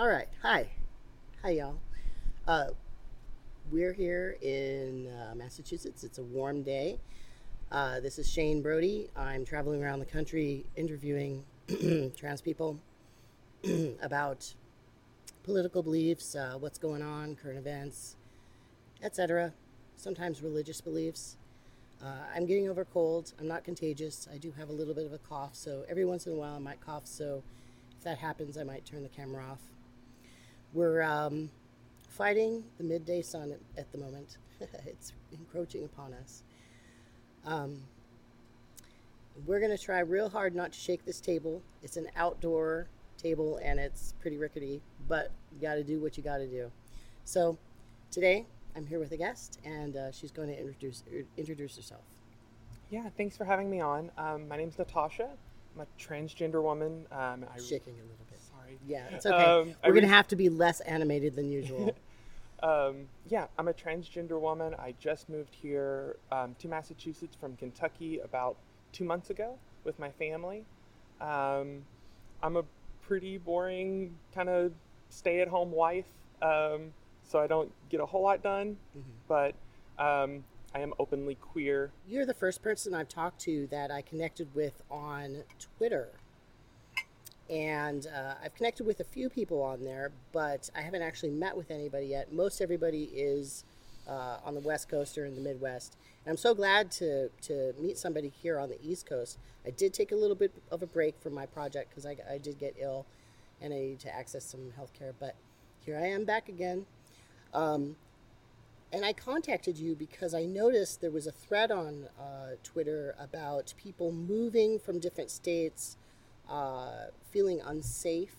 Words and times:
All 0.00 0.08
right. 0.08 0.28
Hi. 0.40 0.66
Hi, 1.42 1.50
y'all. 1.50 1.78
Uh, 2.48 2.68
we're 3.70 3.92
here 3.92 4.38
in 4.40 5.08
uh, 5.08 5.34
Massachusetts. 5.34 6.04
It's 6.04 6.16
a 6.16 6.22
warm 6.22 6.62
day. 6.62 6.98
Uh, 7.70 8.00
this 8.00 8.18
is 8.18 8.26
Shane 8.26 8.62
Brody. 8.62 9.10
I'm 9.14 9.44
traveling 9.44 9.84
around 9.84 9.98
the 9.98 10.06
country 10.06 10.64
interviewing 10.74 11.44
trans 12.16 12.40
people 12.40 12.78
about 14.00 14.54
political 15.42 15.82
beliefs, 15.82 16.34
uh, 16.34 16.54
what's 16.58 16.78
going 16.78 17.02
on, 17.02 17.36
current 17.36 17.58
events, 17.58 18.16
etc. 19.02 19.52
Sometimes 19.96 20.42
religious 20.42 20.80
beliefs. 20.80 21.36
Uh, 22.02 22.20
I'm 22.34 22.46
getting 22.46 22.70
over 22.70 22.86
cold. 22.86 23.34
I'm 23.38 23.48
not 23.48 23.64
contagious. 23.64 24.26
I 24.32 24.38
do 24.38 24.50
have 24.52 24.70
a 24.70 24.72
little 24.72 24.94
bit 24.94 25.04
of 25.04 25.12
a 25.12 25.18
cough, 25.18 25.54
so 25.54 25.84
every 25.90 26.06
once 26.06 26.24
in 26.24 26.32
a 26.32 26.36
while 26.36 26.54
I 26.54 26.58
might 26.58 26.80
cough. 26.80 27.06
So 27.06 27.42
if 27.98 28.04
that 28.04 28.16
happens, 28.16 28.56
I 28.56 28.62
might 28.62 28.86
turn 28.86 29.02
the 29.02 29.10
camera 29.10 29.44
off. 29.44 29.60
We're 30.72 31.02
um, 31.02 31.50
fighting 32.08 32.64
the 32.78 32.84
midday 32.84 33.22
sun 33.22 33.54
at, 33.76 33.90
the 33.92 33.98
moment. 33.98 34.38
it's 34.86 35.12
encroaching 35.32 35.84
upon 35.84 36.14
us. 36.14 36.42
Um, 37.44 37.82
we're 39.46 39.58
going 39.58 39.76
to 39.76 39.82
try 39.82 40.00
real 40.00 40.28
hard 40.28 40.54
not 40.54 40.72
to 40.72 40.78
shake 40.78 41.04
this 41.04 41.20
table. 41.20 41.62
It's 41.82 41.96
an 41.96 42.08
outdoor 42.16 42.88
table 43.18 43.58
and 43.62 43.80
it's 43.80 44.14
pretty 44.20 44.36
rickety, 44.36 44.80
but 45.08 45.30
you 45.52 45.60
got 45.60 45.74
to 45.74 45.84
do 45.84 46.00
what 46.00 46.16
you 46.16 46.22
got 46.22 46.38
to 46.38 46.46
do. 46.46 46.70
So 47.24 47.58
today 48.10 48.46
I'm 48.76 48.86
here 48.86 48.98
with 48.98 49.12
a 49.12 49.16
guest, 49.16 49.58
and 49.64 49.96
uh, 49.96 50.12
she's 50.12 50.30
going 50.30 50.48
to 50.48 50.58
introduce 50.58 51.02
er, 51.12 51.24
introduce 51.36 51.76
herself. 51.76 52.04
Yeah, 52.90 53.08
thanks 53.16 53.36
for 53.36 53.44
having 53.44 53.70
me 53.70 53.80
on. 53.80 54.10
Um, 54.16 54.48
my 54.48 54.56
name's 54.56 54.78
Natasha. 54.78 55.28
I'm 55.74 55.82
a 55.82 55.86
transgender 56.00 56.62
woman. 56.62 57.06
Um, 57.12 57.44
I, 57.52 57.58
Shaking 57.58 57.94
a 57.94 58.02
little 58.02 58.26
bit. 58.28 58.29
Sorry. 58.78 58.78
Yeah, 58.86 59.04
it's 59.10 59.26
okay. 59.26 59.36
Um, 59.36 59.74
We're 59.84 59.92
going 59.92 60.02
to 60.02 60.08
have 60.08 60.28
to 60.28 60.36
be 60.36 60.48
less 60.48 60.80
animated 60.80 61.36
than 61.36 61.50
usual. 61.50 61.94
Um, 62.62 63.06
yeah, 63.26 63.46
I'm 63.58 63.68
a 63.68 63.72
transgender 63.72 64.38
woman. 64.38 64.74
I 64.78 64.94
just 65.00 65.30
moved 65.30 65.54
here 65.54 66.16
um, 66.30 66.54
to 66.58 66.68
Massachusetts 66.68 67.34
from 67.34 67.56
Kentucky 67.56 68.18
about 68.18 68.58
two 68.92 69.04
months 69.04 69.30
ago 69.30 69.56
with 69.84 69.98
my 69.98 70.10
family. 70.10 70.66
Um, 71.22 71.86
I'm 72.42 72.58
a 72.58 72.64
pretty 73.00 73.38
boring 73.38 74.14
kind 74.34 74.50
of 74.50 74.72
stay-at-home 75.08 75.70
wife 75.70 76.04
so 77.30 77.38
I 77.38 77.46
don't 77.46 77.70
get 77.88 78.00
a 78.00 78.06
whole 78.06 78.22
lot 78.22 78.42
done, 78.42 78.76
mm-hmm. 78.96 79.10
but 79.28 79.54
um, 80.02 80.44
I 80.74 80.80
am 80.80 80.92
openly 80.98 81.36
queer. 81.36 81.92
You're 82.08 82.26
the 82.26 82.34
first 82.34 82.60
person 82.60 82.92
I've 82.92 83.08
talked 83.08 83.40
to 83.42 83.68
that 83.68 83.90
I 83.92 84.02
connected 84.02 84.52
with 84.54 84.82
on 84.90 85.44
Twitter. 85.76 86.08
And 87.50 88.06
uh, 88.06 88.34
I've 88.42 88.54
connected 88.54 88.86
with 88.86 89.00
a 89.00 89.04
few 89.04 89.28
people 89.28 89.62
on 89.62 89.82
there, 89.82 90.12
but 90.32 90.70
I 90.74 90.82
haven't 90.82 91.02
actually 91.02 91.30
met 91.30 91.56
with 91.56 91.70
anybody 91.70 92.06
yet. 92.06 92.32
Most 92.32 92.60
everybody 92.60 93.04
is 93.04 93.64
uh, 94.08 94.36
on 94.44 94.54
the 94.54 94.60
West 94.60 94.88
Coast 94.88 95.18
or 95.18 95.26
in 95.26 95.34
the 95.34 95.40
Midwest. 95.40 95.96
And 96.24 96.30
I'm 96.30 96.36
so 96.36 96.54
glad 96.54 96.92
to, 96.92 97.28
to 97.42 97.74
meet 97.80 97.98
somebody 97.98 98.32
here 98.42 98.58
on 98.58 98.68
the 98.68 98.78
East 98.82 99.06
Coast. 99.06 99.38
I 99.66 99.70
did 99.70 99.92
take 99.92 100.12
a 100.12 100.16
little 100.16 100.36
bit 100.36 100.52
of 100.70 100.82
a 100.82 100.86
break 100.86 101.20
from 101.20 101.34
my 101.34 101.46
project 101.46 101.90
because 101.90 102.06
I, 102.06 102.16
I 102.30 102.38
did 102.38 102.58
get 102.58 102.76
ill 102.78 103.04
and 103.60 103.74
I 103.74 103.78
need 103.78 104.00
to 104.00 104.14
access 104.14 104.44
some 104.44 104.72
health 104.76 104.92
care. 104.96 105.12
But 105.18 105.34
here 105.84 105.96
I 105.96 106.06
am 106.06 106.24
back 106.24 106.48
again 106.48 106.86
um, 107.52 107.96
and 108.92 109.04
I 109.04 109.12
contacted 109.12 109.78
you 109.78 109.94
because 109.94 110.34
I 110.34 110.44
noticed 110.44 111.00
there 111.00 111.10
was 111.10 111.26
a 111.26 111.32
thread 111.32 111.70
on 111.70 112.08
uh, 112.18 112.56
Twitter 112.64 113.14
about 113.18 113.74
people 113.76 114.10
moving 114.12 114.78
from 114.78 114.98
different 114.98 115.30
states, 115.30 115.96
uh, 116.50 117.06
feeling 117.30 117.60
unsafe, 117.64 118.36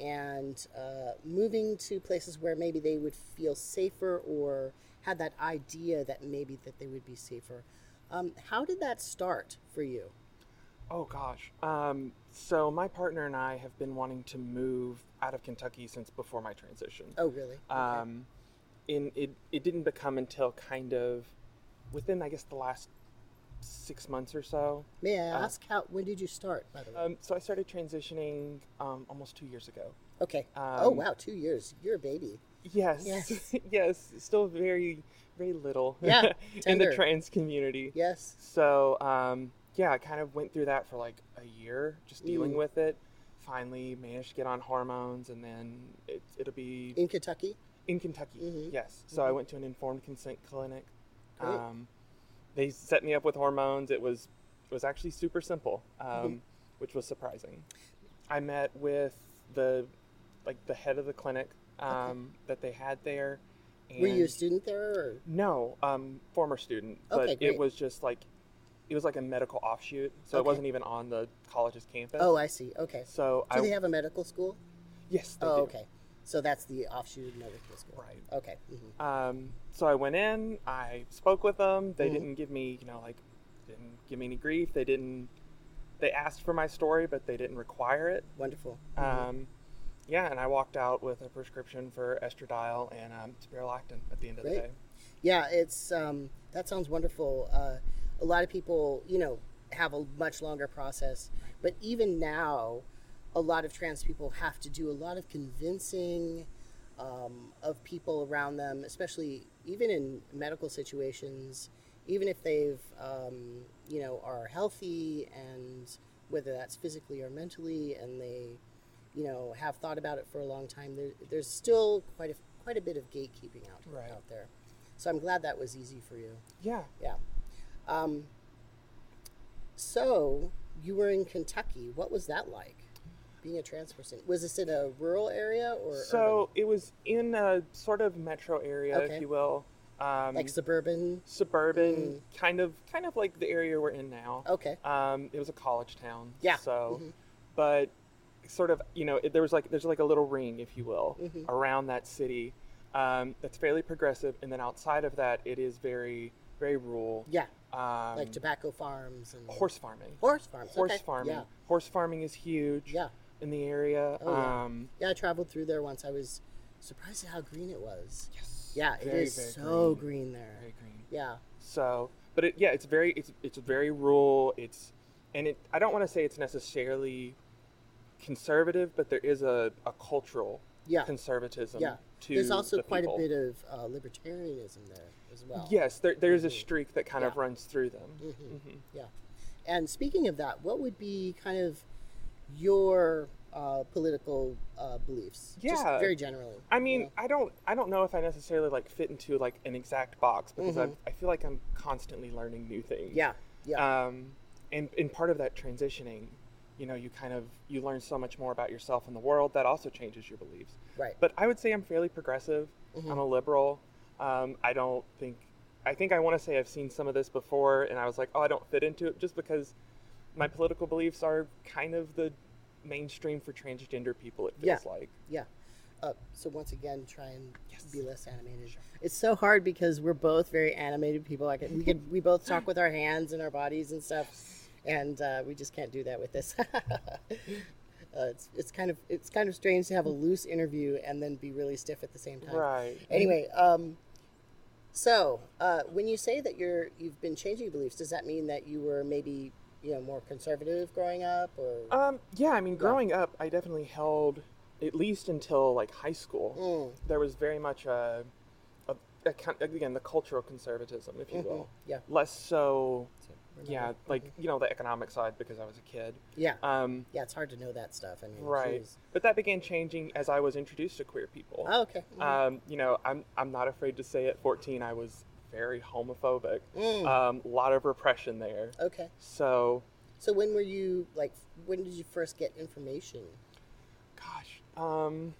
and 0.00 0.66
uh, 0.76 1.12
moving 1.24 1.76
to 1.76 2.00
places 2.00 2.38
where 2.40 2.56
maybe 2.56 2.80
they 2.80 2.96
would 2.96 3.14
feel 3.14 3.54
safer 3.54 4.22
or 4.26 4.72
had 5.02 5.18
that 5.18 5.32
idea 5.40 6.04
that 6.04 6.24
maybe 6.24 6.58
that 6.64 6.78
they 6.78 6.86
would 6.86 7.04
be 7.04 7.16
safer. 7.16 7.64
Um, 8.10 8.32
how 8.48 8.64
did 8.64 8.80
that 8.80 9.00
start 9.00 9.56
for 9.74 9.82
you? 9.82 10.10
Oh 10.90 11.04
gosh. 11.04 11.50
Um, 11.62 12.12
so 12.30 12.70
my 12.70 12.86
partner 12.86 13.26
and 13.26 13.34
I 13.34 13.56
have 13.56 13.76
been 13.78 13.94
wanting 13.94 14.22
to 14.24 14.38
move 14.38 14.98
out 15.22 15.34
of 15.34 15.42
Kentucky 15.42 15.86
since 15.86 16.10
before 16.10 16.42
my 16.42 16.52
transition. 16.52 17.06
Oh 17.16 17.28
really? 17.28 17.56
Okay. 17.70 17.80
Um, 17.80 18.26
in 18.88 19.10
it, 19.14 19.30
it 19.52 19.64
didn't 19.64 19.84
become 19.84 20.18
until 20.18 20.52
kind 20.52 20.92
of 20.92 21.24
within 21.92 22.20
I 22.20 22.28
guess 22.28 22.42
the 22.42 22.56
last 22.56 22.88
six 23.62 24.08
months 24.08 24.34
or 24.34 24.42
so. 24.42 24.84
May 25.00 25.18
I 25.18 25.30
uh, 25.30 25.44
ask 25.44 25.62
how? 25.68 25.84
When 25.88 26.04
did 26.04 26.20
you 26.20 26.26
start? 26.26 26.66
By 26.72 26.82
the 26.82 26.90
way. 26.90 26.96
Um, 26.96 27.16
so 27.20 27.34
I 27.34 27.38
started 27.38 27.68
transitioning 27.68 28.58
um, 28.80 29.06
almost 29.08 29.36
two 29.36 29.46
years 29.46 29.68
ago. 29.68 29.92
Okay. 30.20 30.46
oh 30.56 30.90
um, 30.90 30.96
wow, 30.96 31.14
two 31.16 31.32
years. 31.32 31.74
You're 31.82 31.96
a 31.96 31.98
baby. 31.98 32.38
Yes. 32.64 33.02
Yes. 33.04 33.54
yes. 33.70 34.12
Still 34.18 34.46
very, 34.46 35.02
very 35.38 35.52
little. 35.52 35.96
Yeah. 36.02 36.32
in 36.66 36.78
the 36.78 36.94
trans 36.94 37.28
community. 37.28 37.92
Yes. 37.94 38.36
So 38.38 38.98
um, 39.00 39.52
yeah, 39.74 39.90
I 39.90 39.98
kind 39.98 40.20
of 40.20 40.34
went 40.34 40.52
through 40.52 40.66
that 40.66 40.88
for 40.88 40.96
like 40.96 41.16
a 41.38 41.44
year, 41.60 41.98
just 42.06 42.24
dealing 42.24 42.52
mm. 42.52 42.56
with 42.56 42.78
it. 42.78 42.96
Finally, 43.40 43.96
managed 44.00 44.30
to 44.30 44.34
get 44.36 44.46
on 44.46 44.60
hormones, 44.60 45.28
and 45.28 45.42
then 45.42 45.80
it, 46.06 46.22
it'll 46.36 46.52
be 46.52 46.94
in 46.96 47.08
Kentucky. 47.08 47.56
In 47.88 47.98
Kentucky, 47.98 48.38
mm-hmm. 48.40 48.68
yes. 48.72 49.02
So 49.08 49.22
mm-hmm. 49.22 49.28
I 49.28 49.32
went 49.32 49.48
to 49.48 49.56
an 49.56 49.64
informed 49.64 50.04
consent 50.04 50.38
clinic. 50.48 50.84
Um, 51.40 51.88
they 52.54 52.70
set 52.70 53.04
me 53.04 53.14
up 53.14 53.24
with 53.24 53.34
hormones. 53.34 53.90
It 53.90 54.00
was 54.00 54.28
it 54.70 54.74
was 54.74 54.84
actually 54.84 55.10
super 55.10 55.40
simple, 55.40 55.82
um, 56.00 56.08
mm-hmm. 56.08 56.34
which 56.78 56.94
was 56.94 57.04
surprising. 57.06 57.62
I 58.30 58.40
met 58.40 58.70
with 58.74 59.14
the 59.54 59.86
like 60.46 60.56
the 60.66 60.74
head 60.74 60.98
of 60.98 61.06
the 61.06 61.12
clinic 61.12 61.50
um, 61.78 61.88
okay. 61.90 62.20
that 62.48 62.62
they 62.62 62.72
had 62.72 62.98
there. 63.04 63.40
Were 63.98 64.06
you 64.06 64.24
a 64.24 64.28
student 64.28 64.64
there? 64.64 64.90
Or? 64.90 65.14
No, 65.26 65.76
um, 65.82 66.18
former 66.32 66.56
student. 66.56 66.98
Okay, 67.10 67.26
but 67.26 67.38
great. 67.38 67.50
it 67.50 67.58
was 67.58 67.74
just 67.74 68.02
like 68.02 68.18
it 68.88 68.94
was 68.94 69.04
like 69.04 69.16
a 69.16 69.22
medical 69.22 69.60
offshoot, 69.62 70.12
so 70.24 70.38
okay. 70.38 70.42
it 70.42 70.46
wasn't 70.46 70.66
even 70.66 70.82
on 70.82 71.10
the 71.10 71.28
college's 71.50 71.86
campus. 71.92 72.20
Oh, 72.22 72.36
I 72.36 72.46
see. 72.46 72.72
Okay. 72.78 73.04
So 73.06 73.46
do 73.52 73.58
I, 73.58 73.62
they 73.62 73.70
have 73.70 73.84
a 73.84 73.88
medical 73.88 74.24
school? 74.24 74.56
Yes. 75.10 75.36
oh, 75.42 75.56
do. 75.56 75.62
okay. 75.64 75.84
So 76.24 76.40
that's 76.40 76.64
the 76.64 76.86
offshoot 76.86 77.36
medical 77.36 77.76
school. 77.76 78.04
Right. 78.06 78.22
Okay. 78.32 78.56
Mm-hmm. 78.72 79.02
Um, 79.02 79.48
so 79.72 79.86
I 79.86 79.94
went 79.94 80.16
in. 80.16 80.58
I 80.66 81.04
spoke 81.10 81.42
with 81.44 81.56
them. 81.56 81.94
They 81.96 82.06
mm-hmm. 82.06 82.14
didn't 82.14 82.34
give 82.34 82.50
me, 82.50 82.78
you 82.80 82.86
know, 82.86 83.00
like, 83.02 83.16
didn't 83.66 83.98
give 84.08 84.18
me 84.18 84.26
any 84.26 84.36
grief. 84.36 84.72
They 84.72 84.84
didn't. 84.84 85.28
They 85.98 86.10
asked 86.10 86.42
for 86.42 86.52
my 86.52 86.66
story, 86.66 87.06
but 87.06 87.26
they 87.26 87.36
didn't 87.36 87.56
require 87.56 88.08
it. 88.08 88.24
Wonderful. 88.36 88.78
Mm-hmm. 88.96 89.28
Um, 89.28 89.46
yeah, 90.08 90.30
and 90.30 90.38
I 90.38 90.46
walked 90.46 90.76
out 90.76 91.02
with 91.02 91.22
a 91.22 91.28
prescription 91.28 91.92
for 91.94 92.18
estradiol 92.22 92.92
and 92.92 93.12
um, 93.12 93.34
spironolactone 93.40 94.00
at 94.10 94.20
the 94.20 94.28
end 94.28 94.38
of 94.38 94.44
Great. 94.44 94.54
the 94.54 94.60
day. 94.60 94.70
Yeah, 95.22 95.46
it's 95.50 95.92
um, 95.92 96.30
that 96.52 96.68
sounds 96.68 96.88
wonderful. 96.88 97.48
Uh, 97.52 97.76
a 98.20 98.24
lot 98.24 98.42
of 98.42 98.50
people, 98.50 99.02
you 99.06 99.18
know, 99.18 99.38
have 99.70 99.94
a 99.94 100.04
much 100.18 100.42
longer 100.42 100.66
process, 100.66 101.30
but 101.62 101.74
even 101.80 102.18
now, 102.18 102.82
a 103.34 103.40
lot 103.40 103.64
of 103.64 103.72
trans 103.72 104.02
people 104.02 104.30
have 104.30 104.60
to 104.60 104.70
do 104.70 104.90
a 104.90 104.92
lot 104.92 105.16
of 105.16 105.28
convincing 105.28 106.46
um, 106.98 107.52
of 107.62 107.82
people 107.84 108.28
around 108.30 108.56
them, 108.56 108.84
especially 108.84 109.46
even 109.64 109.90
in 109.90 110.20
medical 110.32 110.68
situations, 110.68 111.70
even 112.06 112.28
if 112.28 112.42
they've, 112.42 112.80
um, 113.00 113.62
you 113.88 114.00
know, 114.00 114.20
are 114.24 114.46
healthy 114.46 115.28
and 115.34 115.96
whether 116.28 116.52
that's 116.52 116.76
physically 116.76 117.22
or 117.22 117.30
mentally, 117.30 117.94
and 117.94 118.20
they, 118.20 118.58
you 119.14 119.24
know, 119.24 119.54
have 119.58 119.76
thought 119.76 119.98
about 119.98 120.18
it 120.18 120.26
for 120.30 120.40
a 120.40 120.44
long 120.44 120.66
time. 120.66 120.96
There, 120.96 121.10
there's 121.30 121.46
still 121.46 122.02
quite 122.16 122.30
a 122.30 122.34
quite 122.62 122.76
a 122.76 122.80
bit 122.80 122.96
of 122.96 123.10
gatekeeping 123.10 123.68
out 123.70 123.82
right. 123.86 124.10
out 124.10 124.28
there. 124.28 124.46
So 124.96 125.10
I'm 125.10 125.18
glad 125.18 125.42
that 125.42 125.58
was 125.58 125.76
easy 125.76 126.00
for 126.08 126.16
you. 126.16 126.36
Yeah. 126.62 126.82
Yeah. 127.00 127.14
Um, 127.88 128.24
so 129.74 130.52
you 130.82 130.94
were 130.94 131.10
in 131.10 131.24
Kentucky. 131.24 131.90
What 131.94 132.10
was 132.10 132.26
that 132.26 132.48
like? 132.48 132.81
Being 133.42 133.58
a 133.58 133.62
trans 133.62 133.92
person? 133.92 134.18
Was 134.26 134.42
this 134.42 134.58
in 134.58 134.68
a 134.68 134.90
rural 134.98 135.28
area 135.28 135.76
or? 135.84 135.96
So 135.96 136.48
urban? 136.50 136.62
it 136.62 136.68
was 136.68 136.92
in 137.04 137.34
a 137.34 137.62
sort 137.72 138.00
of 138.00 138.16
metro 138.16 138.58
area, 138.58 138.96
okay. 138.98 139.14
if 139.14 139.20
you 139.20 139.28
will. 139.28 139.64
Um, 140.00 140.34
like 140.34 140.48
suburban. 140.48 141.20
Suburban, 141.24 141.94
mm. 141.94 142.20
kind 142.36 142.60
of, 142.60 142.72
kind 142.90 143.06
of 143.06 143.16
like 143.16 143.38
the 143.38 143.48
area 143.48 143.80
we're 143.80 143.90
in 143.90 144.10
now. 144.10 144.42
Okay. 144.48 144.76
Um, 144.84 145.30
it 145.32 145.38
was 145.38 145.48
a 145.48 145.52
college 145.52 145.96
town. 145.96 146.32
Yeah. 146.40 146.56
So, 146.56 146.98
mm-hmm. 147.00 147.10
but 147.54 147.90
sort 148.48 148.70
of, 148.70 148.82
you 148.94 149.04
know, 149.04 149.20
it, 149.22 149.32
there 149.32 149.42
was 149.42 149.52
like 149.52 149.70
there's 149.70 149.84
like 149.84 150.00
a 150.00 150.04
little 150.04 150.26
ring, 150.26 150.58
if 150.58 150.76
you 150.76 150.84
will, 150.84 151.16
mm-hmm. 151.22 151.48
around 151.48 151.86
that 151.86 152.06
city. 152.06 152.52
Um, 152.94 153.34
that's 153.40 153.56
fairly 153.56 153.80
progressive, 153.80 154.34
and 154.42 154.52
then 154.52 154.60
outside 154.60 155.04
of 155.04 155.16
that, 155.16 155.40
it 155.46 155.58
is 155.58 155.78
very, 155.78 156.32
very 156.60 156.76
rural. 156.76 157.24
Yeah. 157.30 157.46
Um, 157.72 158.16
like 158.16 158.32
tobacco 158.32 158.70
farms 158.70 159.34
and 159.34 159.48
horse 159.48 159.78
farming. 159.78 160.12
Horse 160.20 160.46
farms. 160.46 160.72
Horse 160.74 160.92
okay. 160.92 161.02
farming. 161.06 161.34
Yeah. 161.34 161.42
Horse 161.68 161.86
farming 161.86 162.22
is 162.22 162.34
huge. 162.34 162.92
Yeah 162.92 163.08
in 163.42 163.50
the 163.50 163.64
area. 163.64 164.18
Oh, 164.24 164.32
yeah. 164.32 164.64
Um, 164.64 164.88
yeah, 165.00 165.10
I 165.10 165.12
traveled 165.12 165.50
through 165.50 165.66
there 165.66 165.82
once. 165.82 166.04
I 166.04 166.10
was 166.10 166.40
surprised 166.80 167.24
at 167.24 167.30
how 167.30 167.40
green 167.42 167.68
it 167.68 167.80
was. 167.80 168.28
Yes. 168.34 168.72
Yeah, 168.74 168.94
it 168.94 169.04
very, 169.04 169.22
is 169.24 169.36
very 169.36 169.48
so 169.50 169.94
green. 169.94 170.20
green. 170.22 170.32
there. 170.32 170.56
Very 170.60 170.74
green. 170.80 171.02
Yeah. 171.10 171.36
So, 171.60 172.08
but 172.34 172.44
it, 172.44 172.54
yeah, 172.56 172.70
it's 172.70 172.86
very 172.86 173.12
it's 173.12 173.32
it's 173.42 173.58
very 173.58 173.90
rural. 173.90 174.54
It's 174.56 174.92
and 175.34 175.46
it 175.46 175.58
I 175.72 175.78
don't 175.78 175.92
want 175.92 176.04
to 176.06 176.08
say 176.08 176.24
it's 176.24 176.38
necessarily 176.38 177.34
conservative, 178.22 178.96
but 178.96 179.10
there 179.10 179.18
is 179.18 179.42
a, 179.42 179.72
a 179.84 179.92
cultural 179.92 180.60
Yeah. 180.86 181.02
conservatism 181.02 181.82
Yeah. 181.82 181.96
to 182.20 182.34
There's 182.34 182.50
also 182.50 182.76
the 182.78 182.82
quite 182.84 183.02
people. 183.02 183.16
a 183.16 183.18
bit 183.18 183.32
of 183.32 183.56
uh, 183.70 183.76
libertarianism 183.88 184.88
there 184.94 185.10
as 185.32 185.44
well. 185.46 185.66
Yes, 185.70 185.98
there, 185.98 186.14
there's 186.18 186.44
a 186.44 186.48
Mhm. 186.48 186.60
streak 186.60 186.94
that 186.94 187.04
kind 187.04 187.24
of 187.24 187.36
runs 187.36 187.64
through 187.64 187.90
them. 187.90 188.08
Mhm. 188.22 188.34
Mhm. 188.60 188.78
Yeah. 188.94 189.06
And 189.66 189.88
speaking 189.90 190.28
of 190.28 190.36
that, 190.38 190.62
what 190.62 190.80
would 190.80 190.98
be 190.98 191.34
kind 191.42 191.58
of 191.58 191.82
your 192.56 193.28
uh, 193.52 193.82
political 193.92 194.56
uh, 194.78 194.98
beliefs? 194.98 195.56
Just 195.60 195.84
Yeah. 195.84 195.98
very 195.98 196.16
generally. 196.16 196.56
I 196.70 196.76
you 196.76 196.82
mean, 196.82 197.00
know? 197.02 197.10
I 197.18 197.26
don't, 197.26 197.52
I 197.66 197.74
don't 197.74 197.90
know 197.90 198.02
if 198.04 198.14
I 198.14 198.20
necessarily 198.20 198.68
like 198.70 198.88
fit 198.88 199.10
into 199.10 199.36
like 199.38 199.54
an 199.66 199.74
exact 199.74 200.18
box 200.20 200.52
because 200.52 200.76
Mhm. 200.76 200.96
I, 201.06 201.10
I 201.10 201.12
feel 201.12 201.28
like 201.28 201.44
I'm 201.44 201.60
constantly 201.74 202.30
learning 202.30 202.68
new 202.68 202.82
things. 202.82 203.14
yeah. 203.14 203.32
Yeah. 203.64 204.04
Um, 204.06 204.32
and 204.72 204.88
and 204.98 205.12
part 205.12 205.30
of 205.30 205.38
that 205.38 205.54
transitioning, 205.54 206.26
you 206.78 206.86
know, 206.86 206.94
you 206.94 207.10
kind 207.10 207.32
of 207.32 207.44
you 207.68 207.80
learn 207.82 208.00
so 208.00 208.18
much 208.18 208.38
more 208.38 208.50
about 208.52 208.70
yourself 208.70 209.06
and 209.06 209.14
the 209.14 209.20
world 209.20 209.52
that 209.54 209.66
also 209.66 209.88
changes 209.90 210.28
your 210.28 210.38
beliefs. 210.38 210.74
right. 210.96 211.14
But 211.20 211.32
I 211.38 211.46
would 211.46 211.58
say 211.60 211.70
I'm 211.72 211.82
fairly 211.82 212.08
progressive. 212.08 212.68
Mhm. 212.96 213.10
I'm 213.10 213.18
a 213.18 213.24
liberal. 213.24 213.78
Um, 214.18 214.56
I 214.64 214.72
don't 214.72 215.04
think. 215.18 215.36
I 215.84 215.94
think 215.94 216.10
I 216.12 216.18
want 216.20 216.38
to 216.38 216.42
say 216.42 216.58
I've 216.58 216.68
seen 216.68 216.88
some 216.90 217.06
of 217.08 217.14
this 217.14 217.28
before, 217.28 217.84
and 217.84 217.98
I 217.98 218.06
was 218.06 218.16
like, 218.18 218.30
oh, 218.34 218.40
I 218.40 218.48
don't 218.48 218.64
fit 218.70 218.82
into 218.82 219.06
it 219.08 219.18
just 219.18 219.34
because 219.36 219.74
my 220.36 220.46
political 220.48 220.86
beliefs 220.86 221.22
are 221.22 221.46
kind 221.64 221.94
of 221.94 222.14
the 222.14 222.32
mainstream 222.84 223.40
for 223.40 223.52
transgender 223.52 224.16
people. 224.16 224.48
It 224.48 224.54
Yeah. 224.60 224.76
feels 224.76 224.86
like. 224.86 225.08
Yeah. 225.28 225.44
Uh, 226.02 226.14
so 226.32 226.50
once 226.50 226.72
again, 226.72 227.04
try 227.06 227.26
and 227.28 227.52
Yes. 227.70 227.84
be 227.84 228.02
less 228.02 228.26
animated. 228.26 228.76
It's 229.00 229.16
so 229.16 229.34
hard 229.36 229.62
because 229.62 230.00
we're 230.00 230.14
both 230.14 230.50
very 230.50 230.74
animated 230.74 231.24
people. 231.24 231.46
Like 231.46 231.62
we 231.70 231.82
could, 231.84 232.10
we 232.10 232.18
both 232.20 232.44
talk 232.44 232.66
with 232.66 232.76
our 232.78 232.90
hands 232.90 233.32
and 233.32 233.40
our 233.40 233.50
bodies 233.50 233.92
and 233.92 234.02
stuff, 234.02 234.68
and 234.84 235.20
uh, 235.22 235.42
we 235.46 235.54
just 235.54 235.72
can't 235.72 235.92
do 235.92 236.02
that 236.04 236.18
with 236.20 236.32
this. 236.32 236.56
uh, 236.74 237.34
it's 238.14 238.48
it's 238.56 238.72
kind 238.72 238.90
of 238.90 238.96
it's 239.08 239.30
kind 239.30 239.48
of 239.48 239.54
strange 239.54 239.86
to 239.88 239.94
have 239.94 240.06
a 240.06 240.10
loose 240.10 240.44
interview 240.44 240.98
and 241.06 241.22
then 241.22 241.36
be 241.36 241.52
really 241.52 241.76
stiff 241.76 242.02
at 242.02 242.12
the 242.12 242.18
same 242.18 242.40
time. 242.40 242.54
Right. 242.56 242.98
Anyway, 243.10 243.48
um, 243.54 243.96
so 244.92 245.40
uh, 245.60 245.82
when 245.92 246.08
you 246.08 246.16
say 246.16 246.40
that 246.40 246.58
you're 246.58 246.88
you've 246.98 247.20
been 247.20 247.36
changing 247.36 247.70
beliefs, 247.70 247.94
does 247.96 248.10
that 248.10 248.26
mean 248.26 248.48
that 248.48 248.66
you 248.66 248.80
were 248.80 249.04
maybe 249.04 249.52
you 249.82 249.92
know 249.94 250.00
more 250.00 250.20
conservative 250.22 250.92
growing 250.94 251.22
up, 251.24 251.50
or 251.56 251.80
Um, 251.90 252.20
yeah, 252.36 252.50
I 252.50 252.60
mean, 252.60 252.76
growing 252.76 253.12
up, 253.12 253.34
I 253.40 253.48
definitely 253.48 253.84
held, 253.84 254.42
at 254.80 254.94
least 254.94 255.28
until 255.28 255.74
like 255.74 255.90
high 255.90 256.12
school, 256.12 256.56
Mm, 256.58 257.08
there 257.08 257.18
was 257.18 257.34
very 257.34 257.58
much 257.58 257.86
a, 257.86 258.24
a, 258.88 258.94
a 259.26 259.34
again, 259.60 259.94
the 259.94 260.00
cultural 260.00 260.42
conservatism, 260.42 261.16
if 261.20 261.32
you 261.32 261.40
mhm, 261.40 261.44
will. 261.44 261.68
yeah, 261.86 261.98
Less 262.08 262.30
so, 262.30 263.08
so 263.20 263.32
we're 263.56 263.62
not- 263.64 263.70
yeah, 263.70 263.92
like, 264.08 264.32
you 264.38 264.46
know, 264.48 264.58
the 264.58 264.70
economic 264.70 265.10
side 265.10 265.36
because 265.36 265.58
I 265.58 265.64
was 265.64 265.76
a 265.78 265.82
kid. 265.82 266.14
yeah, 266.36 266.54
Um, 266.62 267.04
yeah. 267.12 267.22
It's 267.22 267.34
hard 267.34 267.50
to 267.50 267.56
know 267.56 267.72
that 267.72 267.94
stuff. 267.94 268.18
I 268.24 268.28
mean, 268.28 268.42
right. 268.44 268.80
geez. 268.80 268.96
But 269.12 269.22
that 269.24 269.36
began 269.36 269.60
changing 269.60 270.12
as 270.16 270.28
I 270.28 270.40
was 270.40 270.56
introduced 270.56 270.96
to 270.98 271.04
queer 271.04 271.26
people. 271.26 271.66
Oh, 271.68 271.82
okay. 271.82 272.04
mhm. 272.16 272.22
Um, 272.22 272.60
you 272.68 272.76
know, 272.76 272.98
I'm, 273.04 273.24
I'm 273.36 273.50
not 273.52 273.68
afraid 273.68 273.96
to 273.98 274.04
say 274.04 274.26
at 274.26 274.40
14, 274.42 274.80
I 274.82 274.92
was 274.94 275.24
very 275.52 275.80
homophobic. 275.80 276.60
Mm, 276.76 277.06
Um, 277.06 277.42
a 277.44 277.48
lot 277.48 277.72
of 277.72 277.84
repression 277.84 278.38
there. 278.38 278.70
okay. 278.80 279.08
So, 279.18 279.82
So 280.18 280.32
when 280.32 280.54
were 280.54 280.60
you 280.60 281.06
like? 281.14 281.32
When 281.66 281.82
did 281.84 281.92
you 281.92 282.04
first 282.04 282.38
get 282.38 282.52
information? 282.56 283.22
Gosh. 284.16 284.62
Um, 284.76 285.34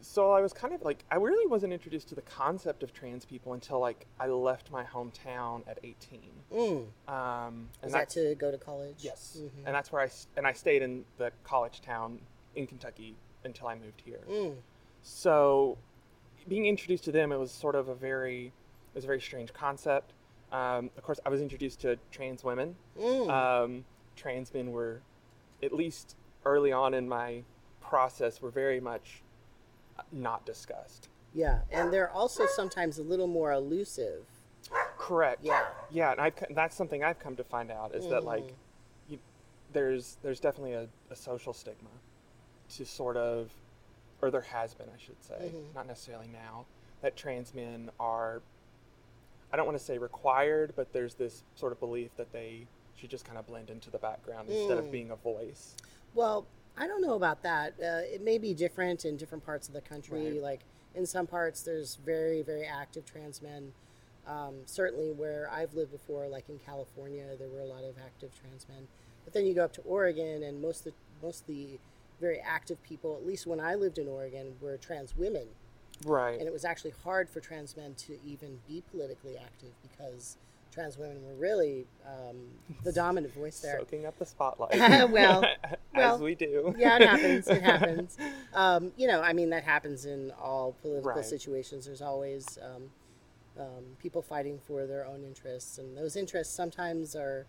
so 0.00 0.30
I 0.30 0.40
was 0.40 0.52
kind 0.52 0.72
of 0.72 0.82
like, 0.82 1.04
I 1.10 1.16
really 1.16 1.46
wasn't 1.46 1.72
introduced 1.72 2.08
to 2.10 2.14
the 2.14 2.22
concept 2.22 2.84
of 2.84 2.92
trans 2.92 3.24
people 3.24 3.52
until 3.54 3.80
like 3.80 4.06
I 4.20 4.28
left 4.28 4.70
my 4.70 4.84
hometown 4.84 5.66
at 5.68 5.78
18. 5.82 6.20
Mm. 6.52 6.86
Um, 7.08 7.68
and 7.82 7.88
Is 7.88 7.92
that 7.92 8.08
to 8.10 8.34
go 8.36 8.50
to 8.52 8.58
college? 8.58 8.94
yes, 9.00 9.38
Mhm. 9.40 9.66
and 9.66 9.74
that's 9.74 9.90
where 9.92 10.00
I 10.02 10.10
and 10.36 10.46
I 10.46 10.52
stayed 10.52 10.82
in 10.82 11.04
the 11.18 11.32
college 11.44 11.80
town 11.82 12.20
in 12.54 12.66
Kentucky 12.68 13.16
until 13.44 13.66
I 13.66 13.74
moved 13.74 14.00
here. 14.04 14.20
Mm. 14.28 14.56
So 15.02 15.76
being 16.46 16.66
introduced 16.66 17.04
to 17.04 17.12
them, 17.12 17.32
it 17.32 17.36
was 17.36 17.50
sort 17.50 17.74
of 17.74 17.88
a 17.88 17.94
very, 17.94 18.52
was 18.98 19.04
a 19.04 19.06
very 19.06 19.20
strange 19.20 19.52
concept. 19.52 20.12
Um, 20.50 20.90
of 20.96 21.02
course, 21.04 21.20
I 21.24 21.28
was 21.28 21.40
introduced 21.40 21.80
to 21.82 21.98
trans 22.10 22.42
women. 22.42 22.74
Mm. 22.98 23.30
Um, 23.30 23.84
trans 24.16 24.52
men 24.52 24.72
were, 24.72 25.00
at 25.62 25.72
least 25.72 26.16
early 26.44 26.72
on 26.72 26.94
in 26.94 27.08
my 27.08 27.42
process, 27.80 28.42
were 28.42 28.50
very 28.50 28.80
much 28.80 29.22
not 30.12 30.44
discussed. 30.44 31.08
yeah, 31.34 31.60
and 31.70 31.92
they're 31.92 32.10
also 32.10 32.46
sometimes 32.46 32.98
a 32.98 33.02
little 33.02 33.26
more 33.26 33.52
elusive. 33.52 34.24
Correct. 34.96 35.40
Yeah. 35.44 35.66
Yeah, 35.90 36.12
and 36.12 36.20
I've, 36.20 36.34
that's 36.50 36.74
something 36.76 37.04
I've 37.04 37.18
come 37.20 37.36
to 37.36 37.44
find 37.44 37.70
out 37.70 37.94
is 37.94 38.08
that 38.08 38.24
like, 38.24 38.44
Mhm. 38.44 38.52
you, 39.10 39.18
there's 39.72 40.16
there's 40.22 40.40
definitely 40.40 40.72
a, 40.72 40.88
a 41.10 41.16
social 41.16 41.52
stigma 41.52 41.90
to 42.76 42.84
sort 42.84 43.16
of, 43.16 43.50
or 44.22 44.30
there 44.30 44.40
has 44.40 44.74
been, 44.74 44.88
I 44.88 44.98
should 44.98 45.22
say, 45.22 45.52
Mhm. 45.54 45.74
not 45.74 45.86
necessarily 45.86 46.28
now, 46.28 46.64
that 47.02 47.16
trans 47.16 47.54
men 47.54 47.90
are. 48.00 48.40
I 49.52 49.56
don't 49.56 49.66
want 49.66 49.78
to 49.78 49.84
say 49.84 49.98
required, 49.98 50.72
but 50.76 50.92
there's 50.92 51.14
this 51.14 51.42
sort 51.54 51.72
of 51.72 51.80
belief 51.80 52.10
that 52.16 52.32
they 52.32 52.66
should 52.96 53.10
just 53.10 53.24
kind 53.24 53.38
of 53.38 53.46
blend 53.46 53.70
into 53.70 53.90
the 53.90 53.98
background 53.98 54.48
instead 54.50 54.76
Mm. 54.76 54.80
of 54.80 54.90
being 54.90 55.10
a 55.10 55.16
voice. 55.16 55.74
Well, 56.14 56.46
I 56.76 56.86
don't 56.86 57.00
know 57.00 57.14
about 57.14 57.42
that. 57.42 57.74
Uh, 57.80 58.02
it 58.04 58.20
may 58.22 58.38
be 58.38 58.54
different 58.54 59.04
in 59.04 59.16
different 59.16 59.44
parts 59.44 59.68
of 59.68 59.74
the 59.74 59.80
country. 59.80 60.32
Right. 60.32 60.42
Like 60.42 60.60
in 60.94 61.06
some 61.06 61.26
parts, 61.26 61.62
there's 61.62 61.94
very, 61.96 62.42
very 62.42 62.64
active 62.66 63.04
trans 63.06 63.40
men. 63.42 63.72
Um, 64.26 64.56
certainly, 64.66 65.10
where 65.12 65.48
I've 65.50 65.72
lived 65.74 65.92
before, 65.92 66.28
like 66.28 66.48
in 66.50 66.58
California, 66.58 67.24
there 67.38 67.48
were 67.48 67.60
a 67.60 67.64
lot 67.66 67.84
of 67.84 67.96
active 68.04 68.30
trans 68.38 68.66
men. 68.68 68.86
But 69.24 69.32
then 69.32 69.46
you 69.46 69.54
go 69.54 69.64
up 69.64 69.72
to 69.74 69.80
Oregon, 69.82 70.42
and 70.42 70.60
most 70.60 70.86
of 70.86 70.92
the, 70.92 71.26
most 71.26 71.42
of 71.42 71.46
the 71.46 71.78
very 72.20 72.38
active 72.40 72.82
people, 72.82 73.16
at 73.16 73.26
least 73.26 73.46
when 73.46 73.60
I 73.60 73.74
lived 73.74 73.98
in 73.98 74.06
Oregon, 74.08 74.56
were 74.60 74.76
trans 74.76 75.16
women. 75.16 75.48
Right. 76.04 76.38
And 76.38 76.46
it 76.46 76.52
was 76.52 76.64
actually 76.64 76.92
hard 77.02 77.28
for 77.28 77.40
trans 77.40 77.76
men 77.76 77.94
to 78.06 78.16
even 78.24 78.58
be 78.68 78.82
politically 78.90 79.36
active 79.36 79.70
because 79.82 80.36
trans 80.72 80.96
women 80.98 81.24
were 81.24 81.34
really 81.34 81.86
um, 82.06 82.36
the 82.84 82.92
dominant 82.92 83.34
voice 83.34 83.58
there. 83.60 83.78
Soaking 83.78 84.06
up 84.06 84.18
the 84.18 84.26
spotlight. 84.26 84.80
Well, 85.10 85.44
as 85.94 86.20
we 86.20 86.34
do. 86.34 86.74
yeah, 86.78 86.96
it 86.96 87.02
happens. 87.02 87.48
It 87.48 87.62
happens. 87.72 88.16
Um, 88.54 88.92
you 88.96 89.08
know, 89.08 89.20
I 89.20 89.32
mean, 89.32 89.50
that 89.50 89.64
happens 89.64 90.04
in 90.04 90.30
all 90.40 90.76
political 90.82 91.10
Right. 91.12 91.24
situations. 91.24 91.86
There's 91.86 92.02
always 92.02 92.58
um, 92.62 92.90
um, 93.58 93.84
people 93.98 94.22
fighting 94.22 94.60
for 94.60 94.86
their 94.86 95.04
own 95.06 95.24
interests, 95.24 95.78
and 95.78 95.96
those 95.96 96.14
interests 96.14 96.54
sometimes 96.54 97.16
are, 97.16 97.46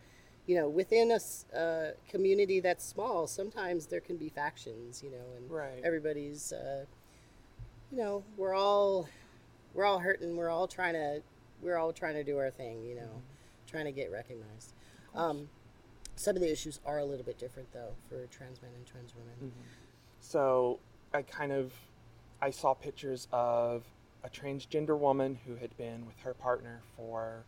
you 0.47 0.55
know, 0.55 0.67
within 0.67 1.11
a 1.11 1.55
uh, 1.57 1.91
community 2.09 2.59
that's 2.59 2.83
small. 2.83 3.27
Sometimes 3.27 3.85
there 3.87 3.99
can 4.01 4.17
be 4.17 4.29
factions, 4.29 5.03
you 5.03 5.11
know, 5.11 5.25
and 5.37 5.51
Right. 5.51 5.81
everybody's, 5.83 6.51
uh, 6.51 6.85
you 7.91 7.97
know, 7.97 8.23
we're 8.37 8.53
all 8.55 9.07
we're 9.73 9.85
all 9.85 9.99
hurting. 9.99 10.35
We're 10.37 10.49
all 10.49 10.67
trying 10.67 10.93
to 10.93 11.21
we're 11.61 11.77
all 11.77 11.91
trying 11.93 12.15
to 12.15 12.23
do 12.23 12.37
our 12.37 12.49
thing, 12.51 12.83
you 12.85 12.95
know, 12.95 13.01
Mm-hmm. 13.01 13.67
trying 13.67 13.85
to 13.85 13.91
get 13.91 14.11
recognized. 14.11 14.73
Um, 15.15 15.49
some 16.15 16.35
of 16.35 16.41
the 16.41 16.51
issues 16.51 16.79
are 16.85 16.99
a 16.99 17.05
little 17.05 17.25
bit 17.25 17.37
different 17.37 17.71
though 17.73 17.91
for 18.07 18.25
trans 18.27 18.61
men 18.61 18.71
and 18.75 18.85
trans 18.85 19.13
women. 19.15 19.51
So 20.19 20.79
I 21.13 21.21
kind 21.23 21.51
of 21.51 21.73
I 22.41 22.49
saw 22.51 22.73
pictures 22.73 23.27
of 23.31 23.83
a 24.23 24.29
transgender 24.29 24.97
woman 24.97 25.37
who 25.45 25.55
had 25.55 25.75
been 25.77 26.05
with 26.05 26.19
her 26.19 26.33
partner 26.33 26.81
for 26.97 27.43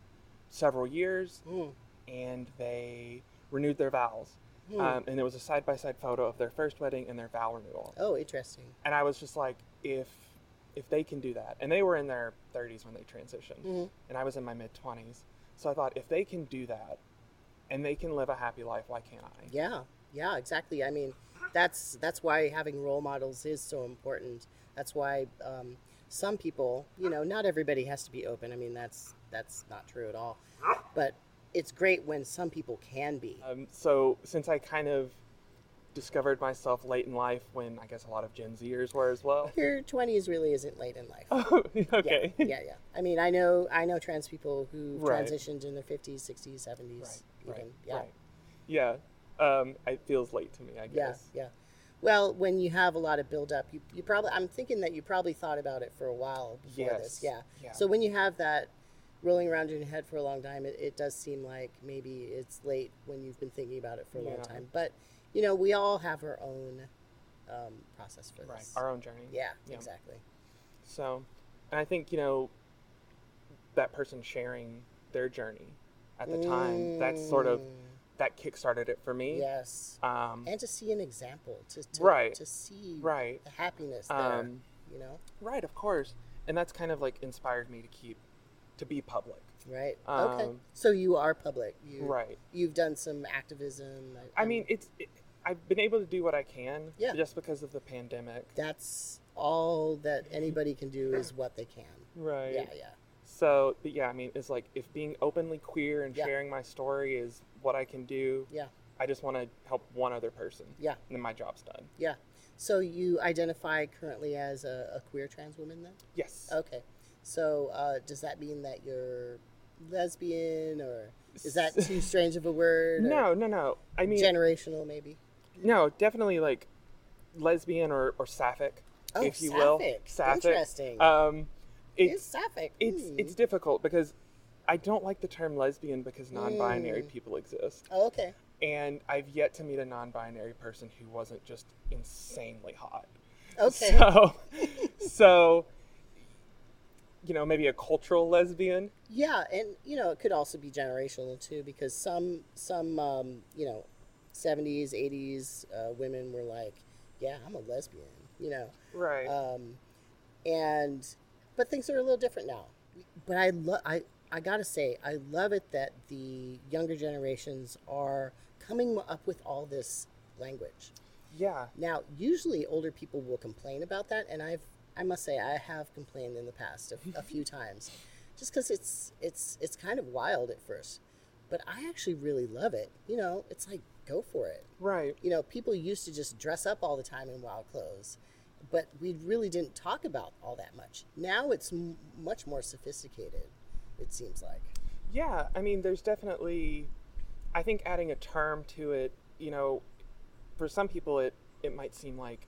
several 0.49 0.87
years, 0.87 1.41
Mm. 1.47 1.71
and 2.07 2.47
they 2.57 3.21
renewed 3.51 3.77
their 3.77 3.89
vows. 3.89 4.29
Hmm. 4.71 4.79
Um, 4.79 5.03
and 5.07 5.19
it 5.19 5.23
was 5.23 5.35
a 5.35 5.39
side 5.39 5.65
by 5.65 5.75
side 5.75 5.95
photo 6.01 6.25
of 6.25 6.37
their 6.37 6.49
first 6.49 6.79
wedding 6.79 7.05
and 7.09 7.17
their 7.19 7.27
vow 7.27 7.55
renewal. 7.55 7.93
oh, 7.97 8.15
interesting. 8.17 8.63
And 8.85 8.93
I 8.95 9.03
was 9.03 9.19
just 9.19 9.35
like, 9.35 9.57
if 9.83 10.07
if 10.75 10.89
they 10.89 11.03
can 11.03 11.19
do 11.19 11.33
that, 11.33 11.57
and 11.59 11.71
they 11.71 11.83
were 11.83 11.97
in 11.97 12.07
their 12.07 12.33
30s 12.53 12.85
when 12.85 12.93
they 12.93 13.01
transitioned, 13.01 13.61
Mhm. 13.65 13.89
and 14.09 14.17
I 14.17 14.23
was 14.23 14.37
in 14.37 14.43
my 14.43 14.53
mid 14.53 14.73
20s, 14.73 15.23
so 15.57 15.69
I 15.69 15.73
thought 15.73 15.93
if 15.95 16.07
they 16.07 16.23
can 16.23 16.45
do 16.45 16.65
that, 16.67 16.97
and 17.69 17.83
they 17.85 17.95
can 17.95 18.15
live 18.15 18.29
a 18.29 18.35
happy 18.35 18.63
life, 18.63 18.85
why 18.87 19.01
can't 19.01 19.23
I? 19.23 19.45
Yeah, 19.51 19.83
yeah, 20.13 20.37
exactly. 20.37 20.83
I 20.83 20.91
mean, 20.91 21.13
that's 21.53 21.95
that's 22.01 22.23
why 22.23 22.49
having 22.49 22.81
role 22.83 23.01
models 23.01 23.45
is 23.45 23.61
so 23.61 23.83
important. 23.85 24.47
That's 24.75 24.95
why 24.95 25.27
um, 25.43 25.77
some 26.09 26.37
people, 26.37 26.85
you 26.97 27.09
know, 27.09 27.23
not 27.23 27.45
everybody 27.45 27.85
has 27.85 28.03
to 28.03 28.11
be 28.11 28.25
open. 28.27 28.51
I 28.51 28.55
mean, 28.55 28.73
that's 28.73 29.13
that's 29.31 29.65
not 29.69 29.87
true 29.87 30.07
at 30.09 30.15
all. 30.15 30.37
But 30.95 31.15
it's 31.53 31.71
great 31.71 32.03
when 32.05 32.23
some 32.23 32.49
people 32.49 32.77
can 32.77 33.17
be. 33.17 33.41
Um, 33.45 33.67
so 33.71 34.17
since 34.23 34.47
I 34.47 34.57
kind 34.59 34.87
of 34.87 35.11
discovered 35.93 36.39
myself 36.39 36.85
late 36.85 37.05
in 37.05 37.13
life 37.13 37.41
when 37.53 37.77
I 37.81 37.85
guess 37.85 38.05
a 38.05 38.09
lot 38.09 38.23
of 38.23 38.33
Gen 38.33 38.55
Zers 38.61 38.93
were 38.93 39.09
as 39.09 39.23
well. 39.23 39.51
Your 39.57 39.81
twenties 39.81 40.27
really 40.29 40.53
isn't 40.53 40.79
late 40.79 40.95
in 40.97 41.07
life. 41.09 41.25
Oh, 41.31 41.63
okay. 41.93 42.33
Yeah, 42.37 42.45
yeah, 42.45 42.59
yeah. 42.65 42.73
I 42.95 43.01
mean, 43.01 43.19
I 43.19 43.29
know 43.29 43.67
I 43.71 43.85
know 43.85 43.99
trans 43.99 44.27
people 44.27 44.67
who 44.71 44.97
Right. 44.97 45.25
transitioned 45.25 45.63
in 45.65 45.73
their 45.73 45.83
fifties, 45.83 46.21
sixties, 46.21 46.61
seventies, 46.61 47.23
Right, 47.45 47.53
even. 47.55 47.65
right, 47.65 47.73
yeah. 47.87 47.95
right. 47.95 48.13
Yeah. 48.67 48.95
Um, 49.39 49.75
it 49.87 50.01
feels 50.05 50.33
late 50.33 50.53
to 50.53 50.63
me, 50.63 50.73
I 50.81 50.87
guess. 50.87 51.27
yeah. 51.33 51.43
Yeah. 51.43 51.47
Well, 52.01 52.33
when 52.33 52.59
you 52.59 52.69
have 52.71 52.95
a 52.95 52.99
lot 52.99 53.19
of 53.19 53.29
build 53.29 53.51
up, 53.51 53.67
you, 53.71 53.81
you 53.95 54.01
probably 54.01 54.31
I'm 54.33 54.47
thinking 54.47 54.81
that 54.81 54.93
you 54.93 55.01
probably 55.01 55.33
thought 55.33 55.59
about 55.59 55.81
it 55.81 55.91
for 55.97 56.05
a 56.07 56.13
while 56.13 56.57
before 56.63 56.97
this. 56.99 57.21
Yeah. 57.23 57.41
yeah. 57.63 57.71
So 57.73 57.85
when 57.85 58.01
you 58.01 58.11
have 58.13 58.37
that 58.37 58.67
rolling 59.23 59.47
around 59.47 59.69
in 59.69 59.77
your 59.77 59.87
head 59.87 60.05
for 60.07 60.15
a 60.17 60.21
long 60.23 60.41
time, 60.41 60.65
it, 60.65 60.75
it 60.79 60.95
does 60.97 61.13
seem 61.13 61.43
like 61.43 61.69
maybe 61.85 62.29
it's 62.33 62.59
late 62.63 62.91
when 63.05 63.23
you've 63.23 63.39
been 63.39 63.51
thinking 63.51 63.77
about 63.77 63.99
it 63.99 64.07
for 64.11 64.17
a 64.17 64.21
long 64.21 64.41
time. 64.41 64.67
But 64.73 64.91
you 65.33 65.41
know, 65.41 65.55
we 65.55 65.73
all 65.73 65.97
have 65.99 66.23
our 66.23 66.39
own 66.41 66.81
um, 67.49 67.73
process 67.97 68.31
for 68.35 68.43
right 68.45 68.59
this. 68.59 68.73
our 68.75 68.89
own 68.89 69.01
journey 69.01 69.27
yeah, 69.31 69.49
Yeah. 69.67 69.75
exactly. 69.75 70.15
So, 70.83 71.23
and 71.71 71.79
I 71.79 71.85
think, 71.85 72.11
you 72.11 72.17
know, 72.17 72.49
that 73.75 73.93
person 73.93 74.21
sharing 74.21 74.81
their 75.11 75.29
journey 75.29 75.67
at 76.19 76.29
the 76.29 76.37
time, 76.43 76.97
that's 76.99 77.21
sort 77.27 77.47
of, 77.47 77.59
Mm, 77.61 77.65
that 78.17 78.37
kickstarted 78.37 78.87
it 78.89 78.99
for 79.03 79.13
me. 79.13 79.39
yes, 79.39 79.97
Um, 80.03 80.43
and 80.47 80.59
to 80.59 80.67
see 80.67 80.91
an 80.91 80.99
example, 81.01 81.59
to, 81.69 81.81
to 81.83 82.03
Right. 82.03 82.35
to 82.35 82.45
see 82.45 82.99
right. 83.01 83.43
the 83.43 83.49
happiness 83.51 84.07
there. 84.07 84.17
Um, 84.17 84.61
you 84.91 84.99
know, 84.99 85.19
right, 85.39 85.63
of 85.63 85.73
course. 85.73 86.13
And 86.47 86.55
that's 86.57 86.71
kind 86.71 86.91
of 86.91 87.01
like 87.01 87.21
inspired 87.23 87.69
me 87.69 87.81
to 87.81 87.87
keep, 87.87 88.17
to 88.77 88.85
be 88.85 89.01
public. 89.01 89.41
right? 89.67 89.97
okay, 90.07 90.43
um, 90.45 90.59
so 90.73 90.89
you 90.91 91.15
are 91.15 91.33
public. 91.33 91.75
You, 91.85 92.03
Right. 92.03 92.37
You've 92.51 92.73
done 92.73 92.95
some 92.95 93.25
activism. 93.31 94.17
I 94.35 94.45
mean, 94.45 94.65
it's, 94.67 94.89
it, 94.99 95.07
I've 95.45 95.67
been 95.67 95.79
able 95.79 95.99
to 95.99 96.05
do 96.05 96.23
what 96.23 96.35
I 96.35 96.43
can 96.43 96.93
Yeah. 96.97 97.13
just 97.15 97.35
because 97.35 97.63
of 97.63 97.71
the 97.71 97.79
pandemic. 97.79 98.53
that's 98.55 99.19
all 99.35 99.95
that 99.97 100.25
anybody 100.29 100.75
can 100.75 100.89
do 100.89 101.13
is 101.13 101.33
what 101.33 101.55
they 101.55 101.65
can. 101.65 101.85
Right. 102.15 102.53
Yeah, 102.53 102.65
yeah. 102.75 102.89
So, 103.23 103.75
but 103.81 103.91
yeah, 103.93 104.07
I 104.07 104.13
mean, 104.13 104.29
it's 104.35 104.49
like 104.49 104.65
if 104.75 104.91
being 104.93 105.15
openly 105.21 105.57
queer 105.57 106.03
and 106.03 106.15
Yeah. 106.15 106.25
sharing 106.25 106.49
my 106.49 106.61
story 106.61 107.15
is 107.17 107.41
what 107.61 107.75
I 107.75 107.85
can 107.85 108.05
do, 108.05 108.45
Yeah. 108.51 108.67
I 108.99 109.07
just 109.07 109.23
want 109.23 109.37
to 109.37 109.47
help 109.67 109.83
one 109.93 110.13
other 110.13 110.29
person. 110.29 110.67
Yeah. 110.77 110.91
And 110.91 111.15
then 111.15 111.21
my 111.21 111.33
job's 111.33 111.63
done. 111.63 111.85
Yeah. 111.97 112.15
So 112.57 112.79
you 112.79 113.19
identify 113.21 113.87
currently 113.87 114.35
as 114.35 114.63
a, 114.63 114.91
a 114.97 114.99
queer 115.09 115.27
trans 115.27 115.57
woman 115.57 115.81
then? 115.81 115.93
Yes. 116.13 116.49
Okay. 116.51 116.83
So 117.23 117.69
uh, 117.73 117.99
does 118.05 118.21
that 118.21 118.39
mean 118.39 118.61
that 118.63 118.83
you're 118.85 119.39
lesbian 119.89 120.81
or 120.81 121.11
is 121.43 121.53
that 121.55 121.73
too 121.81 122.01
strange 122.01 122.35
of 122.35 122.45
a 122.45 122.51
word? 122.51 123.03
No, 123.11 123.33
no, 123.33 123.47
no. 123.47 123.77
I 123.97 124.05
mean, 124.05 124.21
generational 124.23 124.85
maybe? 124.85 125.17
No, 125.63 125.89
definitely 125.89 126.39
like 126.39 126.67
lesbian 127.35 127.91
or, 127.91 128.13
or 128.17 128.25
sapphic, 128.25 128.83
Oh, 129.15 129.23
if 129.25 129.41
you 129.41 129.51
will. 129.53 129.79
sapphic. 129.79 130.01
Sapphic. 130.05 130.45
Interesting. 130.45 131.01
Um, 131.01 131.47
it's 131.97 132.13
it's 132.13 132.23
sapphic. 132.23 132.73
it's 132.79 133.09
Hmm. 133.09 133.15
it's 133.19 133.35
difficult 133.35 133.81
because 133.81 134.13
I 134.67 134.77
don't 134.77 135.03
like 135.03 135.19
the 135.21 135.27
term 135.27 135.55
lesbian 135.57 136.01
because 136.03 136.31
non-binary 136.31 137.03
Mm. 137.03 137.07
people 137.09 137.35
exist, 137.35 137.87
Oh, 137.91 138.07
okay. 138.07 138.33
and 138.61 139.01
I've 139.09 139.27
yet 139.29 139.53
to 139.55 139.63
meet 139.63 139.79
a 139.79 139.85
non-binary 139.85 140.53
person 140.53 140.89
who 140.99 141.07
wasn't 141.09 141.43
just 141.45 141.65
insanely 141.89 142.73
hot. 142.73 143.05
Okay. 143.59 143.97
So, 143.97 144.33
so 144.99 145.65
you 147.23 147.33
know, 147.35 147.45
maybe 147.45 147.67
a 147.67 147.73
cultural 147.73 148.29
lesbian. 148.29 148.89
Yeah, 149.09 149.43
and 149.53 149.75
you 149.85 149.95
know 149.97 150.11
it 150.11 150.19
could 150.19 150.31
also 150.31 150.57
be 150.57 150.71
generational 150.71 151.39
too 151.39 151.63
because 151.63 151.93
some 151.93 152.41
some 152.55 152.97
um, 152.99 153.41
you 153.55 153.65
know, 153.65 153.85
seventies, 154.31 154.93
eighties 154.93 155.65
uh, 155.75 155.91
women 155.93 156.31
were 156.31 156.43
like, 156.43 156.75
yeah, 157.19 157.37
I'm 157.45 157.55
a 157.55 157.59
lesbian. 157.59 158.05
You 158.39 158.49
know. 158.49 158.69
Right. 158.93 159.27
um, 159.27 159.75
and 160.45 161.05
but 161.55 161.69
things 161.69 161.89
are 161.89 161.97
a 161.97 162.01
little 162.01 162.17
different 162.17 162.47
now. 162.47 162.65
But 163.25 163.37
I 163.37 163.51
love 163.51 163.81
I 163.85 164.01
I 164.31 164.39
gotta 164.39 164.63
say 164.63 164.97
I 165.05 165.17
love 165.31 165.51
it 165.53 165.71
that 165.71 165.91
the 166.07 166.59
younger 166.69 166.95
generations 166.95 167.77
are 167.87 168.33
coming 168.59 168.97
up 169.07 169.25
with 169.27 169.41
all 169.45 169.65
this 169.65 170.07
language. 170.39 170.91
yeah. 171.37 171.67
Now, 171.77 172.01
usually 172.17 172.65
older 172.65 172.91
people 172.91 173.21
will 173.21 173.37
complain 173.37 173.83
about 173.83 174.09
that, 174.09 174.25
and 174.29 174.41
I've 174.41 174.61
I 174.97 175.03
must 175.03 175.23
say 175.23 175.39
I 175.39 175.57
have 175.57 175.93
complained 175.93 176.35
in 176.37 176.45
the 176.45 176.51
past 176.51 176.91
a, 176.91 176.97
a 177.19 177.21
few 177.21 177.43
times, 177.57 177.91
just 178.37 178.51
because 178.51 178.71
it's 178.71 179.13
it's 179.21 179.57
it's 179.61 179.75
kind 179.75 179.99
of 179.99 180.07
wild 180.07 180.49
at 180.49 180.61
first, 180.61 180.99
but 181.49 181.61
I 181.67 181.87
actually 181.87 182.15
really 182.15 182.47
love 182.47 182.73
it. 182.73 182.91
You 183.07 183.17
know, 183.17 183.45
it's 183.49 183.67
like 183.67 183.81
go 184.07 184.21
for 184.21 184.47
it 184.47 184.65
Right. 184.79 185.15
you 185.21 185.29
know, 185.29 185.43
people 185.43 185.73
used 185.75 186.05
to 186.05 186.13
just 186.13 186.37
dress 186.39 186.65
up 186.65 186.79
all 186.81 186.97
the 186.97 187.03
time 187.03 187.29
in 187.29 187.41
wild 187.41 187.65
clothes, 187.71 188.17
but 188.71 188.87
we 188.99 189.13
really 189.23 189.49
didn't 189.49 189.75
talk 189.75 190.05
about 190.05 190.33
all 190.41 190.55
that 190.55 190.75
much. 190.75 191.05
Now 191.15 191.51
it's 191.51 191.71
m- 191.71 191.97
much 192.21 192.47
more 192.47 192.61
sophisticated, 192.61 193.43
it 193.99 194.11
seems 194.13 194.41
like. 194.41 194.61
Yeah, 195.13 195.47
I 195.55 195.61
mean, 195.61 195.81
there's 195.81 196.01
definitely, 196.01 196.87
I 197.53 197.61
think 197.63 197.81
adding 197.85 198.11
a 198.11 198.15
term 198.15 198.63
to 198.75 198.91
it, 198.93 199.13
you 199.37 199.51
know, 199.51 199.81
for 200.57 200.67
some 200.67 200.87
people 200.87 201.19
it 201.19 201.33
it 201.63 201.75
might 201.75 201.93
seem 201.95 202.17
like 202.17 202.47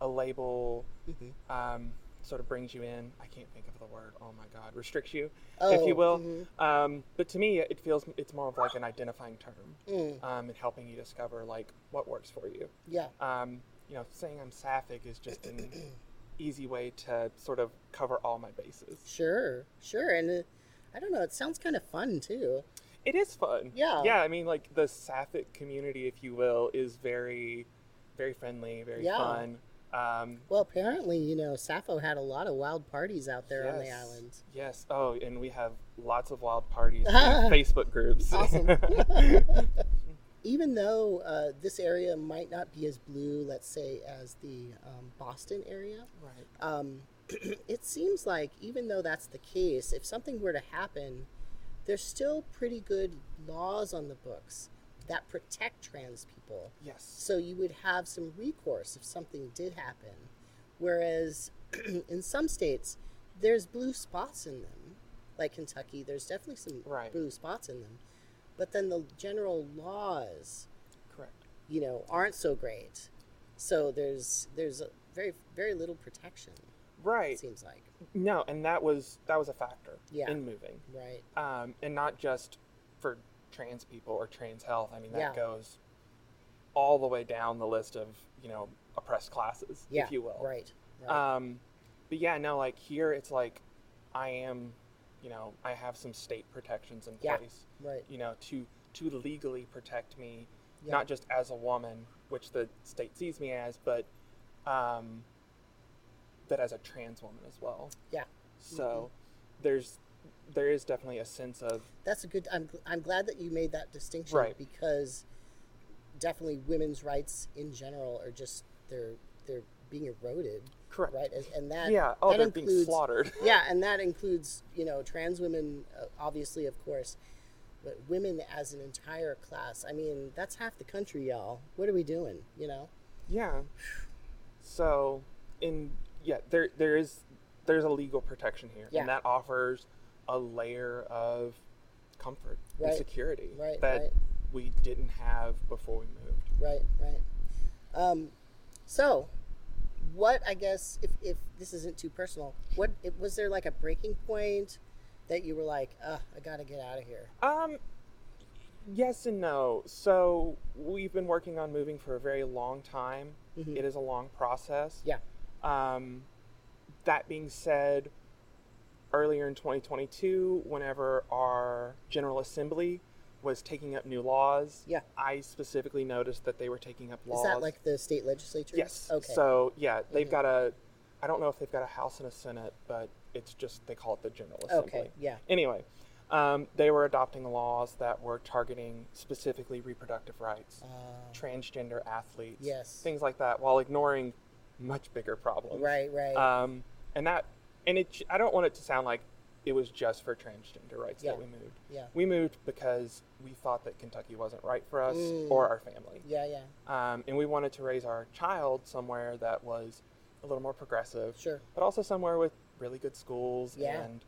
a 0.00 0.08
label 0.08 0.84
Mm-hmm. 1.08 1.52
um, 1.52 1.92
sort 2.22 2.40
of 2.40 2.48
brings 2.48 2.72
you 2.74 2.82
in. 2.82 3.12
I 3.20 3.26
can't 3.26 3.52
think 3.52 3.66
of 3.68 3.78
the 3.78 3.86
word. 3.86 4.14
Oh 4.20 4.32
my 4.38 4.44
God, 4.52 4.74
restricts 4.74 5.12
you, 5.12 5.26
if 5.60 5.80
Oh, 5.82 5.86
you 5.86 5.94
will. 5.94 6.18
mhm. 6.18 6.46
Um, 6.62 7.04
but 7.16 7.28
to 7.30 7.38
me, 7.38 7.58
it 7.60 7.78
feels 7.80 8.04
it's 8.16 8.32
more 8.32 8.48
of 8.48 8.56
like 8.58 8.74
an 8.74 8.84
identifying 8.84 9.36
term, 9.38 9.76
Mm, 9.88 10.22
um, 10.24 10.48
and 10.48 10.56
helping 10.56 10.88
you 10.88 10.96
discover 10.96 11.44
like 11.44 11.72
what 11.90 12.06
works 12.08 12.30
for 12.30 12.46
you. 12.48 12.68
yeah, 12.88 13.08
Um, 13.20 13.60
you 13.88 13.94
know, 13.96 14.06
saying 14.10 14.40
I'm 14.40 14.52
sapphic 14.52 15.04
is 15.06 15.18
just 15.18 15.46
an 15.46 15.70
easy 16.38 16.66
way 16.66 16.90
to 16.96 17.30
sort 17.36 17.58
of 17.58 17.70
cover 17.92 18.18
all 18.24 18.38
my 18.38 18.50
bases. 18.52 19.00
sure, 19.06 19.64
sure. 19.80 20.10
And 20.14 20.30
uh, 20.30 20.42
I 20.94 21.00
don't 21.00 21.12
know, 21.12 21.22
it 21.22 21.32
sounds 21.32 21.58
kind 21.58 21.76
of 21.76 21.82
fun 21.84 22.20
too. 22.20 22.62
It 23.04 23.14
is 23.16 23.34
fun. 23.34 23.72
Yeah. 23.74 24.02
Yeah, 24.04 24.22
I 24.22 24.28
mean, 24.28 24.46
like 24.46 24.72
the 24.74 24.86
sapphic 24.86 25.52
community, 25.52 26.06
if 26.06 26.22
you 26.22 26.34
will, 26.36 26.70
is 26.72 26.94
very, 26.96 27.66
very 28.16 28.32
friendly, 28.32 28.84
very 28.84 29.04
Yeah. 29.04 29.16
fun. 29.18 29.58
Um, 29.92 30.38
Well, 30.48 30.60
apparently, 30.60 31.18
you 31.18 31.36
know, 31.36 31.54
Sappho 31.56 31.98
had 31.98 32.16
a 32.16 32.20
lot 32.20 32.46
of 32.46 32.54
wild 32.54 32.90
parties 32.90 33.28
out 33.28 33.48
there 33.48 33.70
on 33.70 33.78
the 33.78 33.84
yes, 33.84 34.04
island. 34.04 34.30
Yes. 34.54 34.86
Oh, 34.90 35.14
and 35.14 35.38
we 35.38 35.50
have 35.50 35.72
lots 35.98 36.30
of 36.30 36.40
wild 36.40 36.68
parties 36.70 37.06
in 37.06 37.12
Facebook 37.14 37.90
groups. 37.90 38.32
Awesome. 38.32 38.68
Even 40.44 40.74
though 40.74 41.18
uh, 41.24 41.52
this 41.60 41.78
area 41.78 42.16
might 42.16 42.50
not 42.50 42.72
be 42.74 42.86
as 42.86 42.98
blue, 42.98 43.44
let's 43.46 43.68
say, 43.68 44.00
as 44.06 44.34
the 44.42 44.72
um, 44.84 45.12
Boston 45.18 45.62
area, 45.68 46.04
right. 46.22 46.66
um, 46.66 47.02
it 47.68 47.84
seems 47.84 48.26
like 48.26 48.50
even 48.60 48.88
though 48.88 49.02
that's 49.02 49.26
the 49.26 49.38
case, 49.38 49.92
if 49.92 50.04
something 50.04 50.40
were 50.40 50.52
to 50.52 50.62
happen, 50.72 51.26
there's 51.86 52.02
still 52.02 52.44
pretty 52.52 52.80
good 52.80 53.12
laws 53.46 53.94
on 53.94 54.08
the 54.08 54.14
books 54.14 54.68
that 55.08 55.28
protect 55.28 55.82
trans 55.82 56.24
people. 56.26 56.70
Yes. 56.84 57.02
So 57.18 57.36
you 57.38 57.54
would 57.56 57.74
have 57.82 58.06
some 58.08 58.32
recourse 58.36 58.96
if 58.96 59.04
something 59.04 59.50
did 59.54 59.74
happen. 59.74 60.14
Whereas 60.78 61.50
in 62.08 62.22
some 62.22 62.48
states, 62.48 62.96
there's 63.40 63.66
blue 63.66 63.92
spots 63.92 64.46
in 64.46 64.62
them, 64.62 64.96
like 65.38 65.54
Kentucky. 65.54 66.02
There's 66.02 66.26
definitely 66.26 66.56
some 66.56 66.82
Right. 66.84 67.12
blue 67.12 67.30
spots 67.30 67.68
in 67.68 67.80
them, 67.80 67.98
but 68.56 68.72
then 68.72 68.88
the 68.88 69.04
general 69.16 69.66
laws 69.76 70.68
Correct. 71.14 71.46
you 71.68 71.80
know 71.80 72.04
aren't 72.08 72.34
so 72.34 72.54
great 72.54 73.08
so 73.56 73.90
there's 73.92 74.48
there's 74.56 74.80
a 74.80 74.88
very 75.14 75.32
very 75.54 75.74
little 75.74 75.94
protection 75.94 76.52
it 76.54 76.64
Right. 77.04 77.38
seems 77.38 77.62
like 77.64 77.82
No, 78.14 78.44
and 78.48 78.64
that 78.64 78.82
was 78.82 79.18
that 79.26 79.38
was 79.38 79.48
a 79.48 79.52
factor 79.54 79.98
Yeah. 80.10 80.30
in 80.30 80.44
moving, 80.44 80.80
right 80.94 81.22
um, 81.36 81.74
and 81.82 81.94
not 81.94 82.18
just 82.18 82.58
for 83.00 83.16
trans 83.52 83.84
people 83.84 84.14
or 84.14 84.26
trans 84.26 84.62
health. 84.64 84.90
I 84.94 84.98
mean, 84.98 85.12
that 85.12 85.18
Yeah. 85.20 85.34
goes 85.36 85.78
all 86.74 86.98
the 86.98 87.06
way 87.06 87.22
down 87.22 87.58
the 87.58 87.66
list 87.66 87.96
of 87.96 88.16
you 88.42 88.48
know 88.48 88.68
oppressed 88.96 89.30
classes, 89.30 89.86
yeah 89.90 90.04
if 90.04 90.10
you 90.12 90.22
will. 90.22 90.38
right 90.42 90.72
right 91.00 91.34
Um, 91.36 91.60
but 92.08 92.18
yeah, 92.18 92.38
no, 92.38 92.56
like 92.58 92.76
here 92.78 93.12
it's 93.12 93.30
like 93.30 93.60
I 94.14 94.28
am, 94.30 94.72
you 95.22 95.30
know, 95.30 95.54
I 95.64 95.72
have 95.74 95.96
some 95.96 96.12
state 96.12 96.50
protections 96.50 97.06
in 97.08 97.18
Yeah. 97.20 97.36
place, 97.36 97.66
right 97.80 98.04
you 98.08 98.18
know, 98.18 98.34
to 98.40 98.66
to 98.94 99.10
legally 99.10 99.66
protect 99.66 100.18
me, 100.18 100.46
Yeah. 100.84 100.92
not 100.92 101.06
just 101.06 101.26
as 101.30 101.50
a 101.50 101.54
woman, 101.54 102.06
which 102.30 102.50
the 102.50 102.68
state 102.82 103.16
sees 103.16 103.38
me 103.40 103.52
as, 103.52 103.76
but 103.78 104.06
um, 104.66 105.24
but 106.48 106.58
as 106.60 106.72
a 106.72 106.78
trans 106.78 107.22
woman 107.22 107.42
as 107.46 107.60
well. 107.60 107.90
Yeah. 108.10 108.24
So 108.58 109.10
there's 109.60 109.98
there 110.54 110.70
is 110.70 110.84
definitely 110.84 111.18
a 111.18 111.24
sense 111.24 111.62
of 111.62 111.80
that's 112.04 112.24
a 112.24 112.26
good 112.26 112.46
i'm, 112.52 112.68
I'm 112.86 113.00
glad 113.00 113.26
that 113.26 113.40
you 113.40 113.50
made 113.50 113.72
that 113.72 113.92
distinction 113.92 114.36
Right. 114.38 114.56
because 114.58 115.24
definitely 116.20 116.60
women's 116.66 117.02
rights 117.02 117.48
in 117.56 117.72
general 117.74 118.20
are 118.24 118.30
just 118.30 118.64
they're 118.90 119.12
they're 119.46 119.62
being 119.90 120.06
eroded 120.22 120.62
correct. 120.90 121.14
right 121.14 121.30
and 121.56 121.70
that 121.70 121.90
Yeah. 121.90 122.14
Oh, 122.22 122.30
that 122.30 122.36
they're 122.38 122.46
includes 122.46 122.66
being 122.72 122.84
slaughtered. 122.84 123.32
yeah 123.42 123.62
and 123.68 123.82
that 123.82 124.00
includes 124.00 124.62
you 124.76 124.84
know 124.84 125.02
trans 125.02 125.40
women 125.40 125.84
uh, 126.00 126.04
obviously 126.20 126.66
of 126.66 126.82
course 126.84 127.16
but 127.84 127.98
women 128.08 128.40
as 128.54 128.72
an 128.74 128.80
entire 128.80 129.34
class 129.36 129.84
i 129.88 129.92
mean 129.92 130.30
that's 130.36 130.56
half 130.56 130.76
the 130.78 130.84
country 130.84 131.28
y'all 131.28 131.60
what 131.76 131.88
are 131.88 131.92
we 131.94 132.02
doing 132.04 132.38
you 132.58 132.68
know 132.68 132.88
Yeah. 133.28 133.60
So, 134.64 135.22
in 135.60 135.90
yeah, 136.24 136.38
there 136.50 136.68
there 136.76 136.96
is 136.96 137.20
there's 137.66 137.84
a 137.84 137.88
legal 137.88 138.20
protection 138.20 138.70
here, 138.74 138.88
Yeah. 138.90 139.00
and 139.00 139.08
that 139.08 139.22
offers 139.24 139.86
a 140.28 140.38
layer 140.38 141.02
of 141.10 141.54
comfort 142.18 142.58
Right. 142.78 142.88
and 142.90 142.96
security 142.98 143.50
Right, 143.58 143.80
that 143.80 144.00
right. 144.02 144.12
we 144.52 144.70
didn't 144.82 145.08
have 145.10 145.54
before 145.68 145.98
we 146.00 146.06
moved. 146.24 146.48
Right, 146.60 146.82
right. 147.00 147.20
Um, 147.94 148.30
so, 148.86 149.28
what 150.14 150.42
I 150.46 150.54
guess 150.54 150.98
if, 151.02 151.10
if 151.22 151.36
this 151.58 151.72
isn't 151.72 151.96
too 151.98 152.10
personal, 152.10 152.54
what 152.76 152.90
it, 153.02 153.18
was 153.18 153.36
there 153.36 153.48
like 153.48 153.66
a 153.66 153.70
breaking 153.70 154.14
point 154.26 154.78
that 155.28 155.44
you 155.44 155.54
were 155.54 155.62
like, 155.62 155.90
uh, 156.04 156.18
I 156.36 156.40
gotta 156.40 156.64
get 156.64 156.80
out 156.80 156.98
of 156.98 157.04
here? 157.04 157.28
Um, 157.42 157.78
Yes 158.92 159.26
and 159.26 159.40
no. 159.40 159.84
So 159.86 160.56
we've 160.74 161.12
been 161.12 161.28
working 161.28 161.56
on 161.56 161.72
moving 161.72 161.98
for 162.00 162.16
a 162.16 162.20
very 162.20 162.42
long 162.42 162.82
time. 162.82 163.28
Mhm. 163.56 163.76
It 163.76 163.84
is 163.84 163.94
a 163.94 164.00
long 164.00 164.28
process. 164.36 165.02
Yeah. 165.04 165.18
Um, 165.62 166.24
that 167.04 167.28
being 167.28 167.48
said, 167.48 168.10
earlier 169.12 169.48
in 169.48 169.54
2022, 169.54 170.62
whenever 170.64 171.24
our 171.30 171.94
General 172.08 172.38
Assembly 172.40 173.00
was 173.42 173.60
taking 173.62 173.96
up 173.96 174.06
new 174.06 174.22
laws, 174.22 174.84
Yeah. 174.86 175.00
I 175.16 175.40
specifically 175.40 176.04
noticed 176.04 176.44
that 176.44 176.58
they 176.58 176.68
were 176.68 176.78
taking 176.78 177.12
up 177.12 177.20
laws. 177.26 177.44
Is 177.44 177.52
that 177.52 177.60
like 177.60 177.82
the 177.82 177.98
state 177.98 178.24
legislature? 178.24 178.76
Yes. 178.76 179.10
Okay. 179.10 179.32
So 179.32 179.72
yeah, 179.76 180.02
they've 180.12 180.28
Mhm. 180.28 180.30
got 180.30 180.44
a. 180.44 180.72
I 181.20 181.26
don't 181.26 181.40
know 181.40 181.48
if 181.48 181.58
they've 181.58 181.70
got 181.70 181.82
a 181.82 181.86
House 181.86 182.18
and 182.18 182.26
a 182.28 182.30
Senate, 182.32 182.72
but 182.88 183.08
it's 183.34 183.54
just 183.54 183.86
they 183.86 183.94
call 183.94 184.14
it 184.14 184.22
the 184.22 184.30
General 184.30 184.58
Assembly. 184.64 185.00
okay. 185.00 185.10
Yeah. 185.18 185.38
Anyway, 185.48 185.84
um, 186.30 186.68
they 186.76 186.90
were 186.90 187.04
adopting 187.04 187.44
laws 187.44 187.94
that 187.96 188.20
were 188.22 188.38
targeting 188.40 189.06
specifically 189.12 189.80
reproductive 189.80 190.40
rights, 190.40 190.82
Uh, 190.82 190.86
transgender 191.32 192.04
athletes, 192.06 192.60
Yes. 192.64 193.02
things 193.02 193.22
like 193.22 193.38
that, 193.38 193.60
while 193.60 193.78
ignoring 193.80 194.32
much 194.78 195.12
bigger 195.14 195.36
problems. 195.36 195.80
right. 195.82 196.12
Right. 196.12 196.34
Um, 196.36 196.82
and 197.14 197.26
that, 197.26 197.44
and 197.86 197.98
it. 197.98 198.22
I 198.30 198.38
don't 198.38 198.54
want 198.54 198.66
it 198.66 198.74
to 198.74 198.82
sound 198.82 199.04
like 199.06 199.20
it 199.64 199.72
was 199.72 199.90
just 199.90 200.24
for 200.24 200.34
transgender 200.34 200.96
rights 200.98 201.22
Yeah. 201.22 201.32
that 201.32 201.38
we 201.38 201.44
moved. 201.46 201.78
yeah. 201.88 202.06
We 202.14 202.26
moved 202.26 202.56
because 202.66 203.22
we 203.44 203.50
thought 203.50 203.84
that 203.84 203.96
Kentucky 203.98 204.34
wasn't 204.34 204.64
right 204.64 204.82
for 204.90 205.00
us 205.02 205.16
Mm. 205.16 205.50
or 205.50 205.68
our 205.68 205.78
family 205.78 206.20
Yeah. 206.26 206.46
Yeah. 206.46 207.12
um, 207.12 207.22
and 207.28 207.36
we 207.36 207.46
wanted 207.46 207.72
to 207.74 207.82
raise 207.84 208.04
our 208.04 208.26
child 208.32 208.80
somewhere 208.88 209.36
that 209.36 209.62
was 209.62 210.02
a 210.42 210.46
little 210.48 210.60
more 210.62 210.72
progressive, 210.72 211.36
Sure. 211.36 211.60
but 211.76 211.84
also 211.84 212.02
somewhere 212.02 212.38
with 212.38 212.52
really 212.80 212.98
good 212.98 213.14
schools 213.14 213.76
Yeah. 213.76 214.02
and 214.02 214.24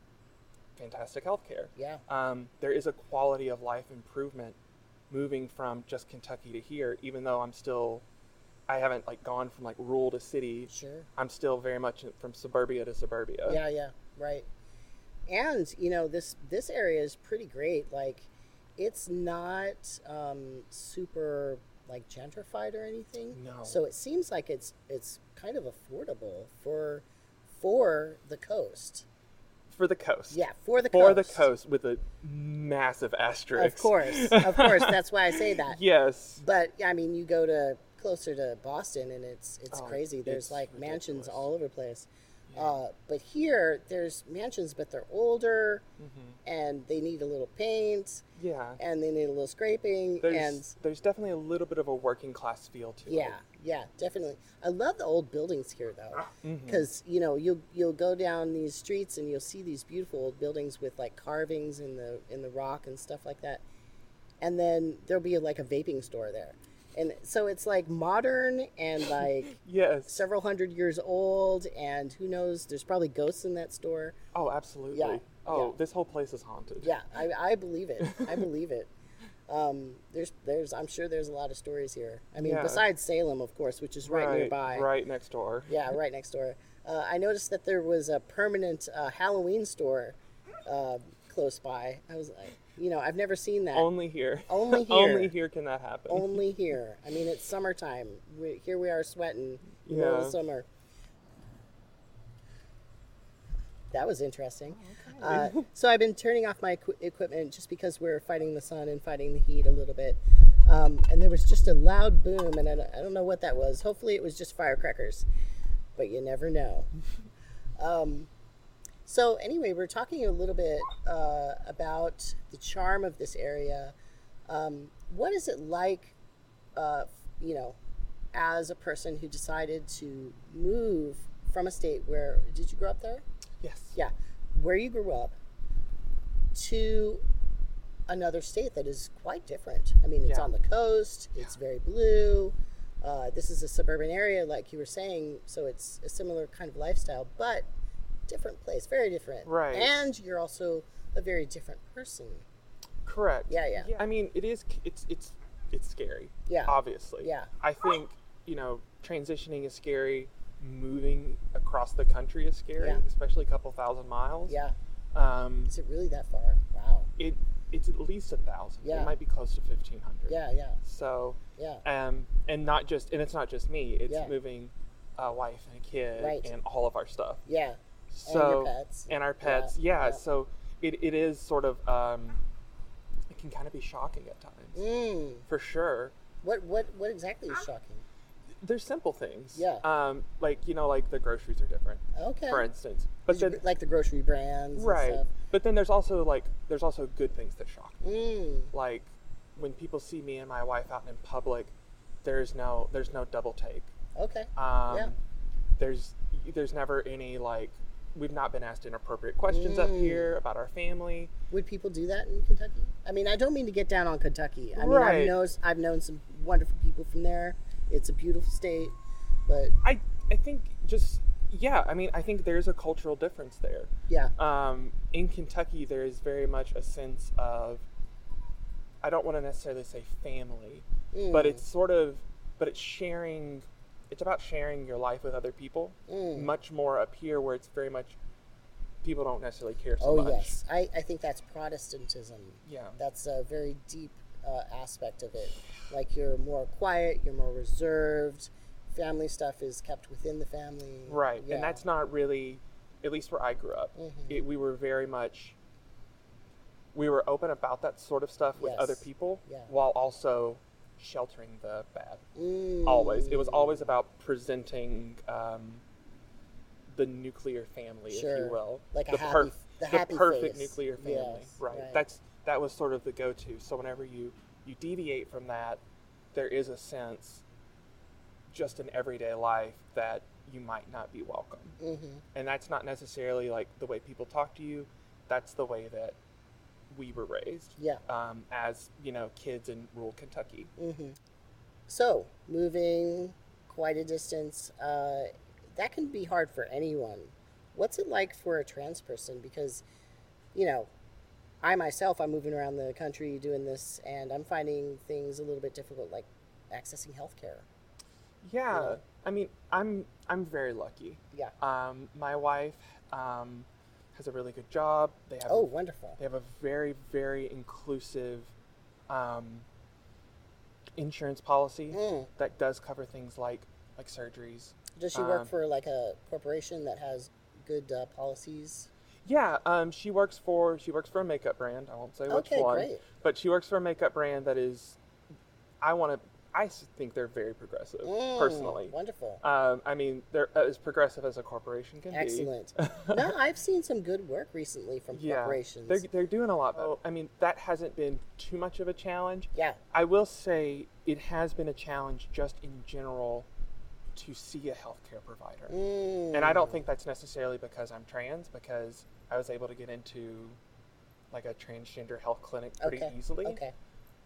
fantastic 0.77 1.25
health 1.25 1.43
care. 1.49 1.69
Yeah. 1.77 1.99
Um, 2.09 2.49
there 2.61 2.71
is 2.73 2.87
a 2.87 2.93
quality 2.93 3.49
of 3.49 3.61
life 3.63 3.91
improvement 3.91 4.55
moving 5.11 5.49
from 5.49 5.83
just 5.89 6.09
Kentucky 6.09 6.53
to 6.53 6.61
here, 6.61 6.97
even 7.03 7.25
though 7.25 7.41
I'm 7.41 7.53
still, 7.53 8.03
I 8.69 8.79
haven't 8.79 9.07
like 9.07 9.23
gone 9.23 9.51
from 9.51 9.65
like 9.65 9.77
rural 9.79 10.11
to 10.11 10.21
city. 10.21 10.69
Sure. 10.71 11.05
I'm 11.19 11.29
still 11.29 11.59
very 11.59 11.79
much 11.79 12.05
from 12.19 12.33
suburbia 12.35 12.85
to 12.85 12.95
suburbia. 12.95 13.51
Yeah. 13.53 13.69
Yeah. 13.69 13.89
Right. 14.19 14.45
And 15.31 15.73
you 15.79 15.91
know 15.91 16.07
this 16.09 16.37
this 16.51 16.71
area 16.71 17.03
is 17.03 17.17
pretty 17.17 17.47
great. 17.47 17.93
Like, 17.93 18.23
it's 18.77 19.09
not 19.09 20.01
um, 20.09 20.63
super 20.71 21.59
like 21.89 22.09
gentrified 22.09 22.75
or 22.75 22.85
anything. 22.85 23.35
No. 23.45 23.63
So 23.65 23.85
it 23.85 23.95
seems 23.95 24.31
like 24.31 24.49
it's 24.51 24.75
it's 24.89 25.19
kind 25.35 25.57
of 25.57 25.65
affordable 25.65 26.47
for 26.63 27.03
for 27.61 28.17
the 28.29 28.37
coast. 28.37 29.05
For 29.77 29.89
the 29.89 29.97
coast. 29.97 30.37
Yeah, 30.37 30.53
for 30.65 30.81
the 30.83 30.89
For 30.89 31.15
coast. 31.15 31.35
For 31.35 31.43
the 31.43 31.49
coast 31.49 31.69
with 31.69 31.85
a 31.85 31.99
massive 32.23 33.13
asterisk. 33.19 33.75
Of 33.75 33.83
course, 33.83 34.29
of 34.31 34.55
course. 34.55 34.83
That's 34.91 35.11
why 35.11 35.25
I 35.25 35.31
say 35.33 35.55
that. 35.55 35.81
yes. 35.81 36.41
But 36.47 36.73
I 36.85 36.93
mean, 36.93 37.15
you 37.15 37.25
go 37.25 37.45
to 37.45 37.77
closer 38.05 38.35
to 38.35 38.57
Boston, 38.63 39.11
and 39.11 39.25
it's 39.25 39.59
it's 39.63 39.81
Oh, 39.81 39.85
crazy. 39.85 40.21
There's 40.21 40.45
it's 40.45 40.51
like 40.51 40.79
mansions 40.79 41.27
all 41.27 41.55
over 41.55 41.65
the 41.65 41.71
place. 41.71 42.07
Yeah. 42.55 42.63
Uh, 42.63 42.89
but 43.09 43.21
here, 43.23 43.81
there's 43.89 44.23
mansions, 44.29 44.75
but 44.75 44.91
they're 44.91 45.07
older, 45.11 45.81
Mhm. 46.01 46.07
and 46.47 46.87
they 46.87 47.01
need 47.01 47.23
a 47.23 47.27
little 47.27 47.49
paint, 47.57 48.23
Yeah. 48.43 48.75
and 48.79 49.03
they 49.03 49.11
need 49.11 49.25
a 49.25 49.29
little 49.31 49.47
scraping, 49.49 50.21
There's, 50.21 50.35
and 50.37 50.83
there's 50.83 51.01
definitely 51.01 51.31
a 51.33 51.37
little 51.37 51.67
bit 51.67 51.79
of 51.79 51.89
a 51.89 51.95
working 51.95 52.33
class 52.35 52.69
feel 52.69 52.93
to 52.93 53.07
it. 53.09 53.13
yeah, 53.15 53.39
yeah, 53.65 53.85
definitely. 53.97 54.37
I 54.63 54.69
love 54.69 54.99
the 54.99 55.05
old 55.07 55.33
buildings 55.33 55.73
here, 55.73 55.95
though. 55.97 56.25
Because 56.67 57.03
you 57.07 57.19
know 57.21 57.37
you'll 57.37 57.63
you'll 57.73 57.93
go 57.95 58.15
down 58.15 58.53
these 58.53 58.75
streets 58.75 59.17
and 59.17 59.29
you'll 59.31 59.41
see 59.41 59.63
these 59.63 59.83
beautiful 59.83 60.21
old 60.21 60.39
buildings 60.39 60.79
with 60.83 60.97
like 60.99 61.17
carvings 61.17 61.81
in 61.81 61.97
the 61.97 62.21
in 62.31 62.43
the 62.43 62.51
rock 62.51 62.87
and 62.87 63.01
stuff 63.01 63.25
like 63.25 63.41
that 63.41 63.61
and 64.43 64.59
then 64.59 64.99
there'll 65.07 65.23
be 65.23 65.39
like 65.39 65.59
a 65.61 65.65
vaping 65.65 66.03
store 66.03 66.31
there 66.33 66.53
and 66.97 67.13
so 67.23 67.47
it's 67.47 67.67
like 67.67 67.89
modern 67.89 68.67
and 68.79 69.09
like 69.09 69.59
Yes. 69.67 70.11
several 70.13 70.41
hundred 70.41 70.71
years 70.73 70.99
old 71.03 71.67
and 71.77 72.13
who 72.13 72.29
knows 72.29 72.67
there's 72.67 72.85
probably 72.85 73.09
ghosts 73.09 73.45
in 73.45 73.55
that 73.55 73.73
store 73.73 74.15
Oh, 74.37 74.51
absolutely. 74.51 74.99
Yeah, 74.99 75.17
Oh, 75.47 75.67
yeah. 75.69 75.73
this 75.77 75.93
whole 75.93 76.05
place 76.05 76.33
is 76.33 76.43
haunted. 76.43 76.79
yeah 76.85 77.01
i, 77.17 77.29
I 77.39 77.55
believe 77.55 77.91
it 77.91 78.07
i 78.29 78.35
believe 78.37 78.71
it 78.71 78.89
um, 79.51 79.91
there's 80.15 80.33
there's 80.47 80.73
i'm 80.73 80.87
sure 80.87 81.07
there's 81.07 81.29
a 81.29 81.33
lot 81.33 81.51
of 81.51 81.57
stories 81.59 81.93
here 81.93 82.23
i 82.37 82.41
mean 82.41 82.53
Yeah. 82.55 82.63
besides 82.63 83.03
salem 83.03 83.41
of 83.43 83.55
course 83.57 83.81
which 83.83 83.97
is 83.97 84.09
right, 84.09 84.39
nearby 84.39 84.79
Right 84.79 85.07
next 85.07 85.31
door. 85.33 85.65
Yeah, 85.71 85.91
right 85.93 86.13
next 86.13 86.31
door. 86.31 86.55
Uh, 86.87 87.05
I 87.11 87.19
noticed 87.19 87.51
that 87.51 87.65
there 87.65 87.83
was 87.83 88.09
a 88.09 88.21
permanent 88.21 88.89
uh, 88.95 89.09
Halloween 89.11 89.65
store 89.67 90.15
uh, 90.71 90.99
close 91.31 91.59
by. 91.59 91.99
I 92.11 92.17
was 92.17 92.29
like, 92.31 92.53
you 92.77 92.91
know, 92.91 92.99
I've 92.99 93.17
never 93.17 93.37
seen 93.37 93.65
that. 93.67 93.77
Only 93.77 94.09
here. 94.09 94.43
Only 94.51 94.85
here. 94.85 94.97
Only 94.97 95.29
here 95.29 95.49
can 95.49 95.65
that 95.65 95.81
happen. 95.81 96.11
Only 96.11 96.51
here. 96.59 96.97
I 97.07 97.11
mean, 97.11 97.29
it's 97.29 97.45
summertime. 97.45 98.09
We, 98.39 98.61
here 98.65 98.79
we 98.79 98.91
are 98.91 99.03
sweating 99.05 99.59
in 99.89 99.97
the 99.97 100.03
middle 100.05 100.17
of 100.17 100.25
Yeah. 100.25 100.31
summer. 100.31 100.65
That 103.93 104.07
was 104.09 104.21
interesting. 104.21 104.75
Oh, 105.23 105.27
Uh, 105.27 105.51
so 105.73 105.89
I've 105.89 106.01
been 106.01 106.15
turning 106.17 106.47
off 106.47 106.61
my 106.61 106.73
equi- 106.73 106.95
equipment 107.01 107.53
just 107.53 107.69
because 107.71 108.01
we're 108.01 108.19
fighting 108.19 108.55
the 108.55 108.61
sun 108.61 108.89
and 108.89 109.01
fighting 109.01 109.33
the 109.35 109.39
heat 109.39 109.67
a 109.67 109.71
little 109.71 109.95
bit. 109.95 110.17
Um, 110.69 110.99
and 111.11 111.23
there 111.23 111.31
was 111.31 111.45
just 111.45 111.69
a 111.69 111.75
loud 111.75 112.25
boom, 112.25 112.55
and 112.59 112.69
I 112.69 112.75
don't, 112.75 112.91
I 112.93 113.01
don't 113.03 113.13
know 113.13 113.23
what 113.23 113.41
that 113.43 113.55
was. 113.57 113.83
Hopefully, 113.83 114.17
it 114.17 114.23
was 114.23 114.37
just 114.37 114.57
firecrackers, 114.57 115.27
but 115.97 116.09
you 116.11 116.21
never 116.21 116.51
know. 116.51 116.85
Um, 117.81 118.29
so 119.05 119.37
anyway, 119.37 119.73
we're 119.73 119.87
talking 119.87 120.25
a 120.27 120.31
little 120.31 120.55
bit 120.55 120.79
uh, 121.09 121.53
about 121.67 122.35
the 122.51 122.57
charm 122.57 123.05
of 123.05 123.19
this 123.19 123.37
area. 123.37 123.93
Um, 124.49 124.89
what 125.15 125.33
is 125.33 125.49
it 125.49 125.59
like, 125.61 126.15
uh, 126.77 127.05
you 127.41 127.55
know, 127.55 127.75
as 128.35 128.71
a 128.71 128.75
person 128.75 129.19
who 129.19 129.29
decided 129.29 129.87
to 129.89 130.33
move 130.55 131.17
from 131.53 131.67
a 131.67 131.71
state 131.71 132.03
where 132.07 132.41
did 132.55 132.71
you 132.73 132.79
grow 132.79 132.91
up 132.91 133.01
there? 133.03 133.21
yes. 133.63 133.81
Yeah, 133.97 134.11
where 134.61 134.77
you 134.77 134.91
grew 134.91 135.11
up 135.13 135.31
to 136.55 137.19
another 138.09 138.41
state 138.43 138.75
that 138.75 138.87
is 138.87 139.11
quite 139.23 139.47
different. 139.47 139.95
I 140.03 140.07
mean, 140.07 140.23
it's 140.25 140.39
Yeah. 140.39 140.45
on 140.45 140.53
the 140.53 140.59
coast. 140.59 141.29
It's 141.35 141.57
very 141.57 141.79
blue. 141.79 142.53
Uh, 143.03 143.31
this 143.31 143.49
is 143.51 143.63
a 143.63 143.69
suburban 143.69 144.11
area, 144.11 144.45
like 144.45 144.73
you 144.73 144.79
were 144.79 144.85
saying, 144.87 145.41
so 145.47 145.67
it's 145.67 146.01
a 146.05 146.09
similar 146.09 146.47
kind 146.47 146.71
of 146.71 146.77
lifestyle, 146.77 147.27
but 147.39 147.63
different 148.27 148.61
place, 148.61 148.87
very 148.87 149.11
different. 149.11 149.47
Right. 149.47 149.77
And 149.77 150.19
you're 150.21 150.39
also 150.39 150.83
a 151.17 151.21
very 151.21 151.47
different 151.47 151.81
person. 151.95 152.27
Correct. 153.05 153.47
Yeah, 153.51 153.83
yeah. 153.87 153.97
I 153.99 154.07
mean, 154.07 154.31
it 154.35 154.45
is. 154.45 154.65
It's 154.85 155.07
it's 155.09 155.33
it's 155.73 155.89
scary. 155.89 156.31
Yeah. 156.49 156.65
Obviously. 156.69 157.27
Yeah. 157.27 157.45
I 157.63 157.73
think 157.73 158.11
you 158.47 158.57
know 158.57 158.81
transitioning 159.03 159.65
is 159.65 159.75
scary. 159.75 160.29
Moving 160.63 161.37
across 161.55 161.93
the 161.93 162.05
country 162.07 162.47
is 162.47 162.57
scary, 162.57 162.89
Yeah. 162.89 162.99
especially 163.07 163.45
a 163.45 163.49
couple 163.49 163.71
thousand 163.73 164.09
miles. 164.09 164.51
Yeah. 164.51 164.71
Um, 165.15 165.65
Is 165.69 165.79
it 165.79 165.87
really 165.89 166.09
that 166.09 166.27
far? 166.31 166.57
Wow. 166.75 167.03
it 167.19 167.37
it's 167.71 167.89
at 167.89 168.01
least 168.01 168.33
a 168.33 168.37
thousand. 168.39 168.83
Yeah. 168.85 169.03
It 169.03 169.05
might 169.05 169.19
be 169.19 169.27
close 169.27 169.55
to 169.57 169.61
fifteen 169.61 170.01
hundred. 170.01 170.31
Yeah, 170.31 170.53
yeah, 170.53 170.69
So, 170.85 171.35
yeah. 171.59 171.77
um, 171.87 172.27
and 172.49 172.65
not 172.65 172.87
just, 172.87 173.13
and 173.13 173.21
it's 173.21 173.35
not 173.35 173.49
just 173.49 173.69
me. 173.69 173.95
It's 173.95 174.13
Yeah. 174.15 174.27
moving 174.29 174.71
a 175.19 175.33
wife 175.33 175.61
and 175.73 175.81
a 175.85 175.85
kid 175.87 176.25
Right. 176.25 176.45
and 176.47 176.63
all 176.65 176.87
of 176.87 176.95
our 176.97 177.07
stuff. 177.07 177.37
Yeah. 177.47 177.75
So 178.15 178.51
your 178.51 178.65
pets. 178.65 179.07
and 179.11 179.23
our 179.23 179.35
pets, 179.35 179.79
yeah. 179.79 180.07
yeah. 180.07 180.11
So 180.13 180.47
it, 180.83 180.99
it 181.03 181.15
is 181.15 181.39
sort 181.39 181.65
of 181.65 181.87
um, 181.89 182.31
it 183.31 183.39
can 183.39 183.51
kind 183.51 183.67
of 183.67 183.73
be 183.73 183.81
shocking 183.81 184.25
at 184.29 184.41
times, 184.41 184.55
Mm. 184.79 185.35
for 185.49 185.59
sure. 185.59 186.11
What 186.43 186.63
what 186.65 186.87
what 186.97 187.11
exactly 187.11 187.49
is 187.49 187.59
shocking? 187.65 187.97
There's 188.63 188.85
simple 188.85 189.13
things, 189.13 189.57
Yeah. 189.59 189.79
Um, 189.85 190.25
like 190.41 190.59
you 190.67 190.75
know, 190.75 190.89
like 190.89 191.11
the 191.11 191.19
groceries 191.19 191.61
are 191.61 191.67
different, 191.67 192.01
Okay. 192.19 192.49
for 192.49 192.63
instance. 192.63 193.07
But 193.27 193.39
then, 193.41 193.57
like 193.63 193.79
the 193.79 193.87
grocery 193.87 194.23
brands, 194.23 194.79
and 194.79 194.87
right. 194.87 195.13
stuff? 195.13 195.27
But 195.51 195.63
then 195.63 195.75
there's 195.75 195.91
also 195.91 196.25
like 196.25 196.45
there's 196.69 196.83
also 196.83 197.07
good 197.17 197.35
things 197.37 197.55
that 197.57 197.69
shock 197.69 197.93
me. 198.05 198.13
Mm. 198.13 198.61
Like 198.73 199.03
when 199.59 199.73
people 199.73 200.01
see 200.01 200.21
me 200.23 200.39
and 200.39 200.49
my 200.49 200.63
wife 200.63 200.91
out 200.91 201.05
in 201.09 201.15
public, 201.23 201.67
there's 202.25 202.55
no 202.55 202.89
there's 202.93 203.13
no 203.13 203.25
double 203.27 203.53
take. 203.53 203.83
Okay. 204.19 204.45
Um, 204.57 204.97
Yeah. 204.97 205.09
There's 205.79 206.15
there's 206.55 206.73
never 206.73 207.07
any 207.07 207.37
like 207.39 207.71
we've 208.17 208.33
not 208.33 208.53
been 208.53 208.63
asked 208.63 208.87
inappropriate 208.87 209.37
questions 209.37 209.79
up 209.79 209.89
Mm. 209.91 210.01
here 210.01 210.37
about 210.37 210.57
our 210.57 210.69
family. 210.69 211.29
Would 211.51 211.67
people 211.67 211.91
do 211.91 212.07
that 212.07 212.29
in 212.29 212.43
Kentucky? 212.43 212.83
I 213.07 213.13
mean, 213.13 213.27
I 213.27 213.37
don't 213.37 213.53
mean 213.53 213.67
to 213.67 213.73
get 213.73 213.89
down 213.89 214.07
on 214.07 214.19
Kentucky. 214.19 214.75
I 214.75 214.81
mean, 214.81 214.91
Right. 214.91 215.21
I've 215.23 215.27
known 215.27 215.47
I've 215.63 215.79
known 215.79 216.01
some 216.01 216.21
wonderful 216.45 216.77
people 216.85 217.05
from 217.05 217.23
there. 217.23 217.57
It's 217.91 218.09
a 218.09 218.13
beautiful 218.13 218.51
state, 218.51 218.89
but 219.49 219.71
I 219.85 220.01
I 220.31 220.37
think 220.37 220.63
just 220.87 221.21
yeah, 221.51 221.85
I 221.87 221.95
mean 221.95 222.11
I 222.15 222.23
think 222.23 222.45
there's 222.45 222.69
a 222.69 222.73
cultural 222.73 223.17
difference 223.17 223.57
there. 223.59 223.87
yeah, 224.09 224.31
Um, 224.39 224.93
in 225.13 225.29
Kentucky, 225.29 225.85
there 225.85 226.05
is 226.05 226.19
very 226.21 226.47
much 226.47 226.73
a 226.75 226.83
sense 226.83 227.33
of 227.39 227.79
I 229.03 229.11
don't 229.11 229.25
want 229.25 229.37
to 229.37 229.41
necessarily 229.43 229.85
say 229.85 230.03
family, 230.23 230.83
but 231.33 231.45
Mm. 231.45 231.51
it's 231.51 231.63
sort 231.63 231.91
of 231.91 232.17
but 232.59 232.69
it's 232.69 232.79
sharing. 232.81 233.63
It's 234.15 234.23
about 234.23 234.41
sharing 234.41 234.87
your 234.87 234.97
life 234.97 235.25
with 235.25 235.35
other 235.35 235.51
people. 235.51 235.91
Mm. 236.09 236.45
Much 236.45 236.71
more 236.71 237.01
up 237.01 237.17
here, 237.17 237.41
where 237.41 237.57
it's 237.57 237.69
very 237.75 237.91
much 237.91 238.07
people 239.05 239.25
don't 239.25 239.43
necessarily 239.43 239.75
care 239.83 239.99
so 239.99 240.07
oh 240.07 240.17
much. 240.23 240.33
yes, 240.33 240.65
I, 240.71 240.89
I 240.95 241.01
think 241.01 241.21
that's 241.21 241.41
Protestantism. 241.53 242.39
Yeah. 242.71 242.83
That's 242.97 243.27
a 243.27 243.43
very 243.43 243.75
deep 243.89 244.13
uh, 244.47 244.63
aspect 244.81 245.25
of 245.25 245.35
it. 245.35 245.51
Like 245.93 246.15
you're 246.15 246.39
more 246.39 246.67
quiet, 246.79 247.23
you're 247.25 247.35
more 247.35 247.53
reserved. 247.53 248.51
Family 248.97 249.27
stuff 249.27 249.63
is 249.63 249.81
kept 249.81 250.09
within 250.09 250.39
the 250.39 250.47
family. 250.47 251.01
Right. 251.11 251.43
Yeah. 251.45 251.57
And 251.57 251.65
that's 251.65 251.85
not 251.85 252.13
really, 252.13 252.61
at 253.03 253.11
least 253.11 253.33
where 253.33 253.43
I 253.43 253.55
grew 253.55 253.73
up, 253.73 253.99
Mhm. 253.99 254.13
it, 254.29 254.45
we 254.45 254.57
were 254.57 254.75
very 254.75 255.09
much, 255.09 255.57
we 256.95 257.09
were 257.09 257.29
open 257.29 257.51
about 257.51 257.83
that 257.83 257.99
sort 257.99 258.23
of 258.23 258.31
stuff 258.31 258.61
with 258.61 258.75
other 258.75 258.95
people 258.95 259.41
Yeah. 259.51 259.59
while 259.71 259.91
also 259.97 260.57
sheltering 261.05 261.51
the 261.63 261.85
bad. 261.95 262.19
Mm. 262.39 262.87
Always. 262.87 263.29
It 263.29 263.37
was 263.37 263.49
always 263.49 263.81
about 263.81 264.07
presenting 264.19 265.17
um, 265.29 265.73
the 266.97 267.07
nuclear 267.07 267.67
family, 267.75 268.13
if 268.13 268.23
you 268.23 268.49
will. 268.51 268.81
Like 268.95 269.09
a 269.09 269.13
the, 269.13 269.19
happy- 269.19 269.51
the 269.81 269.87
happy 269.87 270.17
perfect 270.17 270.57
face. 270.57 270.71
nuclear 270.71 270.97
family. 270.97 271.13
Yes, 271.39 271.57
right. 271.61 271.79
right. 271.79 271.93
That's 271.95 272.21
that 272.47 272.61
was 272.61 272.73
sort 272.73 272.93
of 272.93 273.05
the 273.05 273.13
go-to. 273.13 273.59
So 273.59 273.77
whenever 273.77 274.05
you 274.05 274.33
you 274.67 274.75
deviate 274.81 275.31
from 275.31 275.47
that, 275.49 275.79
there 276.35 276.49
is 276.49 276.69
a 276.69 276.77
sense 276.77 277.41
just 278.53 278.81
in 278.81 278.89
everyday 278.95 279.35
life 279.35 279.75
that 279.95 280.23
you 280.53 280.61
might 280.61 280.91
not 280.93 281.13
be 281.13 281.23
welcome. 281.23 281.59
Mhm. 281.83 282.21
And 282.35 282.47
that's 282.47 282.71
not 282.71 282.85
necessarily 282.85 283.51
like 283.51 283.69
the 283.79 283.87
way 283.87 283.99
people 283.99 284.27
talk 284.27 284.55
to 284.57 284.63
you. 284.63 284.87
That's 285.29 285.55
the 285.55 285.65
way 285.65 285.89
that 285.89 286.15
we 286.97 287.13
were 287.13 287.25
raised 287.25 287.75
Yeah. 287.79 287.97
um, 288.09 288.45
as 288.53 288.91
you 289.03 289.13
know 289.13 289.31
kids 289.35 289.69
in 289.69 289.89
rural 289.95 290.13
Kentucky. 290.17 290.67
hmm 290.79 291.11
So, 291.87 292.27
moving 292.49 293.35
quite 293.69 293.97
a 293.97 294.05
distance, 294.05 294.71
uh, 294.81 295.25
that 295.77 295.93
can 295.93 296.07
be 296.07 296.25
hard 296.25 296.51
for 296.51 296.65
anyone. 296.67 297.19
What's 297.75 297.99
it 297.99 298.09
like 298.09 298.35
for 298.35 298.59
a 298.59 298.65
trans 298.65 299.01
person? 299.01 299.41
Because, 299.41 299.83
you 300.55 300.65
know, 300.67 300.87
I 301.63 301.75
myself, 301.77 302.21
I'm 302.21 302.31
moving 302.31 302.55
around 302.55 302.77
the 302.77 302.93
country 302.95 303.39
doing 303.39 303.65
this, 303.65 304.01
and 304.07 304.31
I'm 304.31 304.45
finding 304.45 304.99
things 305.09 305.41
a 305.41 305.43
little 305.43 305.61
bit 305.61 305.75
difficult, 305.75 306.11
like 306.13 306.25
accessing 306.73 307.15
healthcare. 307.19 307.61
Yeah, 308.53 308.73
know? 308.73 308.99
I 309.27 309.31
mean, 309.31 309.49
I'm 309.73 310.05
I'm 310.29 310.45
very 310.45 310.73
lucky. 310.73 311.17
Yeah. 311.37 311.49
Um, 311.63 312.09
my 312.19 312.37
wife 312.37 312.75
um, 313.13 313.65
has 314.17 314.29
a 314.29 314.33
really 314.33 314.53
good 314.53 314.71
job. 314.71 315.11
They 315.29 315.37
have 315.37 315.51
Oh, 315.51 315.61
a, 315.61 315.65
wonderful. 315.65 316.17
they 316.19 316.25
have 316.25 316.35
a 316.35 316.43
very 316.63 316.95
very 317.13 317.51
inclusive 317.51 318.41
um, 319.11 319.61
insurance 320.97 321.41
policy 321.41 321.93
Mm. 321.93 322.27
that 322.39 322.57
does 322.59 322.79
cover 322.81 323.05
things 323.05 323.39
like 323.39 323.61
like 323.99 324.07
surgeries. 324.09 324.73
Does 324.99 325.13
she 325.13 325.23
work 325.23 325.43
Um, 325.43 325.47
for 325.47 325.67
like 325.67 325.87
a 325.87 326.15
corporation 326.31 326.85
that 326.85 326.99
has 326.99 327.31
good 327.67 327.91
uh, 327.93 328.07
policies? 328.07 328.89
Yeah, 329.27 329.59
um, 329.65 329.91
she 329.91 330.11
works 330.11 330.39
for 330.39 330.79
she 330.79 330.91
works 330.93 331.09
for 331.09 331.21
a 331.21 331.25
makeup 331.25 331.59
brand. 331.59 331.89
I 331.91 331.95
won't 331.97 332.15
say 332.17 332.25
which 332.29 332.47
Okay, 332.53 332.61
one, 332.63 332.77
great. 332.79 333.01
but 333.23 333.39
she 333.39 333.49
works 333.49 333.69
for 333.69 333.77
a 333.77 333.81
makeup 333.81 334.15
brand 334.15 334.45
that 334.47 334.59
is. 334.59 334.99
I 335.83 335.93
want 335.95 336.13
to. 336.21 336.29
I 336.57 336.69
think 336.69 337.15
they're 337.15 337.27
very 337.27 337.53
progressive, 337.53 338.01
Mm, 338.03 338.39
personally. 338.39 338.89
Wonderful. 338.93 339.41
Um, 339.43 339.83
I 339.85 339.95
mean, 339.95 340.23
they're 340.31 340.49
as 340.57 340.79
progressive 340.79 341.25
as 341.25 341.37
a 341.37 341.43
corporation 341.43 342.01
can 342.01 342.15
Excellent. 342.15 342.73
be. 342.77 342.83
Excellent. 342.85 342.93
no, 343.19 343.33
I've 343.37 343.59
seen 343.59 343.83
some 343.83 344.03
good 344.03 344.29
work 344.29 344.49
recently 344.53 345.01
from 345.01 345.17
yeah, 345.21 345.37
corporations. 345.37 345.89
they're 345.89 345.99
they're 346.13 346.27
doing 346.27 346.51
a 346.51 346.57
lot. 346.57 346.77
Better. 346.77 346.95
I 347.05 347.11
mean, 347.11 347.29
that 347.41 347.59
hasn't 347.59 347.97
been 347.97 348.21
too 348.39 348.57
much 348.57 348.79
of 348.79 348.87
a 348.87 348.93
challenge. 348.93 349.49
yeah. 349.57 349.73
I 349.93 350.05
will 350.05 350.27
say 350.27 350.87
it 351.07 351.19
has 351.19 351.53
been 351.53 351.69
a 351.69 351.73
challenge 351.75 352.29
just 352.33 352.57
in 352.63 352.85
general 352.87 353.45
to 354.17 354.33
see 354.33 354.71
a 354.71 354.75
healthcare 354.75 355.25
provider. 355.27 355.67
And 355.69 356.45
I 356.45 356.53
don't 356.53 356.69
Mm. 356.69 356.73
think 356.73 356.87
that's 356.87 357.05
necessarily 357.05 357.59
because 357.59 357.91
I'm 357.91 358.05
trans, 358.05 358.47
because 358.47 359.07
I 359.29 359.37
was 359.39 359.51
able 359.51 359.67
to 359.67 359.75
get 359.75 359.89
into 359.89 360.49
like 361.33 361.47
a 361.47 361.55
transgender 361.55 362.21
health 362.21 362.41
clinic 362.43 362.73
pretty 362.81 362.99
Okay. 362.99 363.13
easily. 363.19 363.45
Okay. 363.47 363.73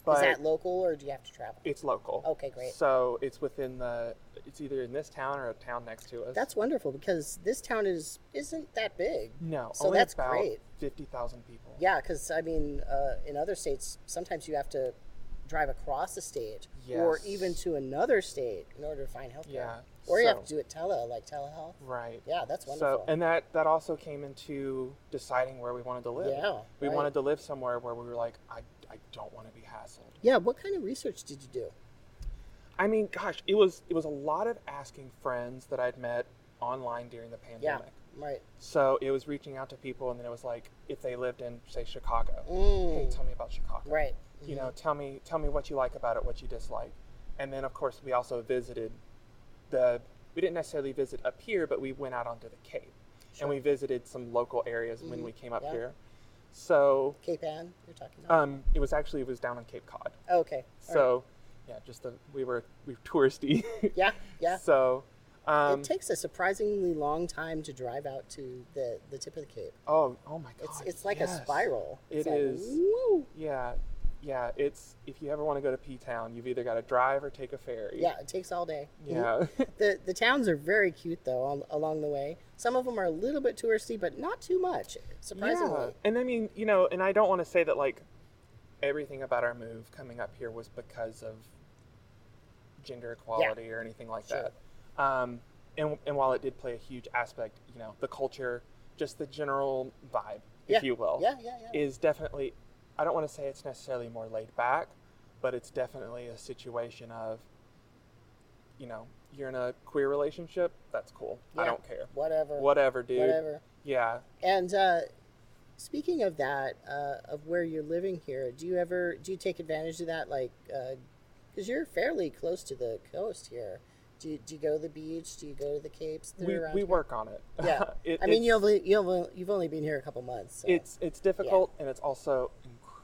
But 0.08 0.16
Is 0.26 0.36
that 0.36 0.42
local 0.42 0.70
or 0.70 0.96
do 0.96 1.04
you 1.04 1.12
have 1.12 1.22
to 1.24 1.32
travel? 1.32 1.60
it's 1.64 1.84
local. 1.84 2.24
Okay, 2.26 2.50
great. 2.50 2.72
So 2.72 3.18
it's 3.20 3.40
within 3.40 3.78
the 3.78 4.14
it's 4.46 4.60
either 4.60 4.82
in 4.82 4.92
this 4.92 5.08
town 5.10 5.38
or 5.38 5.50
a 5.50 5.54
town 5.54 5.84
next 5.84 6.08
to 6.10 6.22
us. 6.24 6.34
That's 6.34 6.56
wonderful 6.56 6.92
because 6.92 7.38
this 7.44 7.60
town 7.60 7.86
is 7.86 8.18
isn't 8.32 8.74
that 8.74 8.96
big. 8.96 9.32
no, 9.40 9.70
so 9.74 9.86
only 9.86 9.98
that's 9.98 10.14
about 10.14 10.30
great. 10.30 10.60
fifty 10.78 11.04
thousand 11.04 11.46
people. 11.46 11.76
Yeah, 11.78 12.00
because 12.00 12.30
I 12.30 12.40
mean, 12.40 12.80
uh, 12.90 13.14
in 13.26 13.36
other 13.36 13.54
states, 13.54 13.98
sometimes 14.06 14.48
you 14.48 14.56
have 14.56 14.70
to 14.70 14.94
drive 15.48 15.68
across 15.68 16.14
the 16.14 16.20
state 16.20 16.68
or 16.94 17.20
even 17.26 17.54
to 17.54 17.74
another 17.74 18.20
state 18.22 18.66
in 18.78 18.84
order 18.84 19.04
to 19.04 19.10
find 19.12 19.32
healthcare. 19.32 19.52
Yeah, 19.54 19.76
Or 20.06 20.20
you 20.20 20.26
have 20.28 20.44
to 20.44 20.54
do 20.54 20.58
it 20.58 20.68
tele, 20.70 21.06
like 21.06 21.26
telehealth. 21.26 21.74
Right. 21.80 22.22
Yeah, 22.26 22.44
that's 22.48 22.66
wonderful. 22.66 23.04
So, 23.06 23.12
and 23.12 23.20
that 23.22 23.44
that 23.52 23.66
also 23.66 23.94
came 23.96 24.24
into 24.24 24.94
deciding 25.10 25.58
where 25.58 25.74
we 25.74 25.82
wanted 25.82 26.04
to 26.04 26.10
live. 26.10 26.34
Yeah, 26.38 26.60
we 26.80 26.88
right. 26.88 26.96
wanted 26.96 27.12
to 27.14 27.20
live 27.20 27.40
somewhere 27.40 27.78
where 27.78 27.94
we 27.94 28.06
were 28.06 28.14
like, 28.16 28.34
I, 28.50 28.60
I 28.90 28.96
don't 29.12 29.32
want 29.32 29.46
to 29.48 29.52
be 29.54 29.60
hassled. 29.66 30.12
yeah, 30.22 30.36
what 30.36 30.56
kind 30.62 30.76
of 30.76 30.82
research 30.82 31.24
did 31.24 31.42
you 31.42 31.48
do? 31.52 31.66
I 32.78 32.86
mean, 32.86 33.08
gosh, 33.10 33.42
it 33.46 33.54
was 33.54 33.82
it 33.88 33.94
was 33.94 34.04
a 34.04 34.08
lot 34.10 34.46
of 34.46 34.56
asking 34.68 35.10
friends 35.22 35.66
that 35.66 35.80
I'd 35.80 35.98
met 35.98 36.26
online 36.60 37.08
during 37.08 37.30
the 37.30 37.36
pandemic. 37.36 37.86
Yeah, 38.16 38.24
right. 38.24 38.40
So 38.58 38.98
it 39.02 39.10
was 39.10 39.26
reaching 39.26 39.56
out 39.56 39.68
to 39.70 39.76
people, 39.76 40.10
and 40.10 40.18
then 40.18 40.26
it 40.26 40.30
was 40.30 40.44
like, 40.44 40.70
if 40.88 41.00
they 41.02 41.16
lived 41.16 41.40
in, 41.40 41.60
say, 41.68 41.84
Chicago, 41.84 42.32
hey, 42.46 42.52
Mm, 42.54 43.14
tell 43.14 43.24
me 43.24 43.32
about 43.32 43.52
Chicago. 43.52 43.82
right. 43.90 44.14
You 44.46 44.54
know, 44.54 44.70
tell 44.76 44.94
me 44.94 45.20
tell 45.24 45.38
me 45.40 45.48
what 45.48 45.68
you 45.70 45.74
like 45.76 45.96
about 45.96 46.16
it, 46.16 46.24
what 46.24 46.40
you 46.40 46.46
dislike, 46.46 46.92
and 47.40 47.52
then 47.52 47.64
of 47.64 47.74
course 47.74 48.00
we 48.04 48.12
also 48.12 48.42
visited 48.42 48.92
the. 49.70 50.00
We 50.36 50.40
didn't 50.42 50.54
necessarily 50.54 50.92
visit 50.92 51.20
up 51.24 51.40
here, 51.40 51.66
but 51.66 51.80
we 51.80 51.90
went 51.92 52.14
out 52.14 52.28
onto 52.28 52.48
the 52.48 52.54
Cape, 52.62 52.92
Sure. 53.32 53.46
and 53.46 53.50
we 53.50 53.58
visited 53.58 54.06
some 54.06 54.32
local 54.32 54.62
areas 54.66 55.02
when 55.02 55.18
Mhm, 55.18 55.24
we 55.24 55.32
came 55.32 55.52
up 55.52 55.62
yeah. 55.64 55.72
here. 55.72 55.94
So 56.52 57.14
Cape 57.22 57.42
Ann, 57.44 57.72
you're 57.86 57.94
talking 57.94 58.24
about? 58.24 58.42
um, 58.42 58.62
it 58.74 58.80
was 58.80 58.92
actually 58.92 59.20
it 59.20 59.26
was 59.26 59.38
down 59.40 59.56
on 59.58 59.64
Cape 59.64 59.86
Cod. 59.86 60.10
Oh, 60.30 60.40
okay. 60.40 60.56
all 60.56 60.62
right. 60.88 60.94
So 60.94 61.24
yeah, 61.68 61.76
just 61.86 62.02
the 62.02 62.12
we 62.34 62.44
were 62.44 62.64
we 62.86 62.94
were 62.94 63.00
touristy. 63.04 63.64
Yeah, 63.94 64.10
yeah. 64.40 64.56
So 64.60 65.04
um, 65.46 65.80
it 65.80 65.84
takes 65.84 66.10
a 66.10 66.16
surprisingly 66.16 66.92
long 66.94 67.26
time 67.26 67.62
to 67.62 67.72
drive 67.72 68.04
out 68.04 68.28
to 68.30 68.64
the, 68.74 68.98
the 69.10 69.16
tip 69.18 69.34
of 69.36 69.42
the 69.46 69.54
Cape. 69.54 69.72
oh 69.86 70.16
oh 70.26 70.38
my 70.38 70.50
god, 70.58 70.64
It's 70.64 70.80
it's 70.82 71.04
like 71.04 71.20
yes. 71.20 71.38
a 71.38 71.42
spiral. 71.42 72.00
It 72.10 72.18
It's 72.18 72.26
like, 72.26 72.38
is. 72.38 72.60
Woo! 72.68 73.26
Yeah, 73.36 73.72
yeah. 74.22 74.50
It's 74.56 74.96
if 75.06 75.20
you 75.22 75.30
ever 75.30 75.44
want 75.44 75.56
to 75.58 75.60
go 75.62 75.70
to 75.70 75.76
P 75.76 75.96
Town, 75.96 76.34
you've 76.34 76.46
either 76.46 76.64
got 76.64 76.74
to 76.74 76.82
drive 76.82 77.22
or 77.24 77.30
take 77.30 77.52
a 77.52 77.58
ferry. 77.58 77.98
Yeah, 78.00 78.18
it 78.20 78.28
takes 78.28 78.50
all 78.52 78.66
day. 78.66 78.88
Yeah. 79.06 79.46
The 79.78 79.98
the 80.04 80.14
towns 80.14 80.48
are 80.48 80.56
very 80.56 80.90
cute 80.92 81.24
though 81.24 81.46
al- 81.46 81.66
along 81.70 82.00
the 82.00 82.08
way. 82.08 82.36
Some 82.56 82.74
of 82.76 82.84
them 82.84 82.98
are 82.98 83.04
a 83.04 83.10
little 83.10 83.40
bit 83.40 83.56
touristy, 83.56 83.98
but 83.98 84.18
not 84.18 84.40
too 84.40 84.60
much. 84.60 84.98
Surprisingly. 85.20 85.70
Yeah, 85.86 85.90
and 86.04 86.18
I 86.18 86.24
mean, 86.24 86.48
you 86.56 86.66
know, 86.66 86.88
and 86.90 87.02
I 87.02 87.12
don't 87.12 87.28
want 87.28 87.40
to 87.40 87.44
say 87.44 87.62
that 87.64 87.76
like 87.76 88.02
everything 88.82 89.22
about 89.22 89.44
our 89.44 89.54
move 89.54 89.90
coming 89.92 90.20
up 90.20 90.30
here 90.38 90.50
was 90.50 90.68
because 90.68 91.22
of 91.22 91.34
gender 92.84 93.12
equality 93.12 93.70
or 93.70 93.80
anything 93.80 94.08
like 94.08 94.26
Sure. 94.28 94.50
that. 94.96 95.02
Um, 95.02 95.40
and 95.76 95.96
and 96.06 96.16
while 96.16 96.32
it 96.32 96.42
did 96.42 96.58
play 96.58 96.74
a 96.74 96.78
huge 96.78 97.06
aspect, 97.14 97.58
you 97.72 97.78
know, 97.78 97.94
the 98.00 98.08
culture, 98.08 98.62
just 98.96 99.18
the 99.18 99.26
general 99.26 99.92
vibe, 100.12 100.40
Yeah, 100.66 100.78
if 100.78 100.82
you 100.82 100.94
will, 100.94 101.18
Yeah, 101.22 101.34
yeah, 101.40 101.56
yeah. 101.72 101.80
is 101.80 101.98
definitely. 101.98 102.52
I 102.98 103.04
don't 103.04 103.14
want 103.14 103.28
to 103.28 103.32
say 103.32 103.44
it's 103.44 103.64
necessarily 103.64 104.08
more 104.08 104.26
laid 104.26 104.54
back, 104.56 104.88
but 105.40 105.54
it's 105.54 105.70
definitely 105.70 106.26
a 106.26 106.36
situation 106.36 107.10
of, 107.10 107.38
you 108.78 108.86
know, 108.86 109.06
you're 109.36 109.48
in 109.48 109.54
a 109.54 109.74
queer 109.84 110.08
relationship. 110.08 110.72
That's 110.92 111.12
cool. 111.12 111.38
I 111.56 111.64
don't 111.64 111.86
care. 111.86 112.06
Whatever. 112.14 112.58
Whatever, 112.58 113.02
dude. 113.02 113.20
Whatever. 113.20 113.60
Yeah. 113.84 114.18
And 114.42 114.74
uh, 114.74 115.00
speaking 115.76 116.22
of 116.22 116.36
that, 116.38 116.74
uh, 116.88 117.32
of 117.32 117.46
where 117.46 117.62
you're 117.62 117.82
living 117.82 118.20
here, 118.26 118.50
do 118.50 118.66
you 118.66 118.76
ever 118.76 119.16
do 119.22 119.32
you 119.32 119.38
take 119.38 119.60
advantage 119.60 120.00
of 120.00 120.06
that? 120.08 120.28
Like, 120.28 120.50
because 121.54 121.68
you're 121.68 121.86
fairly 121.86 122.30
close 122.30 122.62
to 122.64 122.74
the 122.74 122.98
coast 123.12 123.48
here. 123.50 123.80
Do 124.20 124.30
you, 124.30 124.38
do 124.44 124.56
you 124.56 124.60
go 124.60 124.76
to 124.76 124.82
the 124.82 124.88
beach? 124.88 125.36
Do 125.36 125.46
you 125.46 125.54
go 125.54 125.76
to 125.76 125.80
the 125.80 125.88
capes? 125.88 126.34
we, 126.38 126.46
we 126.46 126.80
here? 126.80 126.86
work 126.86 127.12
on 127.12 127.28
it. 127.28 127.40
Yeah. 127.62 127.84
It- 128.04 128.18
I 128.20 128.26
mean, 128.26 128.42
you've 128.42 128.56
only, 128.56 128.80
you've 128.84 129.06
only, 129.06 129.28
you've 129.36 129.50
only 129.50 129.68
been 129.68 129.84
here 129.84 129.96
a 129.96 130.02
couple 130.02 130.22
months. 130.22 130.62
So. 130.62 130.68
it's 130.68 130.98
it's 131.00 131.20
difficult 131.20 131.72
and 131.78 131.88
it's 131.88 132.00
also 132.00 132.50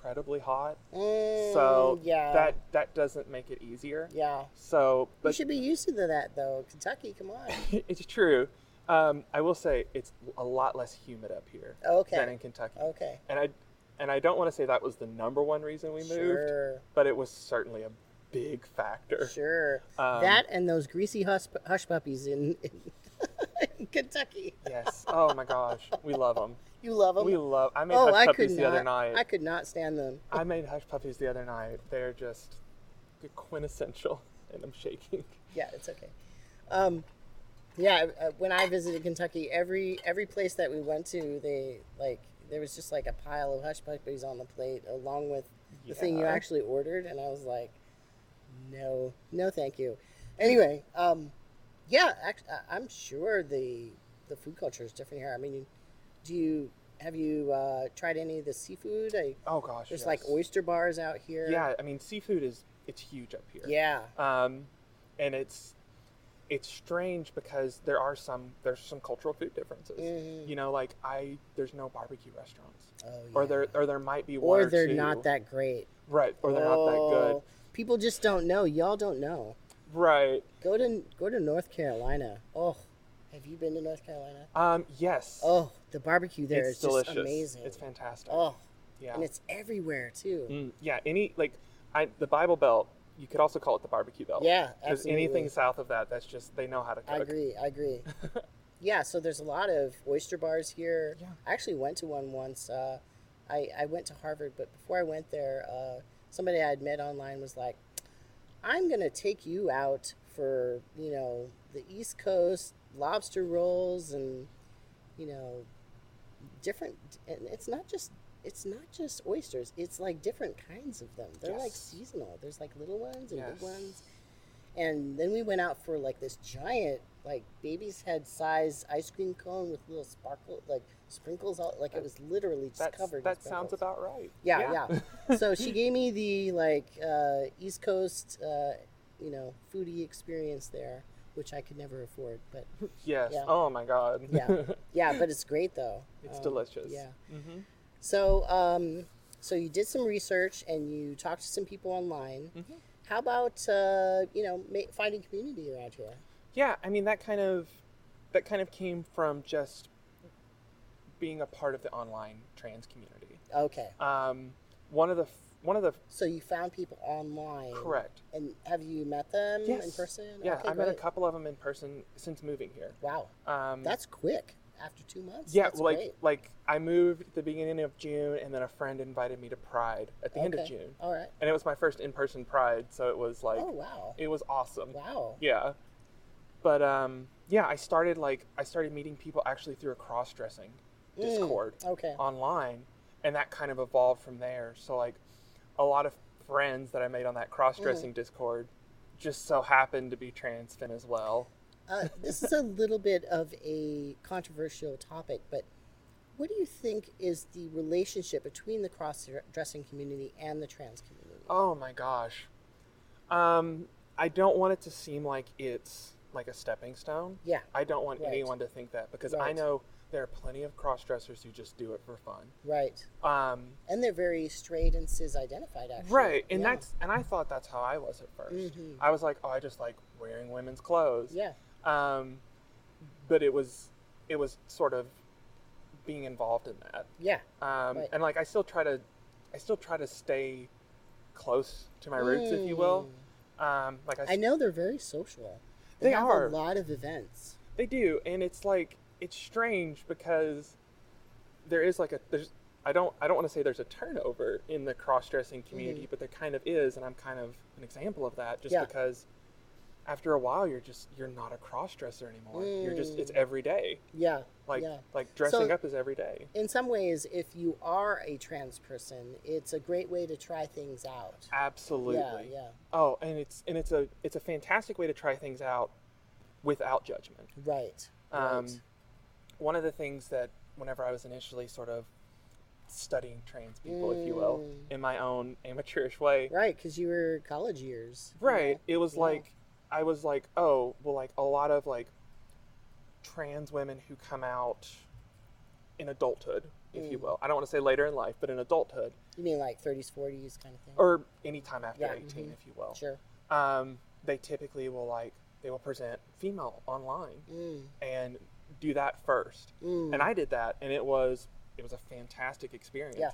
incredibly 0.04 0.38
hot. 0.40 0.76
Mm, 0.94 1.52
So 1.54 1.98
yeah, 2.02 2.32
that 2.34 2.54
that 2.72 2.94
doesn't 2.94 3.30
make 3.30 3.50
it 3.50 3.62
easier. 3.62 4.08
yeah. 4.12 4.42
So, 4.54 5.08
you 5.24 5.32
should 5.32 5.48
be 5.48 5.56
used 5.56 5.86
to 5.88 5.92
that 5.94 6.36
though. 6.36 6.64
Kentucky, 6.70 7.14
come 7.18 7.30
on. 7.30 7.48
it's 7.88 8.04
true. 8.04 8.48
Um, 8.88 9.24
I 9.32 9.40
will 9.40 9.54
say 9.54 9.86
it's 9.94 10.12
a 10.36 10.44
lot 10.44 10.76
less 10.76 10.92
humid 11.06 11.30
up 11.30 11.44
here 11.50 11.74
Okay. 11.88 12.16
than 12.16 12.28
in 12.28 12.38
Kentucky, 12.38 12.78
Okay. 12.80 13.18
and 13.30 13.38
I 13.38 13.48
and 13.98 14.10
I 14.10 14.18
don't 14.18 14.36
want 14.36 14.48
to 14.48 14.52
say 14.52 14.66
that 14.66 14.82
was 14.82 14.96
the 14.96 15.06
number 15.06 15.42
one 15.42 15.62
reason 15.62 15.94
we 15.94 16.00
moved, 16.00 16.10
Sure. 16.10 16.80
but 16.94 17.06
it 17.06 17.16
was 17.16 17.30
certainly 17.30 17.82
a 17.84 17.90
big 18.32 18.66
factor. 18.76 19.26
Sure. 19.32 19.80
Um, 19.98 20.20
that 20.20 20.44
and 20.50 20.68
those 20.68 20.86
greasy 20.86 21.22
hush, 21.22 21.44
hush 21.66 21.86
puppies 21.88 22.26
in, 22.26 22.56
in, 22.62 22.70
in 23.78 23.86
Kentucky. 23.92 24.52
Yes. 24.68 25.04
Oh 25.08 25.32
my 25.32 25.44
gosh, 25.44 25.88
we 26.02 26.12
love 26.12 26.36
them. 26.36 26.56
You 26.84 26.92
love 26.92 27.14
them. 27.14 27.24
We 27.24 27.38
love. 27.38 27.72
I 27.74 27.86
made 27.86 27.94
oh, 27.94 28.12
hush 28.12 28.14
I 28.14 28.26
puppies 28.26 28.50
could 28.50 28.58
the 28.58 28.62
not. 28.62 28.72
other 28.74 28.84
night. 28.84 29.14
I 29.16 29.24
could 29.24 29.40
not 29.40 29.66
stand 29.66 29.96
them. 29.96 30.20
I 30.30 30.44
made 30.44 30.66
hush 30.66 30.82
puppies 30.86 31.16
the 31.16 31.30
other 31.30 31.42
night. 31.42 31.80
They're 31.88 32.12
just 32.12 32.56
quintessential, 33.34 34.20
and 34.52 34.62
I'm 34.62 34.72
shaking. 34.74 35.24
Yeah, 35.54 35.70
it's 35.72 35.88
okay. 35.88 36.10
Um, 36.70 37.02
yeah, 37.78 38.08
uh, 38.20 38.32
when 38.36 38.52
I 38.52 38.68
visited 38.68 39.02
Kentucky, 39.02 39.50
every 39.50 39.98
every 40.04 40.26
place 40.26 40.52
that 40.54 40.70
we 40.70 40.82
went 40.82 41.06
to, 41.06 41.40
they 41.42 41.78
like 41.98 42.20
there 42.50 42.60
was 42.60 42.74
just 42.74 42.92
like 42.92 43.06
a 43.06 43.14
pile 43.14 43.54
of 43.54 43.64
hush 43.64 43.82
puppies 43.82 44.22
on 44.22 44.36
the 44.36 44.44
plate, 44.44 44.82
along 44.86 45.30
with 45.30 45.48
the 45.88 45.94
thing 45.94 46.18
you 46.18 46.26
actually 46.26 46.60
ordered, 46.60 47.06
and 47.06 47.18
I 47.18 47.24
was 47.30 47.44
like, 47.44 47.70
no, 48.70 49.14
no, 49.32 49.48
thank 49.48 49.78
you. 49.78 49.96
Anyway, 50.38 50.82
um, 50.94 51.30
yeah, 51.88 52.12
I'm 52.70 52.88
sure 52.88 53.42
the 53.42 53.88
the 54.28 54.36
food 54.36 54.58
culture 54.58 54.84
is 54.84 54.92
different 54.92 55.22
here. 55.22 55.32
I 55.34 55.40
mean, 55.40 55.64
do 56.24 56.34
you 56.34 56.70
have 56.98 57.14
you 57.14 57.52
uh, 57.52 57.84
tried 57.94 58.16
any 58.16 58.38
of 58.38 58.44
the 58.44 58.52
seafood? 58.52 59.14
I, 59.14 59.34
Oh 59.46 59.60
gosh. 59.60 59.88
there's 59.88 60.06
like 60.06 60.20
oyster 60.28 60.62
bars 60.62 60.98
out 60.98 61.18
here. 61.18 61.46
Yeah, 61.50 61.74
I 61.78 61.82
mean 61.82 62.00
seafood 62.00 62.42
is 62.42 62.64
it's 62.86 63.00
huge 63.00 63.34
up 63.34 63.42
here. 63.52 63.62
Yeah. 63.66 64.00
Um, 64.18 64.64
and 65.18 65.34
it's 65.34 65.74
it's 66.50 66.68
strange 66.68 67.32
because 67.34 67.80
there 67.84 67.98
are 67.98 68.14
some 68.16 68.50
there's 68.62 68.80
some 68.80 69.00
cultural 69.00 69.34
food 69.34 69.54
differences. 69.54 69.98
Mhm. 69.98 70.48
You 70.48 70.56
know, 70.56 70.70
like 70.70 70.90
I 71.04 71.38
there's 71.56 71.74
no 71.74 71.88
barbecue 71.88 72.32
restaurants, 72.36 72.86
Oh, 73.06 73.10
or 73.34 73.46
there 73.46 73.66
or 73.74 73.86
there 73.86 73.98
might 73.98 74.26
be 74.26 74.38
one 74.38 74.60
or 74.60 74.62
or 74.64 74.66
they're 74.70 74.88
not 74.88 75.22
that 75.24 75.48
great. 75.50 75.86
right, 76.08 76.34
or 76.42 76.52
they're 76.52 76.64
not 76.64 76.86
that 76.86 76.92
good. 76.98 77.32
Oh, 77.36 77.42
People 77.72 77.96
just 77.98 78.22
don't 78.22 78.46
know. 78.46 78.64
Y'all 78.64 78.96
don't 78.96 79.18
know. 79.18 79.56
Right. 79.92 80.44
Go 80.62 80.76
to 80.78 81.02
go 81.18 81.28
to 81.28 81.40
North 81.40 81.70
Carolina. 81.72 82.38
Oh, 82.54 82.76
have 83.32 83.44
you 83.46 83.56
been 83.56 83.74
to 83.74 83.80
North 83.80 84.04
Carolina? 84.06 84.46
Um. 84.54 84.84
Yes. 84.98 85.40
Oh, 85.44 85.72
the 85.94 86.00
barbecue 86.00 86.44
there 86.44 86.62
is 86.62 86.70
it's 86.70 86.80
delicious. 86.80 87.14
just 87.14 87.18
amazing. 87.18 87.62
It's 87.64 87.76
fantastic. 87.76 88.28
Oh, 88.32 88.56
yeah. 89.00 89.14
and 89.14 89.22
it's 89.22 89.40
everywhere 89.48 90.10
too. 90.12 90.46
Mm, 90.50 90.70
yeah. 90.80 90.98
Any 91.06 91.32
like, 91.36 91.52
I 91.94 92.08
the 92.18 92.26
Bible 92.26 92.56
Belt. 92.56 92.88
You 93.16 93.28
could 93.28 93.38
also 93.38 93.60
call 93.60 93.76
it 93.76 93.82
the 93.82 93.88
barbecue 93.88 94.26
belt. 94.26 94.42
Yeah, 94.42 94.70
Because 94.82 95.06
anything 95.06 95.48
south 95.48 95.78
of 95.78 95.86
that, 95.86 96.10
that's 96.10 96.26
just 96.26 96.56
they 96.56 96.66
know 96.66 96.82
how 96.82 96.94
to 96.94 97.00
cook. 97.00 97.10
I 97.10 97.18
agree. 97.18 97.54
I 97.62 97.68
agree. 97.68 98.00
yeah, 98.80 99.02
so 99.04 99.20
there's 99.20 99.38
a 99.38 99.44
lot 99.44 99.70
of 99.70 99.94
oyster 100.08 100.36
bars 100.36 100.70
here. 100.70 101.16
Yeah. 101.20 101.28
I 101.46 101.52
actually 101.52 101.76
went 101.76 101.96
to 101.98 102.06
one 102.06 102.32
once. 102.32 102.68
Uh, 102.68 102.98
I 103.48 103.68
I 103.78 103.86
went 103.86 104.06
to 104.06 104.14
Harvard, 104.14 104.54
but 104.56 104.72
before 104.72 104.98
I 104.98 105.04
went 105.04 105.30
there, 105.30 105.64
uh, 105.70 106.00
somebody 106.30 106.60
I 106.60 106.68
had 106.70 106.82
met 106.82 106.98
online 106.98 107.40
was 107.40 107.56
like, 107.56 107.76
"I'm 108.64 108.90
gonna 108.90 109.10
take 109.10 109.46
you 109.46 109.70
out 109.70 110.14
for 110.34 110.80
you 110.98 111.12
know 111.12 111.50
the 111.72 111.84
East 111.88 112.18
Coast 112.18 112.74
lobster 112.96 113.44
rolls 113.44 114.12
and 114.12 114.48
you 115.16 115.26
know 115.26 115.64
different. 116.64 116.96
And 117.28 117.38
it's 117.52 117.68
not 117.68 117.86
just." 117.86 118.10
It's 118.46 118.66
not 118.66 118.92
just 118.92 119.22
oysters. 119.26 119.72
It's 119.74 119.98
like 119.98 120.20
different 120.20 120.56
kinds 120.68 121.00
of 121.00 121.08
them. 121.16 121.28
They're 121.40 121.56
like 121.58 121.72
seasonal. 121.72 122.38
There's 122.42 122.60
like 122.60 122.72
little 122.78 122.98
ones 122.98 123.32
and 123.32 123.38
Yes. 123.40 123.52
big 123.54 123.62
ones. 123.62 124.02
And 124.76 125.18
then 125.18 125.32
we 125.32 125.42
went 125.42 125.62
out 125.62 125.82
for 125.82 125.96
like 125.96 126.20
this 126.20 126.36
giant, 126.44 127.00
like 127.24 127.42
baby's 127.62 128.02
head 128.02 128.28
size 128.28 128.84
ice 128.92 129.10
cream 129.10 129.32
cone 129.32 129.70
with 129.70 129.80
little 129.88 130.04
sparkle, 130.04 130.62
like 130.68 130.82
sprinkles 131.08 131.58
all, 131.58 131.74
like 131.80 131.94
it 131.94 132.02
was 132.02 132.20
literally 132.20 132.68
just 132.76 132.92
covered. 132.92 133.24
that 133.24 133.42
sounds 133.42 133.72
about 133.72 134.02
right. 134.02 134.30
Yeah, 134.42 134.86
yeah. 135.30 135.36
so 135.38 135.54
she 135.54 135.72
gave 135.72 135.94
me 135.94 136.10
the 136.10 136.52
like 136.52 136.84
uh, 137.02 137.44
East 137.58 137.80
Coast, 137.80 138.38
uh, 138.42 138.72
you 139.24 139.30
know, 139.30 139.54
foodie 139.74 140.04
experience 140.04 140.66
there, 140.66 141.02
which 141.34 141.52
I 141.52 141.60
could 141.60 141.76
never 141.76 142.02
afford. 142.02 142.40
But 142.52 142.66
yes. 143.04 143.30
Yeah. 143.34 143.44
Oh 143.46 143.68
my 143.70 143.84
God. 143.84 144.22
Yeah. 144.32 144.62
yeah, 144.92 145.18
but 145.18 145.28
it's 145.30 145.44
great 145.44 145.74
though. 145.74 146.02
it's 146.22 146.38
Um, 146.38 146.42
delicious. 146.42 146.90
Yeah. 146.90 147.08
hmm 147.30 147.60
So, 148.00 148.48
um, 148.48 149.06
so 149.40 149.54
you 149.54 149.68
did 149.68 149.86
some 149.86 150.04
research 150.04 150.64
and 150.68 150.90
you 150.90 151.14
talked 151.14 151.42
to 151.42 151.48
some 151.48 151.64
people 151.64 151.90
online. 151.92 152.50
Mhm. 152.56 152.64
How 153.06 153.18
about 153.18 153.68
uh, 153.68 154.24
you 154.32 154.42
know 154.42 154.62
ma- 154.70 154.90
finding 154.92 155.22
community 155.22 155.72
around 155.74 155.94
here? 155.94 156.14
Yeah. 156.54 156.76
I 156.82 156.88
mean 156.88 157.04
that 157.04 157.20
kind 157.20 157.40
of 157.40 157.68
that 158.32 158.44
kind 158.44 158.60
of 158.62 158.70
came 158.70 159.04
from 159.14 159.42
just 159.46 159.88
being 161.20 161.40
a 161.40 161.46
part 161.46 161.74
of 161.74 161.82
the 161.82 161.90
online 161.92 162.36
trans 162.56 162.86
community. 162.86 163.38
Okay, 163.54 163.90
Um, 164.00 164.52
one 164.90 165.10
of 165.10 165.16
the 165.16 165.26
one 165.64 165.76
of 165.76 165.82
the 165.82 165.92
so 166.08 166.24
you 166.26 166.40
found 166.40 166.72
people 166.72 166.98
online. 167.02 167.72
correct. 167.74 168.20
And 168.32 168.54
have 168.64 168.82
you 168.82 169.04
met 169.06 169.32
them 169.32 169.62
in 169.62 169.66
Yes. 169.68 169.96
person? 169.96 170.40
Yeah, 170.42 170.54
Okay, 170.56 170.68
I 170.68 170.74
met 170.74 170.88
a 170.88 170.94
couple 170.94 171.24
of 171.24 171.32
them 171.32 171.46
in 171.46 171.56
person 171.56 172.04
since 172.16 172.42
moving 172.42 172.70
here. 172.74 172.92
Wow, 173.00 173.28
Um, 173.46 173.82
that's 173.82 174.06
quick. 174.06 174.56
After 174.82 175.02
two 175.04 175.22
months. 175.22 175.54
yeah, 175.54 175.62
that's 175.64 175.78
like 175.80 175.96
great. 175.96 176.14
like 176.20 176.50
I 176.66 176.78
moved 176.80 177.22
at 177.22 177.34
the 177.34 177.42
beginning 177.42 177.80
of 177.80 177.96
June, 177.96 178.38
and 178.42 178.52
then 178.52 178.62
a 178.62 178.68
friend 178.68 179.00
invited 179.00 179.40
me 179.40 179.48
to 179.48 179.56
Pride 179.56 180.10
at 180.22 180.34
the 180.34 180.40
end 180.40 180.52
of 180.54 180.66
June, 180.66 180.94
All 181.00 181.12
right. 181.14 181.28
and 181.40 181.48
it 181.48 181.52
was 181.52 181.64
my 181.64 181.76
first 181.76 182.00
in-person 182.00 182.44
Pride, 182.44 182.86
so 182.90 183.08
it 183.08 183.16
was 183.16 183.42
like 183.44 183.60
oh 183.60 183.70
wow. 183.70 184.14
it 184.18 184.26
was 184.28 184.42
awesome. 184.48 184.92
Wow. 184.92 185.36
Yeah, 185.40 185.72
but 186.62 186.82
um, 186.82 187.28
yeah, 187.48 187.66
I 187.66 187.76
started 187.76 188.18
like 188.18 188.46
I 188.58 188.64
started 188.64 188.92
meeting 188.92 189.16
people 189.16 189.42
actually 189.46 189.76
through 189.76 189.92
a 189.92 189.96
cross-dressing 189.96 190.70
Mm, 191.16 191.22
Discord 191.22 191.74
Okay. 191.84 192.14
online, 192.18 192.84
and 193.22 193.36
that 193.36 193.48
kind 193.50 193.70
of 193.70 193.78
evolved 193.78 194.20
from 194.22 194.38
there. 194.40 194.74
So 194.76 194.96
like 194.96 195.14
a 195.78 195.84
lot 195.84 196.06
of 196.06 196.12
friends 196.46 196.90
that 196.92 197.02
I 197.02 197.08
made 197.08 197.26
on 197.26 197.34
that 197.34 197.50
cross-dressing 197.50 198.10
Mm. 198.12 198.14
Discord 198.14 198.68
just 199.18 199.46
so 199.46 199.62
happened 199.62 200.10
to 200.10 200.16
be 200.16 200.30
trans 200.30 200.74
fin 200.74 200.90
as 200.90 201.06
well. 201.06 201.48
Uh, 201.88 202.08
this 202.22 202.42
is 202.42 202.52
a 202.52 202.62
little 202.62 202.98
bit 202.98 203.24
of 203.26 203.52
a 203.64 204.16
controversial 204.22 204.96
topic, 204.96 205.40
but 205.50 205.64
what 206.36 206.48
do 206.48 206.54
you 206.56 206.66
think 206.66 207.10
is 207.18 207.46
the 207.52 207.68
relationship 207.68 208.42
between 208.42 208.82
the 208.82 208.88
cross-dressing 208.88 209.84
community 209.84 210.32
and 210.40 210.62
the 210.62 210.66
trans 210.66 211.00
community? 211.02 211.44
Oh 211.48 211.74
my 211.74 211.92
gosh. 211.92 212.46
Um, 213.30 213.86
I 214.18 214.28
don't 214.28 214.56
want 214.56 214.72
it 214.72 214.80
to 214.82 214.90
seem 214.90 215.24
like 215.24 215.46
it's 215.58 216.12
like 216.32 216.48
a 216.48 216.54
stepping 216.54 216.94
stone. 216.96 217.38
Yeah. 217.44 217.60
I 217.74 217.84
don't 217.84 218.04
want 218.04 218.20
Right. 218.20 218.28
anyone 218.28 218.58
to 218.58 218.66
think 218.66 218.90
that 218.92 219.12
because 219.12 219.34
I 219.34 219.52
know 219.52 219.82
there 220.14 220.22
are 220.22 220.26
plenty 220.28 220.62
of 220.62 220.76
cross 220.76 221.02
dressers 221.02 221.42
who 221.42 221.50
just 221.50 221.76
do 221.76 221.92
it 221.92 222.00
for 222.06 222.16
fun. 222.18 222.44
Right. 222.64 223.04
Um, 223.24 223.64
And 223.88 224.00
they're 224.00 224.12
very 224.12 224.48
straight 224.48 224.94
and 224.94 225.10
cis-identified, 225.10 225.90
actually. 225.90 226.12
right, 226.14 226.44
and 226.50 226.60
Yeah. 226.62 226.70
that's 226.76 226.94
and 227.00 227.10
I 227.10 227.20
thought 227.24 227.48
that's 227.48 227.66
how 227.66 227.80
I 227.80 227.98
was 227.98 228.22
at 228.22 228.28
1st 228.36 228.76
Mhm. 228.78 228.96
I 229.00 229.10
was 229.10 229.24
like, 229.24 229.38
oh, 229.42 229.48
I 229.48 229.58
just 229.58 229.80
like 229.80 229.96
wearing 230.20 230.52
women's 230.52 230.80
clothes. 230.80 231.32
Yeah. 231.32 231.54
Um, 231.84 232.40
but 233.26 233.42
it 233.42 233.52
was 233.52 233.88
it 234.28 234.36
was 234.36 234.56
sort 234.68 234.94
of 234.94 235.06
being 236.06 236.22
involved 236.24 236.68
in 236.68 236.76
that. 236.92 237.06
Yeah. 237.18 237.40
Um, 237.60 237.98
Right. 237.98 238.08
and 238.12 238.22
like 238.22 238.36
I 238.36 238.44
still 238.44 238.62
try 238.64 238.84
to 238.84 239.00
I 239.52 239.58
still 239.58 239.76
try 239.76 239.96
to 239.96 240.06
stay 240.06 240.68
close 241.34 241.86
to 242.02 242.10
my 242.10 242.18
roots, 242.18 242.52
if 242.52 242.60
you 242.68 242.76
will. 242.76 243.08
Um, 243.58 243.98
like 244.06 244.20
I, 244.20 244.26
Mm. 244.26 244.30
I 244.30 244.36
know 244.36 244.56
they're 244.56 244.70
very 244.70 244.98
social. 244.98 245.58
They 245.98 246.12
have 246.12 246.24
are. 246.28 246.46
a 246.46 246.50
lot 246.50 246.76
of 246.76 246.88
events. 246.88 247.56
They 247.76 247.86
do, 247.86 248.20
and 248.24 248.40
it's 248.44 248.64
like 248.64 248.96
it's 249.20 249.36
strange 249.36 250.04
because 250.08 250.76
there 251.68 251.82
is 251.82 251.98
like 251.98 252.12
a 252.12 252.20
there's 252.30 252.50
I 252.84 252.92
don't 252.92 253.14
I 253.20 253.26
don't 253.28 253.36
want 253.36 253.48
to 253.48 253.52
say 253.52 253.62
there's 253.62 253.80
a 253.80 253.84
turnover 253.84 254.60
in 254.68 254.84
the 254.84 254.94
cross 254.94 255.28
dressing 255.28 255.62
community, 255.62 256.06
but 256.08 256.18
there 256.18 256.28
kind 256.28 256.54
of 256.54 256.62
is, 256.66 256.96
and 256.96 257.04
I'm 257.04 257.14
kind 257.14 257.38
of 257.38 257.54
an 257.76 257.82
example 257.82 258.26
of 258.26 258.36
that, 258.36 258.60
just 258.60 258.74
Mm-hmm. 258.74 258.82
Yeah. 258.82 258.86
because 258.86 259.26
after 260.06 260.34
a 260.34 260.38
while 260.38 260.66
you're 260.66 260.80
just 260.80 261.08
you're 261.16 261.28
not 261.28 261.50
a 261.54 261.56
cross 261.56 261.94
dresser 261.94 262.28
anymore. 262.28 262.62
You're 262.62 262.92
just 262.94 263.18
it's 263.18 263.30
Mm. 263.30 263.36
every 263.36 263.62
day. 263.62 264.00
Yeah. 264.12 264.42
Like 264.68 264.82
yeah. 264.82 264.98
like 265.14 265.34
dressing 265.34 265.68
So- 265.68 265.74
up 265.74 265.82
is 265.82 265.94
every 265.94 266.14
day. 266.14 266.44
In 266.54 266.68
some 266.68 266.88
ways, 266.88 267.26
if 267.32 267.46
you 267.56 267.78
are 267.80 268.20
a 268.26 268.36
trans 268.36 268.78
person, 268.78 269.36
it's 269.44 269.72
a 269.72 269.78
great 269.80 270.10
way 270.10 270.26
to 270.26 270.36
try 270.36 270.66
things 270.66 271.06
out. 271.06 271.48
Absolutely. 271.54 272.18
Yeah. 272.18 272.40
Yeah. 272.52 272.66
Oh, 272.92 273.16
and 273.22 273.38
it's 273.38 273.62
and 273.66 273.78
it's 273.78 273.92
a 273.92 274.06
it's 274.22 274.36
a 274.36 274.40
fantastic 274.40 274.98
way 274.98 275.06
to 275.06 275.14
try 275.14 275.36
things 275.36 275.62
out 275.62 275.90
without 276.62 277.04
judgment. 277.04 277.48
Right. 277.64 278.06
Um, 278.30 278.66
right. 278.66 278.80
One 279.58 279.76
of 279.76 279.82
the 279.82 279.92
things 279.92 280.28
that 280.28 280.50
whenever 280.76 281.04
I 281.04 281.12
was 281.12 281.24
initially 281.24 281.68
sort 281.68 281.88
of 281.88 282.04
studying 282.88 283.42
trans 283.46 283.78
people, 283.80 284.12
if 284.12 284.26
you 284.26 284.34
will, 284.34 284.58
Mm. 284.58 284.90
in 284.90 285.00
my 285.00 285.18
own 285.18 285.56
amateurish 285.64 286.20
way, 286.20 286.48
Right, 286.52 286.76
because 286.76 286.98
you 286.98 287.08
were 287.08 287.40
college 287.46 287.80
years. 287.80 288.34
right? 288.40 288.76
know? 288.76 288.80
It 288.86 288.96
was 288.98 289.14
Yeah. 289.14 289.20
like 289.20 289.52
I 289.90 290.02
was 290.02 290.24
like, 290.24 290.48
oh, 290.56 290.96
well, 291.02 291.14
like 291.14 291.30
a 291.38 291.42
lot 291.42 291.70
of 291.70 291.86
like 291.86 292.08
trans 293.22 293.70
women 293.72 294.00
who 294.08 294.16
come 294.16 294.42
out 294.44 294.90
in 295.98 296.08
adulthood, 296.08 296.70
if 296.92 297.10
you 297.10 297.18
Mm. 297.18 297.22
will. 297.22 297.38
I 297.40 297.46
don't 297.46 297.54
want 297.56 297.66
to 297.66 297.70
say 297.70 297.78
later 297.80 298.04
in 298.06 298.14
life, 298.14 298.34
but 298.40 298.50
in 298.50 298.58
adulthood, 298.58 299.12
You 299.36 299.44
mean 299.44 299.58
like 299.58 299.80
30s, 299.80 300.10
40s 300.10 300.56
kind 300.56 300.74
of 300.74 300.80
thing? 300.82 300.94
or 300.96 301.24
any 301.44 301.60
time 301.60 301.84
after 301.84 302.02
Yeah, 302.02 302.14
18, 302.14 302.46
mhm. 302.46 302.52
if 302.52 302.66
you 302.66 302.72
will. 302.76 302.94
Sure. 302.94 303.18
Um, 303.50 303.98
they 304.24 304.36
typically 304.36 304.88
will 304.88 305.06
like 305.06 305.32
they 305.62 305.70
will 305.70 305.78
present 305.78 306.20
female 306.38 306.82
online 306.86 307.42
Mm, 307.50 307.86
and 308.02 308.38
do 308.84 308.94
that 308.94 309.24
first. 309.24 309.72
mm. 309.82 310.12
and 310.12 310.22
I 310.22 310.34
did 310.34 310.50
that, 310.50 310.76
and 310.80 310.92
it 310.92 311.04
was 311.04 311.48
it 311.76 311.82
was 311.82 311.92
a 311.92 311.98
fantastic 311.98 312.74
experience. 312.74 313.16
Yeah. 313.18 313.30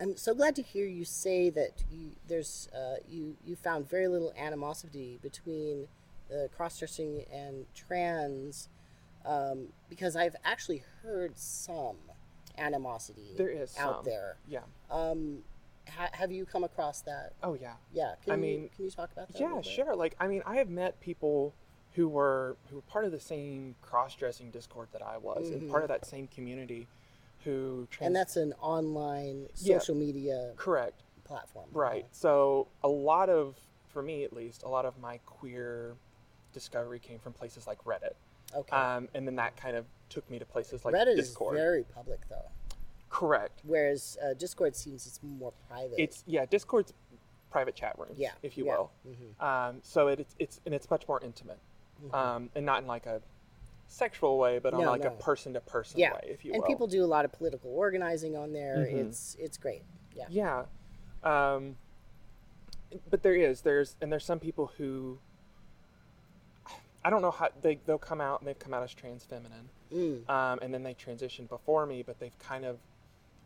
I'm 0.00 0.16
so 0.16 0.32
glad 0.32 0.54
to 0.56 0.62
hear 0.62 0.86
you 0.86 1.04
say 1.04 1.50
that 1.50 1.82
you, 1.90 2.12
there's 2.28 2.68
uh, 2.74 2.96
you 3.08 3.36
you 3.44 3.56
found 3.56 3.88
very 3.88 4.06
little 4.06 4.32
animosity 4.38 5.18
between 5.22 5.88
the 6.28 6.48
cross-dressing 6.56 7.24
and 7.32 7.64
trans, 7.74 8.68
um, 9.24 9.68
because 9.88 10.14
I've 10.14 10.36
actually 10.44 10.84
heard 11.02 11.36
some 11.36 11.96
animosity 12.58 13.34
There 13.36 13.48
is 13.48 13.76
out 13.78 13.96
some. 13.96 14.04
there. 14.04 14.36
Yeah. 14.48 14.60
Um, 14.90 15.38
ha- 15.88 16.10
have 16.12 16.30
you 16.30 16.44
come 16.44 16.62
across 16.62 17.00
that? 17.02 17.32
Oh 17.42 17.54
yeah. 17.54 17.74
Yeah. 17.92 18.14
Can 18.22 18.32
I 18.32 18.36
you, 18.36 18.42
mean, 18.42 18.70
can 18.76 18.84
you 18.84 18.90
talk 18.90 19.10
about 19.12 19.32
that? 19.32 19.40
Yeah, 19.40 19.60
sure. 19.62 19.96
Like 19.96 20.14
I 20.20 20.28
mean, 20.28 20.42
I 20.46 20.56
have 20.56 20.68
met 20.68 21.00
people 21.00 21.54
who 21.98 22.06
were 22.08 22.56
who 22.70 22.76
were 22.76 22.82
part 22.82 23.04
of 23.04 23.10
the 23.10 23.18
same 23.18 23.74
cross-dressing 23.82 24.52
Discord 24.52 24.86
that 24.92 25.02
I 25.02 25.16
was, 25.18 25.50
and 25.50 25.68
part 25.68 25.82
of 25.82 25.88
that 25.88 26.06
same 26.06 26.28
community, 26.28 26.86
who 27.42 27.88
trans- 27.90 27.96
Mm-hmm. 27.96 28.04
And 28.06 28.16
that's 28.16 28.36
an 28.36 28.52
online 28.60 29.48
Yeah. 29.56 29.78
social 29.80 29.96
media 29.96 30.52
correct. 30.56 31.02
platform. 31.24 31.68
Right. 31.72 32.06
So 32.12 32.68
a 32.84 32.88
lot 32.88 33.28
of, 33.28 33.56
for 33.88 34.00
me 34.00 34.22
at 34.24 34.32
least, 34.32 34.62
a 34.62 34.68
lot 34.68 34.86
of 34.86 34.96
my 34.98 35.18
queer 35.26 35.94
discovery 36.54 37.00
came 37.00 37.18
from 37.18 37.32
places 37.34 37.66
like 37.66 37.82
Reddit. 37.84 38.14
Okay. 38.56 38.74
Um, 38.76 39.08
and 39.12 39.26
then 39.26 39.34
that 39.36 39.54
kind 39.56 39.76
of 39.76 39.84
took 40.08 40.30
me 40.30 40.38
to 40.38 40.46
places 40.46 40.84
like 40.84 40.94
Reddit 40.94 41.16
Discord. 41.16 41.56
is 41.56 41.60
very 41.60 41.82
public 41.82 42.20
though, 42.30 42.48
Correct. 43.10 43.60
whereas 43.64 44.16
uh, 44.24 44.34
Discord 44.34 44.74
seems 44.76 45.04
it's 45.06 45.20
more 45.22 45.52
private. 45.68 45.98
It's 45.98 46.22
yeah, 46.28 46.46
Discord's 46.46 46.94
private 47.50 47.74
chat 47.74 47.98
rooms, 47.98 48.16
Yeah, 48.18 48.30
if 48.42 48.56
you 48.56 48.66
yeah. 48.66 48.76
will. 48.78 48.90
Mhm. 49.06 49.42
Um, 49.44 49.80
so 49.82 50.06
it, 50.08 50.20
it's 50.20 50.34
it's 50.38 50.60
and 50.64 50.74
it's 50.74 50.88
much 50.88 51.06
more 51.08 51.20
intimate, 51.22 51.58
Mhm. 52.02 52.14
um, 52.14 52.50
and 52.54 52.64
not 52.64 52.80
in 52.82 52.86
like 52.86 53.06
a 53.06 53.20
sexual 53.88 54.38
way, 54.38 54.58
but 54.58 54.74
on 54.74 54.82
No, 54.82 54.90
like 54.90 55.02
no. 55.02 55.08
a 55.08 55.12
person 55.12 55.54
to 55.54 55.60
person 55.60 55.98
yeah, 55.98 56.12
way, 56.14 56.20
if 56.24 56.44
you 56.44 56.52
and 56.52 56.62
will. 56.62 56.66
people 56.68 56.86
do 56.86 57.04
a 57.04 57.06
lot 57.06 57.24
of 57.24 57.32
political 57.32 57.70
organizing 57.70 58.36
on 58.36 58.52
there. 58.52 58.76
Mhm. 58.78 59.06
It's 59.06 59.34
it's 59.36 59.56
great. 59.56 59.82
Yeah. 60.14 60.26
Yeah. 60.28 60.64
Um, 61.24 61.76
but 63.10 63.22
there 63.22 63.34
is 63.34 63.62
there's 63.62 63.96
and 64.00 64.12
there's 64.12 64.24
some 64.24 64.38
people 64.40 64.66
who 64.78 65.18
I 67.04 67.10
don't 67.10 67.22
know 67.22 67.30
how 67.30 67.48
they 67.62 67.76
they'll 67.86 67.98
come 67.98 68.20
out 68.20 68.40
and 68.40 68.48
they've 68.48 68.58
come 68.58 68.74
out 68.74 68.82
as 68.82 68.92
trans 68.92 69.24
feminine, 69.24 69.70
Mm. 69.92 70.28
um, 70.28 70.58
and 70.60 70.72
then 70.74 70.82
they 70.82 70.94
transition 70.94 71.46
before 71.46 71.86
me, 71.86 72.02
but 72.02 72.18
they've 72.18 72.38
kind 72.38 72.64
of 72.64 72.78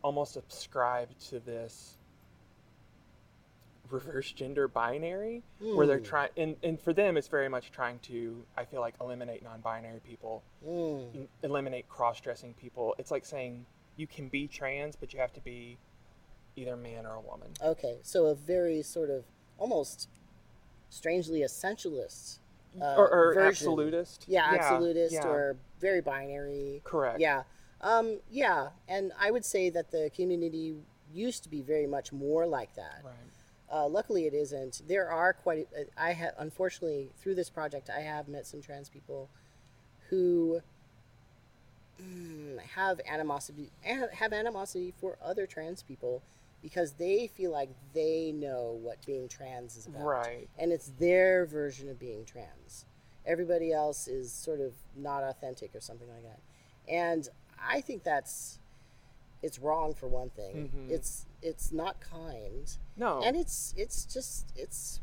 almost 0.03 0.33
subscribed 0.33 1.21
to 1.29 1.39
this 1.39 1.97
reverse 3.93 4.33
gender 4.33 4.67
binary 4.67 5.43
where 5.59 5.87
they're 5.87 5.99
Mm. 6.01 6.05
trying 6.05 6.31
and, 6.37 6.57
and 6.63 6.81
for 6.81 6.93
them 6.93 7.17
it's 7.17 7.29
very 7.29 7.49
much 7.49 7.71
trying 7.71 7.99
to 8.01 8.45
i 8.57 8.65
feel 8.65 8.81
like 8.81 8.95
eliminate 9.01 9.43
non-binary 9.43 10.01
people 10.01 10.43
Mm. 10.67 11.29
eliminate 11.43 11.89
cross-dressing 11.89 12.55
people 12.55 12.95
it's 12.99 13.11
like 13.11 13.25
saying 13.27 13.67
you 13.97 14.07
can 14.07 14.29
be 14.29 14.49
trans 14.49 14.97
but 14.97 15.13
you 15.13 15.21
have 15.21 15.33
to 15.35 15.41
be 15.41 15.77
either 16.57 16.73
a 16.73 16.77
man 16.77 17.05
or 17.07 17.15
a 17.17 17.21
woman 17.21 17.49
Okay, 17.63 17.99
so 18.03 18.27
a 18.27 18.35
very 18.35 18.83
sort 18.83 19.11
of 19.11 19.25
almost 19.59 20.09
strangely 20.91 21.41
essentialist. 21.41 22.39
Uh, 22.81 22.95
or, 22.97 23.09
or 23.13 23.39
absolutist 23.39 24.25
Yeah, 24.27 24.47
absolutist 24.47 25.15
yeah, 25.15 25.27
or 25.29 25.57
very 25.79 26.01
binary. 26.01 26.81
correct 26.85 27.21
Yeah. 27.21 27.43
Um, 27.83 28.21
yeah, 28.31 28.71
and 28.89 29.13
I 29.19 29.31
would 29.31 29.45
say 29.45 29.69
that 29.71 29.91
the 29.91 30.11
community 30.15 30.77
used 31.13 31.43
to 31.43 31.49
be 31.51 31.61
very 31.63 31.87
much 31.87 32.13
more 32.13 32.47
like 32.47 32.75
that. 32.77 33.01
right 33.05 33.15
Uh, 33.73 33.89
luckily, 33.89 34.27
it 34.27 34.35
isn't. 34.35 34.83
There 34.87 35.11
are 35.11 35.33
quite. 35.33 35.67
A, 35.77 35.87
I 35.97 36.13
have 36.13 36.35
unfortunately 36.39 37.11
through 37.19 37.37
this 37.37 37.49
project, 37.49 37.89
I 37.89 38.01
have 38.01 38.29
met 38.29 38.47
some 38.47 38.61
trans 38.61 38.91
people 38.91 39.31
who 40.11 40.61
mm, 42.01 42.59
have 42.61 43.01
animosity 43.09 43.71
have 43.83 44.33
animosity 44.33 44.93
for 45.01 45.17
other 45.23 45.47
trans 45.47 45.83
people 45.83 46.23
because 46.63 46.93
they 46.93 47.27
feel 47.27 47.51
like 47.51 47.71
they 47.93 48.33
know 48.33 48.79
what 48.83 49.05
being 49.07 49.29
trans 49.29 49.77
is 49.77 49.87
about, 49.87 50.05
right 50.05 50.49
and 50.59 50.73
it's 50.73 50.93
their 50.99 51.47
version 51.47 51.89
of 51.89 51.99
being 51.99 52.25
trans. 52.25 52.85
Everybody 53.25 53.73
else 53.73 54.09
is 54.09 54.33
sort 54.33 54.61
of 54.61 54.73
not 54.97 55.23
authentic 55.23 55.75
or 55.75 55.81
something 55.81 56.09
like 56.09 56.25
that, 56.25 56.41
and 56.93 57.29
I 57.65 57.81
think 57.81 58.03
that's 58.03 58.59
it's 59.43 59.59
wrong 59.59 59.95
for 59.95 60.09
one 60.09 60.31
thing. 60.31 60.71
Mhm. 60.75 60.91
It's 60.91 61.27
it's 61.43 61.73
not 61.73 61.99
kind 62.01 62.77
no 62.97 63.21
and 63.23 63.37
it's 63.37 63.75
it's 63.77 64.05
just 64.05 64.53
it's 64.57 65.01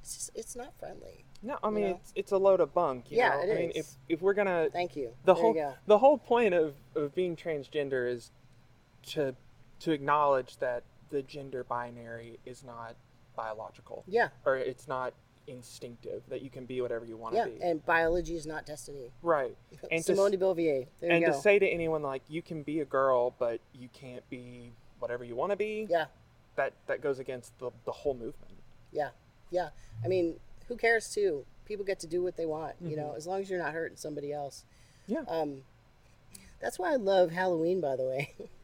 it's 0.00 0.14
just, 0.14 0.30
it's 0.34 0.56
not 0.56 0.72
friendly. 0.78 1.24
no 1.42 1.58
i 1.62 1.68
you 1.68 1.74
mean 1.74 1.84
know? 1.90 1.96
it's 2.00 2.12
it's 2.16 2.32
a 2.32 2.38
load 2.38 2.60
of 2.60 2.72
bunk 2.72 3.10
you 3.10 3.18
Yeah, 3.18 3.28
know? 3.30 3.40
it 3.42 3.52
i 3.52 3.54
mean 3.54 3.72
if 3.74 3.90
if 4.08 4.22
we're 4.22 4.32
gonna 4.34 4.68
Thank 4.72 4.96
you. 4.96 5.12
the 5.24 5.34
there 5.34 5.42
whole 5.42 5.54
you 5.54 5.72
the 5.86 5.98
whole 5.98 6.16
point 6.18 6.54
of, 6.54 6.74
of 6.94 7.14
being 7.14 7.36
transgender 7.36 8.10
is 8.10 8.30
to 9.08 9.34
to 9.80 9.92
acknowledge 9.92 10.56
that 10.58 10.84
the 11.10 11.22
gender 11.22 11.62
binary 11.64 12.38
is 12.46 12.64
not 12.64 12.96
biological 13.36 14.04
Yeah, 14.08 14.28
or 14.46 14.56
it's 14.56 14.88
not 14.88 15.12
instinctive 15.48 16.22
that 16.28 16.42
you 16.42 16.50
can 16.50 16.64
be 16.66 16.80
whatever 16.80 17.04
you 17.04 17.16
want 17.16 17.34
to 17.34 17.38
yeah, 17.38 17.46
be 17.46 17.58
and 17.62 17.84
biology 17.86 18.36
is 18.36 18.46
not 18.46 18.66
destiny. 18.66 19.10
right 19.22 19.56
And 19.90 20.04
to 20.04 20.14
Simone 20.14 20.26
s- 20.34 20.38
de 20.38 20.44
Beauvoir. 20.44 20.86
There 21.00 21.10
and 21.10 21.24
to 21.24 21.34
say 21.34 21.58
to 21.58 21.66
anyone 21.66 22.02
like 22.02 22.22
you 22.28 22.42
can 22.42 22.62
be 22.62 22.80
a 22.80 22.84
girl 22.84 23.34
but 23.38 23.60
you 23.72 23.88
can't 23.92 24.28
be 24.28 24.72
whatever 24.98 25.24
you 25.24 25.34
want 25.34 25.50
to 25.52 25.56
be 25.56 25.86
yeah, 25.88 26.06
that 26.56 26.72
that 26.86 27.00
goes 27.00 27.18
against 27.18 27.58
the, 27.58 27.70
the 27.84 27.92
whole 27.92 28.14
movement 28.14 28.52
yeah, 28.92 29.10
yeah. 29.50 29.68
I 30.04 30.08
mean, 30.08 30.40
who 30.68 30.76
cares? 30.76 31.12
Too. 31.12 31.44
People 31.66 31.84
get 31.84 31.98
to 32.00 32.06
do 32.06 32.22
what 32.22 32.36
they 32.38 32.46
want. 32.46 32.76
You 32.80 32.96
know, 32.96 33.12
as 33.16 33.26
long 33.26 33.40
as 33.42 33.50
you're 33.50 33.58
not 33.62 33.74
hurting 33.74 33.98
somebody 33.98 34.32
else. 34.32 34.64
Mm-hmm. 35.10 35.12
yeah 35.12 35.40
Um, 35.40 35.62
that's 36.60 36.78
why 36.78 36.92
I 36.92 36.96
love 36.96 37.30
Halloween. 37.30 37.80
By 37.82 37.96
the 37.96 38.04
way, 38.04 38.34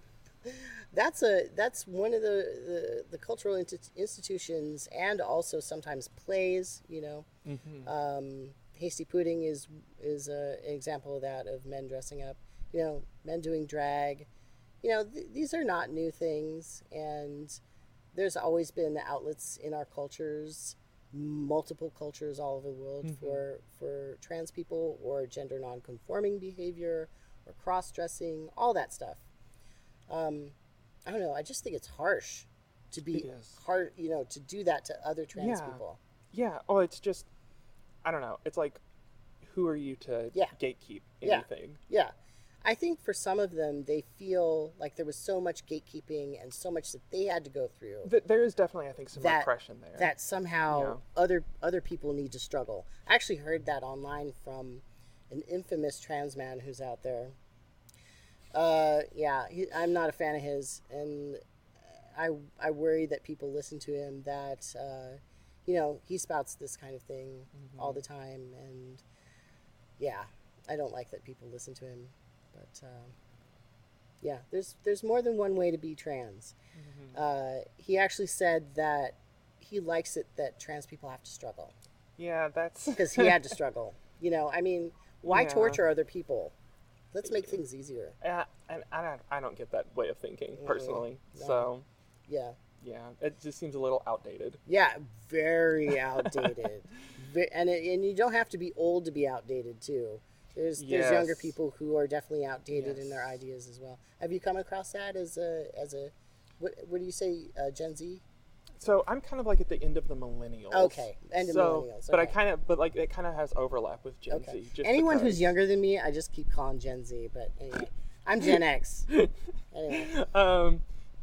that's 0.92 1.22
a 1.22 1.48
that's 1.56 1.86
one 1.86 2.14
of 2.14 2.22
the 2.22 2.36
the, 2.66 3.04
the 3.12 3.18
cultural 3.18 3.54
inti- 3.56 3.90
institutions 3.96 4.88
and 4.96 5.20
also 5.20 5.60
sometimes 5.60 6.08
plays. 6.08 6.82
You 6.88 7.00
know, 7.02 7.24
hmm 7.44 7.88
um, 7.88 8.50
hasty 8.74 9.04
pudding 9.04 9.44
is 9.44 9.68
is 10.02 10.28
a, 10.28 10.56
an 10.66 10.72
example 10.74 11.16
of 11.16 11.22
that 11.22 11.46
of 11.46 11.64
men 11.66 11.86
dressing 11.88 12.22
up. 12.22 12.36
You 12.72 12.80
know, 12.80 13.02
men 13.24 13.40
doing 13.40 13.66
drag. 13.66 14.26
You 14.82 14.90
know, 14.90 15.04
th- 15.04 15.26
these 15.32 15.54
are 15.54 15.64
not 15.64 15.90
new 15.90 16.10
things, 16.10 16.82
and 16.92 17.48
there's 18.14 18.36
always 18.36 18.70
been 18.70 18.98
outlets 19.06 19.56
in 19.56 19.72
our 19.72 19.84
cultures, 19.86 20.76
multiple 21.12 21.90
cultures 21.98 22.38
all 22.38 22.56
over 22.56 22.68
the 22.68 22.74
world 22.74 23.06
Mhm. 23.06 23.16
for 23.18 23.60
for 23.78 24.18
trans 24.20 24.50
people 24.50 24.98
or 25.02 25.26
gender 25.26 25.58
nonconforming 25.58 26.38
behavior 26.38 27.08
or 27.46 27.52
cross 27.54 27.90
dressing, 27.90 28.48
all 28.56 28.74
that 28.74 28.92
stuff. 28.92 29.16
Um, 30.10 30.50
I 31.06 31.10
don't 31.10 31.20
know. 31.20 31.32
I 31.34 31.42
just 31.42 31.62
think 31.64 31.76
it's 31.76 31.88
harsh 31.88 32.44
to 32.92 33.00
be 33.00 33.30
hard. 33.66 33.92
You 33.96 34.10
know, 34.10 34.24
to 34.30 34.40
do 34.40 34.64
that 34.64 34.84
to 34.86 34.94
other 35.06 35.24
trans 35.26 35.60
Yeah. 35.60 35.66
people. 35.66 35.98
yeah 36.32 36.58
oh 36.68 36.78
it's 36.78 36.98
just 36.98 37.26
i 38.04 38.10
don't 38.10 38.20
know 38.20 38.38
it's 38.44 38.56
like 38.56 38.80
who 39.54 39.68
are 39.68 39.76
you 39.76 39.94
to 39.96 40.30
Yeah. 40.34 40.46
gatekeep 40.60 41.02
anything 41.22 41.76
Yeah. 41.88 42.10
I 42.66 42.74
think 42.74 42.98
for 43.02 43.12
some 43.12 43.38
of 43.40 43.50
them, 43.52 43.84
they 43.84 44.00
feel 44.18 44.72
like 44.78 44.96
there 44.96 45.04
was 45.04 45.16
so 45.18 45.38
much 45.38 45.66
gatekeeping 45.66 46.40
and 46.42 46.52
so 46.54 46.70
much 46.70 46.92
that 46.92 47.02
they 47.10 47.24
had 47.24 47.44
to 47.44 47.50
go 47.50 47.68
through 47.68 48.08
there 48.26 48.42
is 48.42 48.54
definitely, 48.54 48.88
I 48.88 48.92
think, 48.92 49.10
some 49.10 49.22
That- 49.22 49.40
repression 49.40 49.80
there. 49.82 49.96
that 49.98 50.18
somehow 50.20 50.80
Yeah. 50.80 51.22
other 51.22 51.44
other 51.62 51.80
people 51.82 52.12
need 52.14 52.32
to 52.32 52.38
struggle. 52.38 52.86
I 53.06 53.14
actually 53.14 53.36
heard 53.36 53.66
that 53.66 53.82
online 53.82 54.32
from 54.32 54.82
an 55.30 55.42
infamous 55.42 56.00
trans 56.00 56.36
man 56.36 56.60
who's 56.60 56.80
out 56.80 57.02
there. 57.02 57.32
Uh, 58.54 59.00
yeah, 59.14 59.44
he, 59.50 59.66
I'm 59.74 59.92
not 59.92 60.08
a 60.08 60.12
fan 60.12 60.34
of 60.36 60.42
his, 60.42 60.82
and 60.90 61.36
I 62.16 62.28
I 62.62 62.70
worry 62.70 63.06
that 63.06 63.22
people 63.22 63.50
listen 63.52 63.78
to 63.80 63.92
him 63.92 64.22
that 64.24 64.74
uh, 64.78 65.18
you 65.66 65.74
know 65.74 66.00
he 66.06 66.18
spouts 66.18 66.54
this 66.54 66.76
kind 66.76 66.94
of 66.94 67.02
thing 67.02 67.46
all 67.78 67.92
the 67.92 68.02
time, 68.02 68.52
and 68.58 69.02
yeah, 69.98 70.24
I 70.68 70.76
don't 70.76 70.92
like 70.92 71.10
that 71.10 71.24
people 71.24 71.48
listen 71.50 71.74
to 71.74 71.84
him, 71.84 72.08
but 72.52 72.86
uh, 72.86 73.06
yeah, 74.22 74.38
there's 74.50 74.76
there's 74.84 75.02
more 75.02 75.22
than 75.22 75.36
one 75.36 75.56
way 75.56 75.70
to 75.70 75.78
be 75.78 75.94
trans. 75.94 76.54
Uh, 77.16 77.60
he 77.76 77.96
actually 77.96 78.26
said 78.26 78.74
that 78.74 79.14
he 79.60 79.80
likes 79.80 80.16
it 80.16 80.26
that 80.36 80.58
trans 80.58 80.84
people 80.84 81.08
have 81.08 81.22
to 81.22 81.30
struggle 81.30 81.72
yeah, 82.16 82.48
that's 82.48 82.86
because 82.88 83.12
he 83.12 83.26
had 83.26 83.42
to 83.42 83.48
struggle. 83.58 83.94
You 84.20 84.30
know, 84.30 84.50
I 84.52 84.60
mean, 84.60 84.92
why 85.22 85.42
Yeah. 85.42 85.48
torture 85.48 85.88
other 85.88 86.04
people? 86.04 86.52
Let's 87.14 87.30
make 87.30 87.46
things 87.46 87.74
easier. 87.74 88.12
Yeah, 88.24 88.44
and 88.68 88.82
I 88.92 89.02
don't, 89.02 89.20
I 89.30 89.40
don't 89.40 89.56
get 89.56 89.70
that 89.70 89.86
way 89.96 90.08
of 90.08 90.18
thinking 90.18 90.56
personally. 90.66 91.18
no. 91.40 91.46
So 91.46 91.82
Yeah, 92.28 92.50
yeah, 92.84 92.98
it 93.20 93.40
just 93.40 93.58
seems 93.58 93.74
a 93.74 93.78
little 93.78 94.02
outdated. 94.06 94.58
yeah, 94.66 94.94
very 95.28 95.98
outdated, 95.98 96.82
and 97.52 97.70
it, 97.70 97.84
and 97.92 98.04
you 98.04 98.14
don't 98.14 98.32
have 98.32 98.48
to 98.50 98.58
be 98.58 98.72
old 98.76 99.04
to 99.06 99.10
be 99.12 99.26
outdated 99.28 99.80
too. 99.80 100.20
There's 100.56 100.80
there's 100.80 101.10
younger 101.12 101.34
people 101.34 101.74
who 101.78 101.96
are 101.96 102.06
definitely 102.06 102.46
outdated 102.46 102.96
in 102.98 103.08
their 103.10 103.26
ideas 103.26 103.68
as 103.68 103.80
well. 103.80 103.98
Have 104.20 104.32
you 104.32 104.40
come 104.40 104.56
across 104.56 104.92
that 104.92 105.16
as 105.16 105.36
a 105.36 105.66
as 105.80 105.94
a 105.94 106.10
what 106.58 106.72
what 106.88 106.98
do 106.98 107.04
you 107.04 107.12
say 107.12 107.46
uh, 107.58 107.70
Gen 107.70 107.94
Z? 107.96 108.20
So 108.78 109.04
I'm 109.08 109.20
kind 109.20 109.40
of 109.40 109.46
like 109.46 109.60
at 109.60 109.68
the 109.68 109.82
end 109.82 109.96
of 109.96 110.08
the 110.08 110.16
millennials. 110.16 110.74
Okay, 110.74 111.16
end 111.32 111.48
of 111.48 111.54
so, 111.54 111.86
millennials, 111.88 112.10
But 112.10 112.20
I 112.20 112.26
kind 112.26 112.50
of, 112.50 112.66
but 112.66 112.78
like 112.78 112.96
it 112.96 113.10
kind 113.10 113.26
of 113.26 113.34
has 113.34 113.52
overlap 113.56 114.04
with 114.04 114.20
Gen 114.20 114.34
Okay. 114.36 114.52
Z. 114.62 114.70
Just 114.74 114.88
Anyone 114.88 115.16
because. 115.16 115.32
who's 115.32 115.40
younger 115.40 115.66
than 115.66 115.80
me, 115.80 115.98
I 115.98 116.10
just 116.10 116.32
keep 116.32 116.50
calling 116.52 116.78
Gen 116.78 117.04
Z. 117.04 117.30
But 117.32 117.50
anyway, 117.60 117.88
I'm 118.26 118.40
Gen 118.40 118.62
X. 118.74 119.06
Anyway, 119.74 120.24
um 120.34 120.80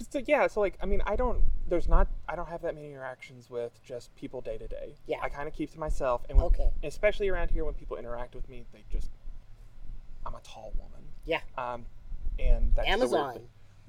so 0.10 0.20
yeah 0.26 0.48
so 0.48 0.60
like 0.60 0.76
i 0.82 0.86
mean 0.88 1.00
i 1.06 1.16
don't 1.16 1.44
there's 1.70 1.88
not 1.88 2.08
i 2.28 2.36
don't 2.36 2.50
have 2.50 2.64
that 2.64 2.74
many 2.74 2.88
interactions 2.90 3.52
with 3.52 3.80
just 3.84 4.14
people 4.16 4.42
day 4.42 4.58
to 4.58 4.68
day 4.68 4.96
Yeah. 5.06 5.18
i 5.22 5.30
kind 5.30 5.48
of 5.48 5.54
keep 5.54 5.72
to 5.74 5.80
myself 5.80 6.24
and 6.28 6.40
when, 6.40 6.48
Okay. 6.48 6.72
especially 6.84 7.30
around 7.30 7.52
here 7.52 7.64
when 7.66 7.76
people 7.76 7.98
interact 7.98 8.34
with 8.34 8.50
me 8.50 8.66
they 8.74 8.84
just 8.92 9.12
i'm 10.26 10.34
a 10.34 10.40
tall 10.42 10.74
woman 10.76 11.08
yeah, 11.24 11.42
um 11.56 11.86
and 12.40 12.74
that's 12.76 12.88
Amazon. 12.90 13.42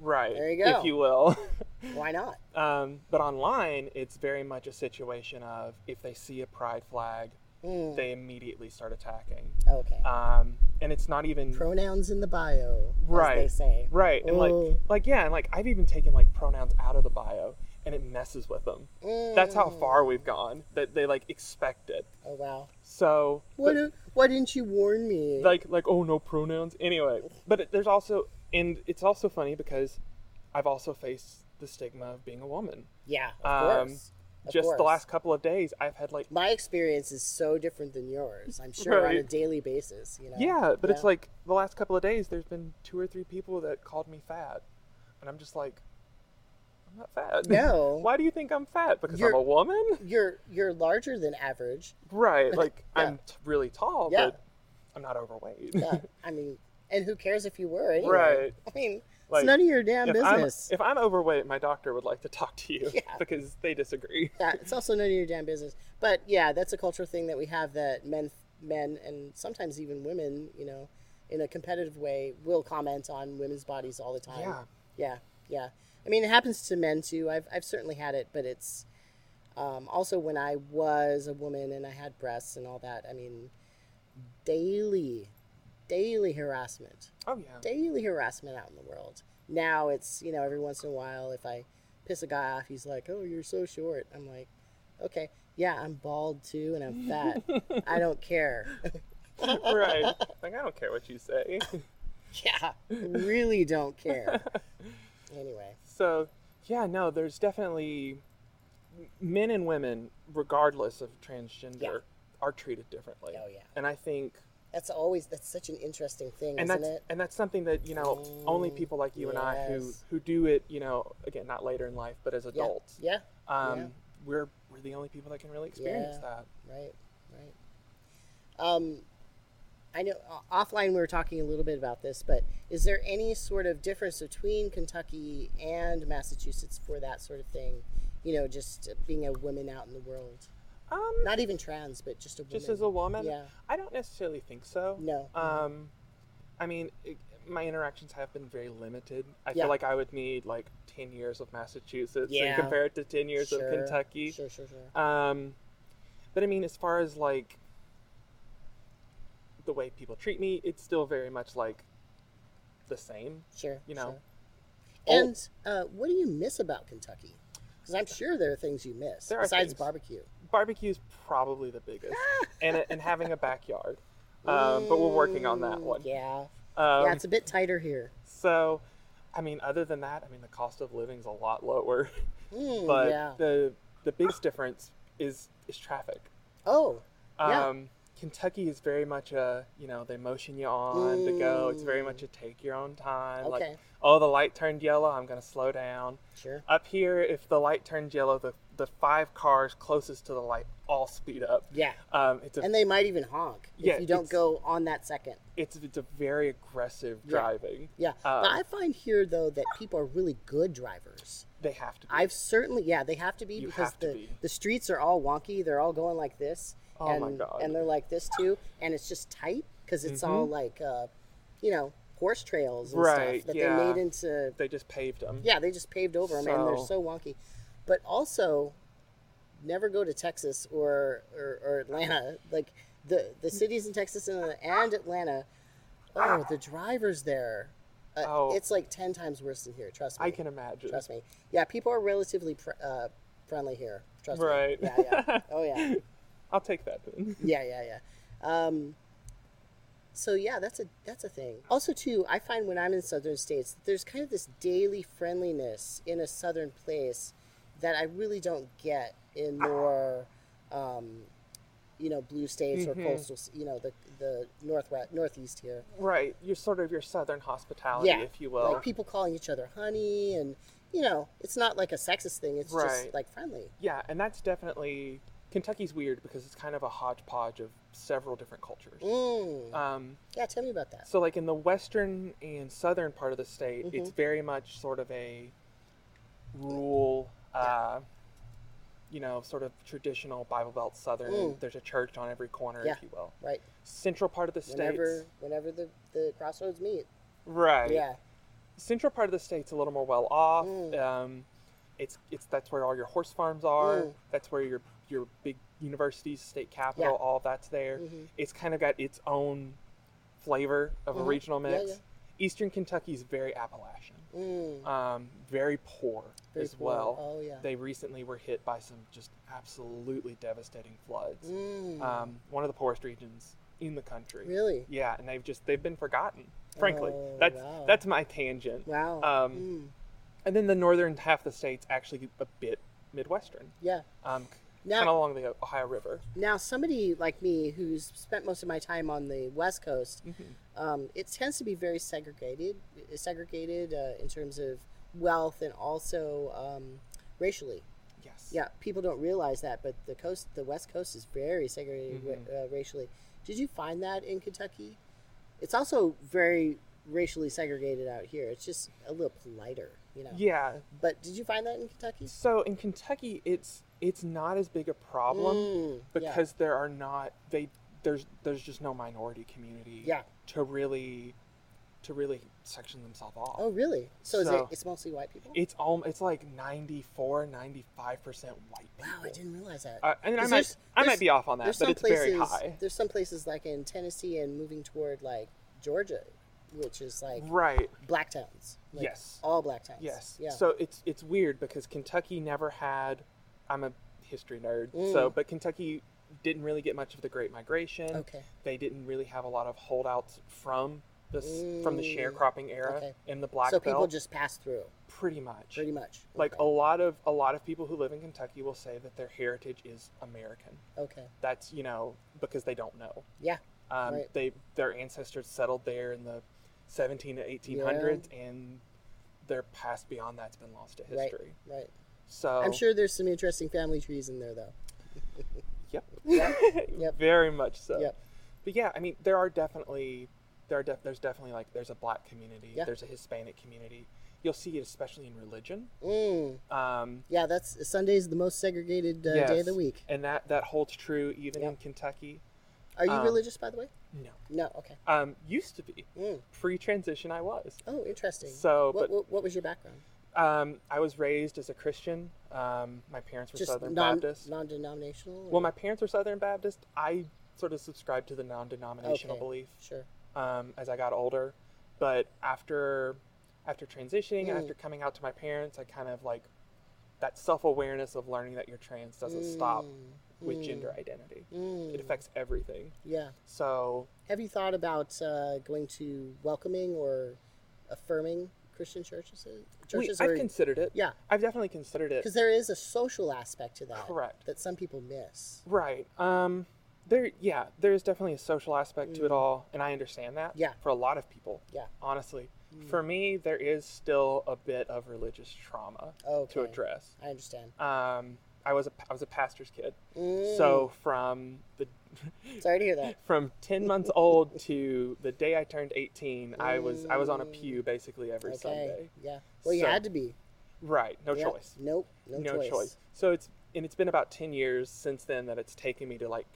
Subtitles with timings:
[0.02, 0.78] Right There you go.
[0.78, 1.36] if you will
[1.94, 2.36] Why not?
[2.54, 7.30] um but online it's very much a situation of if they see a pride flag
[7.64, 10.00] Mm, they immediately start attacking okay.
[10.04, 13.38] um and it's not even Pronouns in the bio, Right.
[13.38, 13.88] As they say.
[13.92, 14.76] Right, and like, Oh.
[14.88, 17.54] like yeah, and like I've even taken like pronouns out of the bio
[17.86, 18.88] and it messes with them.
[19.36, 20.64] That's how far we've gone.
[20.74, 22.04] That they like expect it.
[22.26, 22.68] Oh wow.
[22.82, 25.40] So Why, but- why didn't you warn me?
[25.44, 27.20] like like oh no pronouns anyway.
[27.46, 29.98] But it, there's also and it's also funny because
[30.54, 32.84] I've also faced the stigma of being a woman.
[33.06, 34.12] yeah, of Um, course.
[34.44, 37.92] Of Just the last couple of days, I've had like My experience is so different
[37.92, 38.58] than yours.
[38.60, 40.18] I'm sure on a daily basis.
[40.20, 40.36] You know.
[40.40, 43.60] yeah, but it's like the last couple of days, there's been two or three people
[43.60, 44.62] that called me fat,
[45.20, 45.76] and I'm just like,
[46.90, 47.48] I'm not fat.
[47.48, 47.98] No.
[48.02, 49.00] Why do you think I'm fat?
[49.00, 49.80] Because You're- I'm a woman?
[50.04, 51.94] You're you're larger than average.
[52.10, 52.52] Right.
[52.62, 53.02] Like Yeah.
[53.02, 54.24] I'm t- really tall, Yeah.
[54.26, 54.40] but
[54.96, 55.70] I'm not overweight.
[55.74, 56.00] Yeah.
[56.24, 56.58] I mean,
[56.92, 58.10] and who cares if you were anyway?
[58.10, 58.54] Right.
[58.66, 60.68] I mean, Like, it's none of your damn if I'm business.
[60.72, 63.00] if I'm overweight, my doctor would like to talk to you Yeah.
[63.18, 64.30] because they disagree.
[64.38, 65.74] yeah, it's also none of your damn business.
[66.00, 68.30] But yeah, that's a cultural thing that we have that men,
[68.62, 70.88] men, and sometimes even women, you know,
[71.30, 74.40] in a competitive way, will comment on women's bodies all the time.
[74.40, 74.62] Yeah.
[74.96, 75.16] yeah,
[75.48, 75.68] yeah.
[76.04, 77.30] I mean, it happens to men too.
[77.30, 78.84] I've I've certainly had it, but it's
[79.56, 83.04] um, also when I was a woman and I had breasts and all that.
[83.08, 83.50] I mean,
[84.44, 85.28] daily,
[85.92, 87.58] daily harassment Oh yeah.
[87.60, 89.22] daily harassment out in the world.
[89.46, 91.64] Now it's, you know, every once in a while, if I
[92.06, 94.06] piss a guy off, he's like, oh, you're so short.
[94.14, 94.48] I'm like,
[95.04, 97.42] okay, yeah, I'm bald too and I'm fat.
[97.86, 98.66] I don't care.
[99.46, 100.02] right.
[100.42, 101.58] Like I don't care what you say.
[102.42, 104.40] yeah, really don't care.
[105.38, 106.28] Anyway, So,
[106.64, 108.16] yeah, no, there's definitely
[109.20, 111.98] men and women, regardless of transgender, Yeah.
[112.40, 113.34] are treated differently.
[113.36, 113.60] Oh, yeah.
[113.76, 114.34] And I think,
[114.72, 117.02] that's always, that's such an interesting thing, and isn't that's it?
[117.10, 120.20] and that's something that you know only Mm, people like you and I who who
[120.20, 123.18] do it, you know, again, not later in life, but as Yeah, adults, yeah,
[123.48, 123.86] um, yeah.
[124.24, 126.28] we're we're the only people that can really experience Yeah.
[126.28, 126.46] that.
[126.68, 126.92] right,
[127.32, 127.54] right.
[128.58, 128.98] Um,
[129.94, 130.14] I know
[130.50, 133.82] offline we were talking a little bit about this, but is there any sort of
[133.82, 137.82] difference between Kentucky and Massachusetts for that sort of thing?
[138.24, 140.48] You know, just being a woman out in the world,
[140.92, 142.52] Um, not even trans, but just a woman.
[142.58, 143.42] just as a woman, Yeah.
[143.68, 144.98] I don't necessarily think so.
[145.00, 145.28] No.
[145.34, 145.88] Um,
[146.60, 147.16] I mean, it,
[147.48, 149.24] my interactions have been very limited.
[149.46, 149.62] I Yeah.
[149.64, 152.44] feel like I would need like ten years of Massachusetts Yeah.
[152.44, 154.30] and compare it to ten years Sure, of Kentucky.
[154.32, 155.00] Sure, sure, sure.
[155.02, 155.54] Um,
[156.34, 157.58] but I mean, as far as like
[159.64, 161.82] the way people treat me, it's still very much like
[162.88, 163.44] the same.
[163.56, 163.78] Sure.
[163.86, 164.18] you know.
[165.08, 165.20] sure.
[165.20, 167.34] And uh, what do you miss about Kentucky?
[167.80, 169.74] Because I'm sure there are things you miss besides things.
[169.74, 170.20] barbecue.
[170.52, 172.14] Barbecue is probably the biggest,
[172.60, 173.96] and and having a backyard.
[174.44, 176.02] Um, but we're working on that one.
[176.04, 176.44] Yeah.
[176.76, 178.10] Um, yeah, it's a bit tighter here.
[178.24, 178.80] so,
[179.34, 182.08] I mean, other than that, I mean, the cost of living's a lot lower.
[182.54, 183.32] Mm, but yeah.
[183.38, 183.72] the
[184.04, 186.20] the biggest difference is is traffic.
[186.66, 187.00] Oh,
[187.38, 187.70] Yeah.
[188.22, 191.68] Um, Kentucky is very much a you know they motion you on to go.
[191.68, 192.06] It's very Mm.
[192.06, 193.46] much a take your own time.
[193.46, 193.70] Okay.
[193.70, 196.18] Like oh the light turned yellow, I'm gonna slow down.
[196.36, 196.62] sure.
[196.68, 200.66] Up here, if the light turns yellow, the the five cars closest to the light
[200.88, 201.66] all speed up.
[201.72, 201.92] Yeah.
[202.12, 205.06] Um, it's a And they might even honk Yeah, if you don't go on that
[205.06, 205.36] second.
[205.56, 207.30] it's it's a very aggressive Yeah.
[207.30, 207.88] driving.
[207.98, 208.10] Yeah.
[208.10, 211.46] Um, but I find here though that people are really good drivers.
[211.62, 212.06] They have to.
[212.06, 212.12] Be.
[212.12, 214.28] I've certainly yeah, they have to be You because to the be.
[214.40, 215.64] the streets are all wonky.
[215.64, 216.74] They're all going like this.
[217.00, 217.60] Oh and, my God.
[217.62, 221.06] And they're like this too, and it's just tight because it's all like uh,
[221.60, 223.20] you know, horse trails and Mm-hmm.
[223.20, 223.76] Right, stuff that yeah.
[223.76, 225.40] they made into they just paved them.
[225.42, 227.34] yeah, they just paved over them and they're So- so wonky.
[227.86, 228.72] But also
[229.64, 232.36] never go to Texas or or, or Atlanta.
[232.50, 232.72] Like
[233.08, 235.44] the the cities in Texas and, and Atlanta,
[236.14, 237.70] oh, the drivers there.
[238.16, 238.54] Uh, Oh.
[238.56, 239.90] It's like ten times worse than here.
[239.90, 240.26] Trust me.
[240.26, 240.90] I can imagine.
[240.90, 241.22] Trust me.
[241.50, 243.08] Yeah, people are relatively pr- uh,
[243.46, 244.02] friendly here.
[244.22, 244.80] Trust Right.
[244.82, 244.88] me.
[244.88, 244.98] Right.
[245.10, 245.40] Yeah, yeah.
[245.50, 245.94] Oh yeah.
[246.52, 247.36] I'll take that then.
[247.42, 247.98] Yeah, yeah, yeah.
[248.42, 248.94] Um,
[250.12, 251.56] so yeah, that's a that's a thing.
[251.70, 256.02] Also, too, I find when I'm in southern states, there's kind of this daily friendliness
[256.04, 257.32] in a southern place
[257.80, 260.26] that I really don't get in more,
[260.70, 261.22] um,
[262.02, 262.88] you know, blue states Mhm.
[262.88, 265.84] or coastal you know, the the northwest northeast here.
[265.98, 266.34] Right.
[266.42, 268.72] You're sort of your southern hospitality, Yeah, if you will.
[268.72, 270.56] Like people calling each other honey, and
[270.92, 272.58] you know, it's not like a sexist thing.
[272.58, 273.70] It's just like friendly.
[273.80, 278.62] Yeah, and that's definitely Kentucky's weird because it's kind of a hodgepodge of several different
[278.62, 279.00] cultures.
[279.02, 279.72] Mm.
[279.74, 281.06] Um, Yeah, tell me about that.
[281.06, 283.96] so, like in the western and southern part of the state, Mm-hmm.
[283.96, 285.50] it's very much sort of a
[286.54, 288.00] rural, uh,
[289.12, 291.32] you know, sort of traditional Bible Belt southern.
[291.32, 291.60] Mm.
[291.60, 292.92] There's a church on every corner, Yeah.
[292.92, 293.32] if you will.
[293.42, 293.60] Right.
[293.84, 294.78] Central part of the state.
[294.78, 297.06] Whenever whenever the the crossroads meet.
[297.46, 297.90] right?
[297.90, 298.14] Yeah.
[298.76, 300.66] Central part of the state's a little more well off.
[300.66, 300.98] Mm.
[300.98, 301.44] Um,
[301.98, 303.96] it's it's that's where all your horse farms are.
[304.02, 304.14] Mm.
[304.30, 307.24] That's where your your big universities, state capital, Yeah.
[307.26, 307.98] all that's there.
[307.98, 308.28] Mhm.
[308.38, 309.74] It's kind of got its own
[310.40, 311.26] flavor of a Mhm.
[311.26, 311.90] regional Yeah, mix.
[311.90, 311.96] yeah.
[312.42, 316.24] Eastern Kentucky is very Appalachian, Mm, um, very poor
[316.54, 316.86] very as poor.
[316.88, 317.16] well.
[317.20, 317.58] Oh yeah.
[317.62, 321.48] They recently were hit by some just absolutely devastating floods.
[321.48, 324.44] Mm, Um, one of the poorest regions in the country.
[324.46, 324.84] really?
[324.88, 326.44] Yeah, and they've just they've been forgotten.
[326.78, 327.84] Frankly, Oh, that's wow.
[327.86, 328.88] that's my tangent.
[328.88, 329.20] Wow.
[329.22, 329.88] Um, Mm,
[330.44, 332.80] And then the northern half of the state's actually a bit
[333.12, 334.00] midwestern, yeah.
[334.24, 334.48] um,
[334.84, 336.20] Now, kind of along the Ohio River.
[336.34, 340.22] Now, somebody like me who's spent most of my time on the West Coast,
[340.76, 342.76] um, it tends to be very segregated,
[343.14, 344.78] segregated uh, in terms of
[345.14, 346.98] wealth and also um,
[347.38, 347.82] racially.
[348.24, 348.50] Yes.
[348.50, 352.56] Yeah, people don't realize that, but the coast, the West Coast, is very segregated ra-
[352.56, 353.08] uh, racially.
[353.44, 354.96] Did you find that in Kentucky?
[355.60, 358.48] It's also very racially segregated out here.
[358.48, 360.30] It's just a little politer, you know.
[360.36, 360.72] Yeah.
[361.00, 362.26] But did you find that in Kentucky?
[362.26, 366.28] So in Kentucky, it's it's not as big a problem Mm, yeah.
[366.28, 367.70] because there are not they
[368.02, 370.22] there's there's just no minority community Yeah.
[370.48, 371.34] to really
[372.02, 373.54] to really section themselves off.
[373.58, 374.10] Oh, really?
[374.24, 374.66] So, is it?
[374.72, 375.52] It's mostly white people.
[375.54, 379.12] It's all it's like 94 95 percent white people.
[379.20, 380.00] Wow, I didn't realize that.
[380.02, 382.36] Uh, and I might there's- I might be off on that, but it's places, very
[382.38, 382.76] high.
[382.80, 385.48] There's some places like in Tennessee and moving toward like
[385.80, 386.24] Georgia,
[386.72, 387.88] which is like Right.
[388.08, 388.78] black towns.
[388.92, 389.38] Like, Yes.
[389.44, 390.02] all black towns.
[390.02, 390.36] Yes.
[390.40, 390.50] Yeah.
[390.50, 393.22] So it's it's weird because Kentucky never had.
[393.70, 393.92] I'm a
[394.22, 395.34] history nerd, so Mm.
[395.34, 396.02] but Kentucky
[396.42, 398.16] didn't really get much of the Great Migration.
[398.16, 398.42] okay.
[398.64, 402.16] They didn't really have a lot of holdouts from this from the Mm.
[402.34, 403.14] sharecropping era Okay.
[403.26, 403.84] in the Black so Belt.
[403.96, 405.74] people just pass through, pretty much.
[405.76, 406.20] pretty much.
[406.34, 406.62] Like okay.
[406.62, 409.28] a lot of a lot of people who live in Kentucky will say that their
[409.28, 410.76] heritage is American.
[410.98, 411.26] okay.
[411.40, 413.24] That's you know because they don't know.
[413.40, 413.58] Yeah.
[413.90, 414.32] Um, Right.
[414.34, 416.42] They their ancestors settled there in the
[416.88, 418.80] 17 to 1800s, and
[419.46, 421.16] their past beyond that's been lost to history.
[421.18, 421.30] Right.
[421.30, 421.54] history.
[421.66, 421.90] Right.
[422.32, 424.72] So I'm sure there's some interesting family trees in there, though.
[425.92, 426.04] Yep.
[426.98, 427.18] Yep.
[427.18, 427.98] Very much so.
[428.00, 428.16] Yep.
[428.64, 430.28] But yeah, I mean, there are definitely
[430.68, 432.84] there are def- there's definitely like there's a black community, Yeah.
[432.84, 434.06] there's a Hispanic community.
[434.42, 435.88] You'll see it especially in religion.
[436.02, 436.58] Mm.
[436.72, 440.02] Um, Yeah, that's Sunday's the most segregated uh, day of the week.
[440.08, 442.40] and that that holds true even in Kentucky.
[442.98, 443.88] Are you um, religious, by the way?
[444.14, 444.30] No.
[444.48, 444.70] No.
[444.78, 444.94] Okay.
[445.06, 446.40] Um, used to be Mm.
[446.60, 447.30] pre-transition.
[447.30, 447.76] I was.
[447.86, 448.50] Oh, interesting.
[448.50, 449.96] So, what, but what, what was your background?
[450.36, 452.30] Um, I was raised as a Christian.
[452.50, 454.48] Um, my parents were Just Southern non, Baptist.
[454.48, 455.48] non-denominational.
[455.50, 456.86] well, my parents were Southern Baptist.
[456.96, 457.24] I
[457.56, 459.44] sort of subscribed to the non-denominational Okay.
[459.44, 459.66] belief.
[459.80, 460.04] sure.
[460.34, 461.52] um, as I got older.
[461.98, 463.16] But after
[463.66, 464.60] after transitioning, Mm.
[464.60, 466.42] after coming out to my parents, I kind of like
[467.20, 470.10] that self awareness of learning that you're trans doesn't stop Mm,
[470.40, 471.44] with mm, gender identity.
[471.52, 471.94] mm.
[471.94, 472.90] It affects everything.
[473.04, 473.28] Yeah.
[473.44, 477.36] So Have you thought about uh, going to welcoming or
[477.90, 478.50] affirming
[478.82, 479.46] Christian churches?
[479.94, 480.90] we, I've or considered it.
[480.92, 482.18] yeah, I've definitely considered it.
[482.22, 484.08] because there is a social aspect to that.
[484.08, 484.44] Correct.
[484.46, 485.62] That some people miss.
[485.66, 486.06] Right.
[486.18, 486.66] Um.
[487.06, 487.30] There.
[487.40, 487.66] Yeah.
[487.78, 489.34] There is definitely a social aspect to it Mm.
[489.34, 490.52] all, and I understand that.
[490.56, 490.72] Yeah.
[490.82, 491.62] For a lot of people.
[491.72, 491.86] Yeah.
[492.00, 492.88] Honestly, Mm.
[492.88, 496.52] for me, there is still a bit of religious trauma Okay.
[496.54, 497.14] to address.
[497.22, 497.70] I understand.
[497.78, 498.38] Um.
[498.64, 499.94] I was a I was a pastor's kid.
[500.16, 500.56] Mm.
[500.56, 501.86] So from the
[502.60, 503.16] sorry to hear that.
[503.26, 507.40] from 10 months old to the day I turned 18, I was I was on
[507.40, 507.52] a Mm.
[507.52, 508.58] pew basically every Okay.
[508.58, 509.10] Sunday.
[509.22, 509.38] Yeah.
[509.64, 510.34] Well, you So- had to be.
[510.80, 511.52] Right, no Yep.
[511.52, 511.74] choice.
[511.78, 512.06] Nope.
[512.26, 512.96] No, No, choice.
[513.12, 516.28] So it's and it's been about 10 years since then that it's taken me to
[516.28, 516.46] like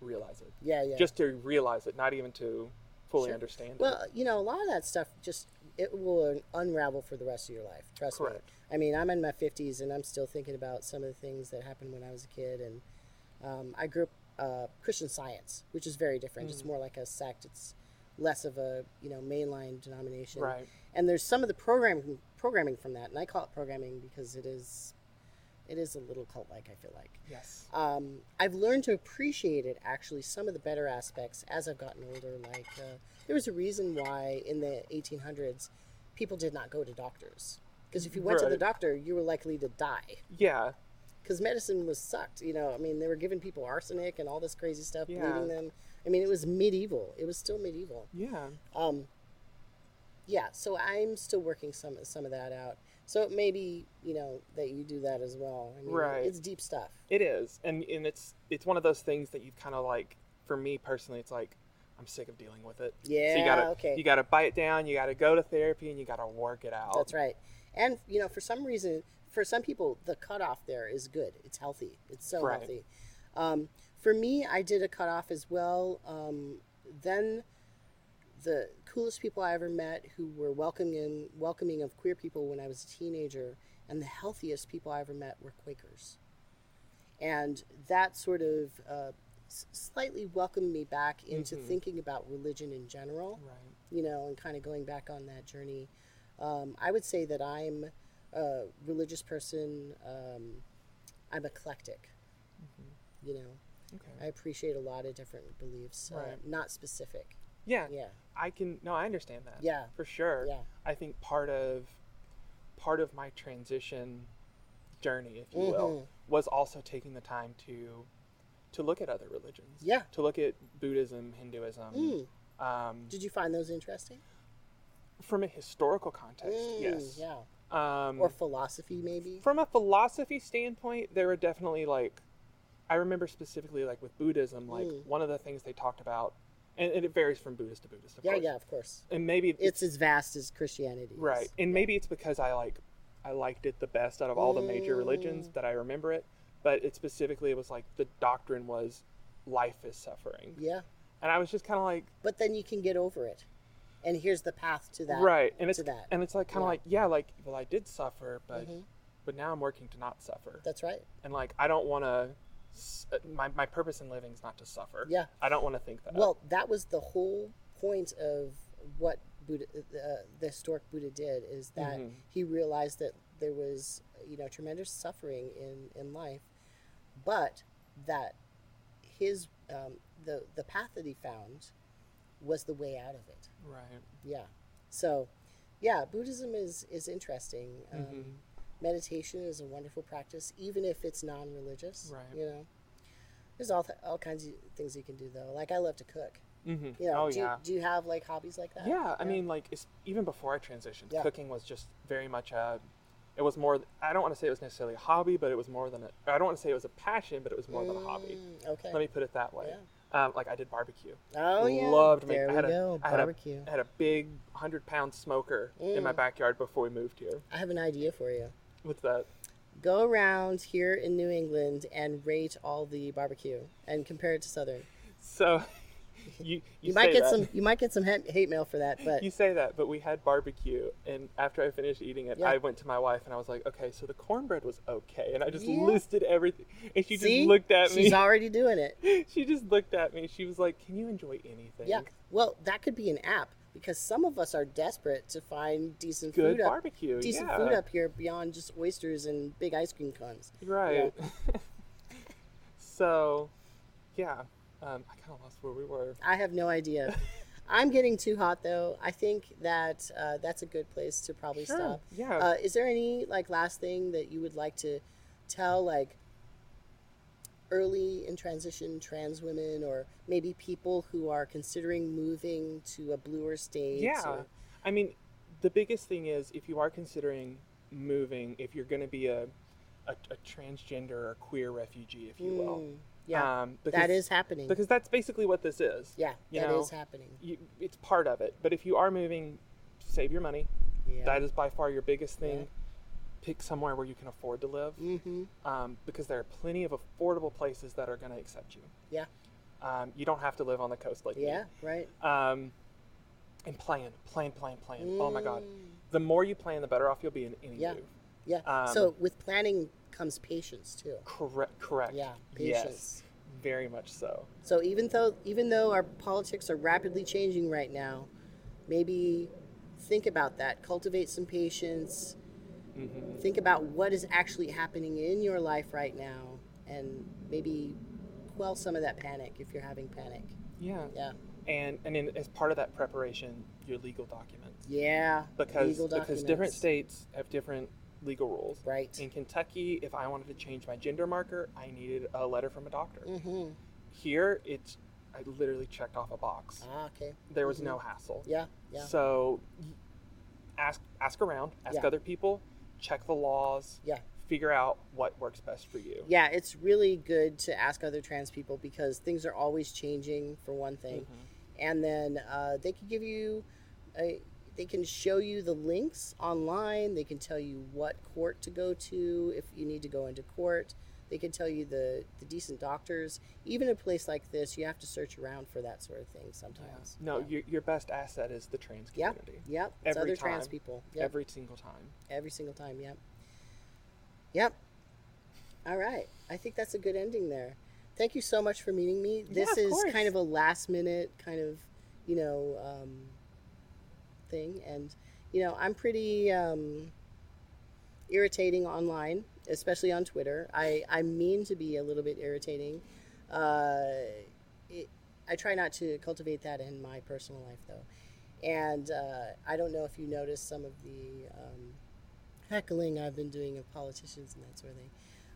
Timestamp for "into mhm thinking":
91.28-91.98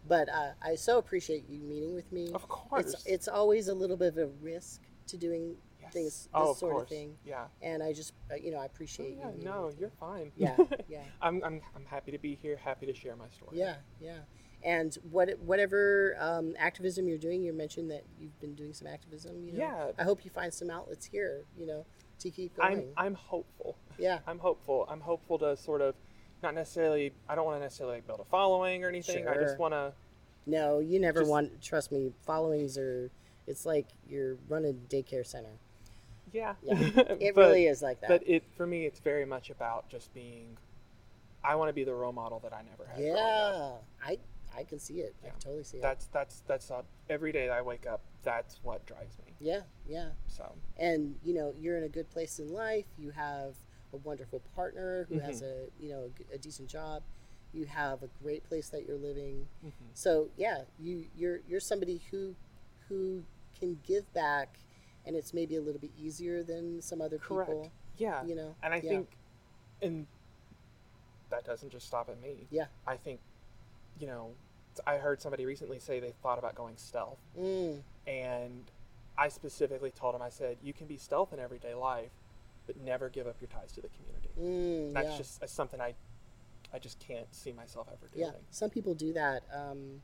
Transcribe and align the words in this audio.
But 0.09 0.29
uh, 0.29 0.51
I 0.63 0.75
so 0.75 0.99
appreciate 0.99 1.49
you 1.49 1.61
meeting 1.61 1.95
with 1.95 2.11
me. 2.13 2.33
Of 2.33 2.49
course. 2.49 2.95
It's 2.95 3.07
it's 3.07 3.29
always 3.29 3.69
a 3.69 3.75
little 3.75 3.97
bit 3.97 4.09
of 4.09 4.19
a 4.19 4.27
risk 4.41 4.81
to 5.09 5.17
doing. 5.17 5.57
Things 5.93 6.05
this 6.25 6.29
oh, 6.35 6.55
sort 6.55 6.73
course. 6.73 6.83
of 6.85 6.89
thing, 6.89 7.17
Yeah. 7.25 7.45
and 7.63 7.83
I 7.83 7.93
just 7.93 8.13
uh, 8.31 8.35
you 8.37 8.51
know 8.51 8.59
I 8.59 8.63
Oh, 8.63 8.67
appreciate 8.67 9.17
yeah, 9.19 9.31
you. 9.37 9.45
no, 9.45 9.71
you're 9.79 9.91
fine. 10.01 10.33
Yeah, 10.37 10.57
yeah, 10.89 11.03
I'm, 11.21 11.43
I'm, 11.45 11.61
I'm 11.77 11.85
happy 11.85 12.11
to 12.13 12.19
be 12.19 12.35
here, 12.35 12.57
happy 12.57 12.87
to 12.87 12.95
share 12.95 13.17
my 13.17 13.29
story. 13.29 13.59
yeah, 13.59 13.77
yeah. 14.01 14.19
And 14.65 14.97
what 15.11 15.29
whatever 15.41 16.17
um, 16.21 16.55
activism 16.59 17.09
you're 17.09 17.19
doing, 17.19 17.43
you 17.43 17.53
mentioned 17.53 17.91
that 17.91 18.05
you've 18.21 18.39
been 18.41 18.55
doing 18.55 18.73
some 18.73 18.87
activism. 18.87 19.45
You 19.45 19.53
know? 19.55 19.59
Yeah. 19.59 19.91
I 19.99 20.05
hope 20.05 20.25
you 20.25 20.31
find 20.31 20.55
some 20.55 20.71
outlets 20.71 21.05
here. 21.05 21.45
You 21.59 21.67
know, 21.67 21.85
to 22.21 22.31
keep 22.31 22.55
going. 22.57 22.93
I'm, 22.97 23.07
I'm 23.09 23.15
hopeful. 23.15 23.77
yeah, 23.99 24.21
I'm 24.27 24.39
hopeful. 24.39 24.87
I'm 24.89 25.01
hopeful 25.01 25.37
to 25.41 25.57
sort 25.57 25.81
of, 25.81 25.97
not 26.45 26.55
necessarily, 26.55 27.13
I 27.29 27.35
don't 27.35 27.45
want 27.45 27.57
to 27.57 27.61
necessarily 27.61 28.03
build 28.07 28.21
a 28.21 28.25
following 28.25 28.85
or 28.85 28.89
anything. 28.89 29.27
I 29.27 29.35
just 29.35 29.59
want 29.59 29.75
to, 29.75 29.93
no, 30.47 30.79
you 30.79 31.01
never 31.01 31.21
Just- 31.23 31.31
want. 31.31 31.61
Trust 31.61 31.91
me, 31.91 32.13
followings 32.25 32.79
are. 32.79 33.11
It's 33.49 33.67
like 33.67 33.89
you're 34.09 34.37
running 34.49 34.71
a 34.71 34.95
daycare 34.95 35.27
center. 35.27 35.59
Yeah. 36.33 36.55
Yeah, 36.63 36.75
It 37.21 37.35
But- 37.35 37.41
really 37.43 37.67
is 37.67 37.83
like 37.83 38.01
that. 38.01 38.09
But 38.09 38.23
it, 38.29 38.43
for 38.57 38.67
me, 38.67 38.87
it's 38.87 39.01
very 39.01 39.25
much 39.25 39.51
about 39.51 39.89
just 39.89 40.13
being, 40.15 40.57
I 41.45 41.55
want 41.57 41.69
to 41.69 41.73
be 41.73 41.85
the 41.85 41.95
role 41.95 42.13
model 42.13 42.39
that 42.41 42.53
I 42.53 42.63
never 42.63 42.87
had. 42.91 43.03
yeah, 43.03 43.73
I 44.05 44.19
I 44.57 44.65
can 44.65 44.79
see 44.79 45.01
it. 45.01 45.15
I 45.23 45.27
Yeah. 45.27 45.31
can 45.33 45.41
totally 45.41 45.65
see 45.65 45.79
it. 45.79 45.83
That's, 45.83 46.07
that's, 46.13 46.43
that's, 46.47 46.71
uh, 46.71 46.83
every 47.09 47.33
day 47.33 47.47
that 47.47 47.57
I 47.57 47.63
wake 47.63 47.87
up, 47.87 48.03
that's 48.23 48.61
what 48.63 48.85
drives 48.85 49.17
me. 49.27 49.33
yeah, 49.41 49.61
yeah. 49.89 50.11
So, 50.29 50.53
and 50.77 51.17
you 51.25 51.33
know 51.35 51.55
you're 51.59 51.79
in 51.79 51.85
a 51.85 51.89
good 51.89 52.09
place 52.11 52.39
in 52.39 52.53
life 52.53 52.85
you 52.99 53.11
have 53.11 53.55
a 53.93 53.97
wonderful 53.99 54.41
partner 54.55 55.07
who 55.09 55.19
has 55.19 55.43
Mhm. 55.43 55.47
a 55.47 55.83
you 55.83 55.89
know 55.91 56.11
a 56.33 56.39
decent 56.39 56.69
job 56.69 57.03
you 57.53 57.65
have 57.67 58.03
a 58.03 58.09
great 58.23 58.45
place 58.45 58.69
that 58.71 58.87
you're 58.87 58.97
living 58.97 59.47
mhm. 59.67 59.73
so 59.93 60.29
yeah 60.37 60.63
you 60.79 61.07
you're 61.17 61.41
you're 61.49 61.61
somebody 61.61 62.01
who 62.11 62.35
who 62.89 63.23
can 63.59 63.79
give 63.87 64.11
back 64.15 64.59
and 65.07 65.17
it's 65.17 65.35
maybe 65.35 65.57
a 65.57 65.61
little 65.61 65.81
bit 65.81 65.91
easier 65.99 66.43
than 66.43 66.81
some 66.81 67.01
other 67.01 67.19
correct. 67.19 67.51
people 67.51 67.73
Yeah. 67.97 68.25
you 68.25 68.35
know 68.35 68.55
And 68.63 68.73
I 68.75 68.79
Yeah. 68.79 68.89
think, 68.91 69.09
and 69.81 70.07
that 71.31 71.45
doesn't 71.45 71.71
just 71.71 71.87
stop 71.87 72.09
at 72.09 72.21
me. 72.21 72.47
yeah 72.51 72.67
I 72.87 72.97
think, 72.97 73.21
you 73.99 74.07
know, 74.07 74.35
I 74.87 74.97
heard 74.99 75.21
somebody 75.21 75.45
recently 75.47 75.79
say 75.79 76.01
they 76.01 76.13
thought 76.23 76.39
about 76.39 76.55
going 76.55 76.77
stealth, 76.77 77.19
mm, 77.39 77.83
and 78.07 78.71
I 79.19 79.29
specifically 79.29 79.91
told 79.91 80.15
him 80.15 80.23
I 80.23 80.31
said, 80.31 80.57
you 80.63 80.73
can 80.73 80.87
be 80.87 80.97
stealth 80.97 81.33
in 81.33 81.39
everyday 81.39 81.75
life, 81.75 82.11
but 82.67 82.77
never 82.79 83.09
give 83.11 83.27
up 83.27 83.37
your 83.41 83.49
ties 83.49 83.73
to 83.73 83.83
the 83.83 83.89
community. 83.89 84.31
mm, 84.39 84.95
That's 84.95 85.11
yeah. 85.13 85.17
just 85.19 85.49
something 85.55 85.81
I, 85.81 85.95
I 86.73 86.79
just 86.79 86.99
can't 87.01 87.27
see 87.35 87.53
myself 87.53 87.89
ever 87.89 88.09
doing. 88.13 88.27
yeah 88.27 88.39
some 88.51 88.71
people 88.71 88.95
do 88.95 89.13
that 89.13 89.43
um 89.53 90.01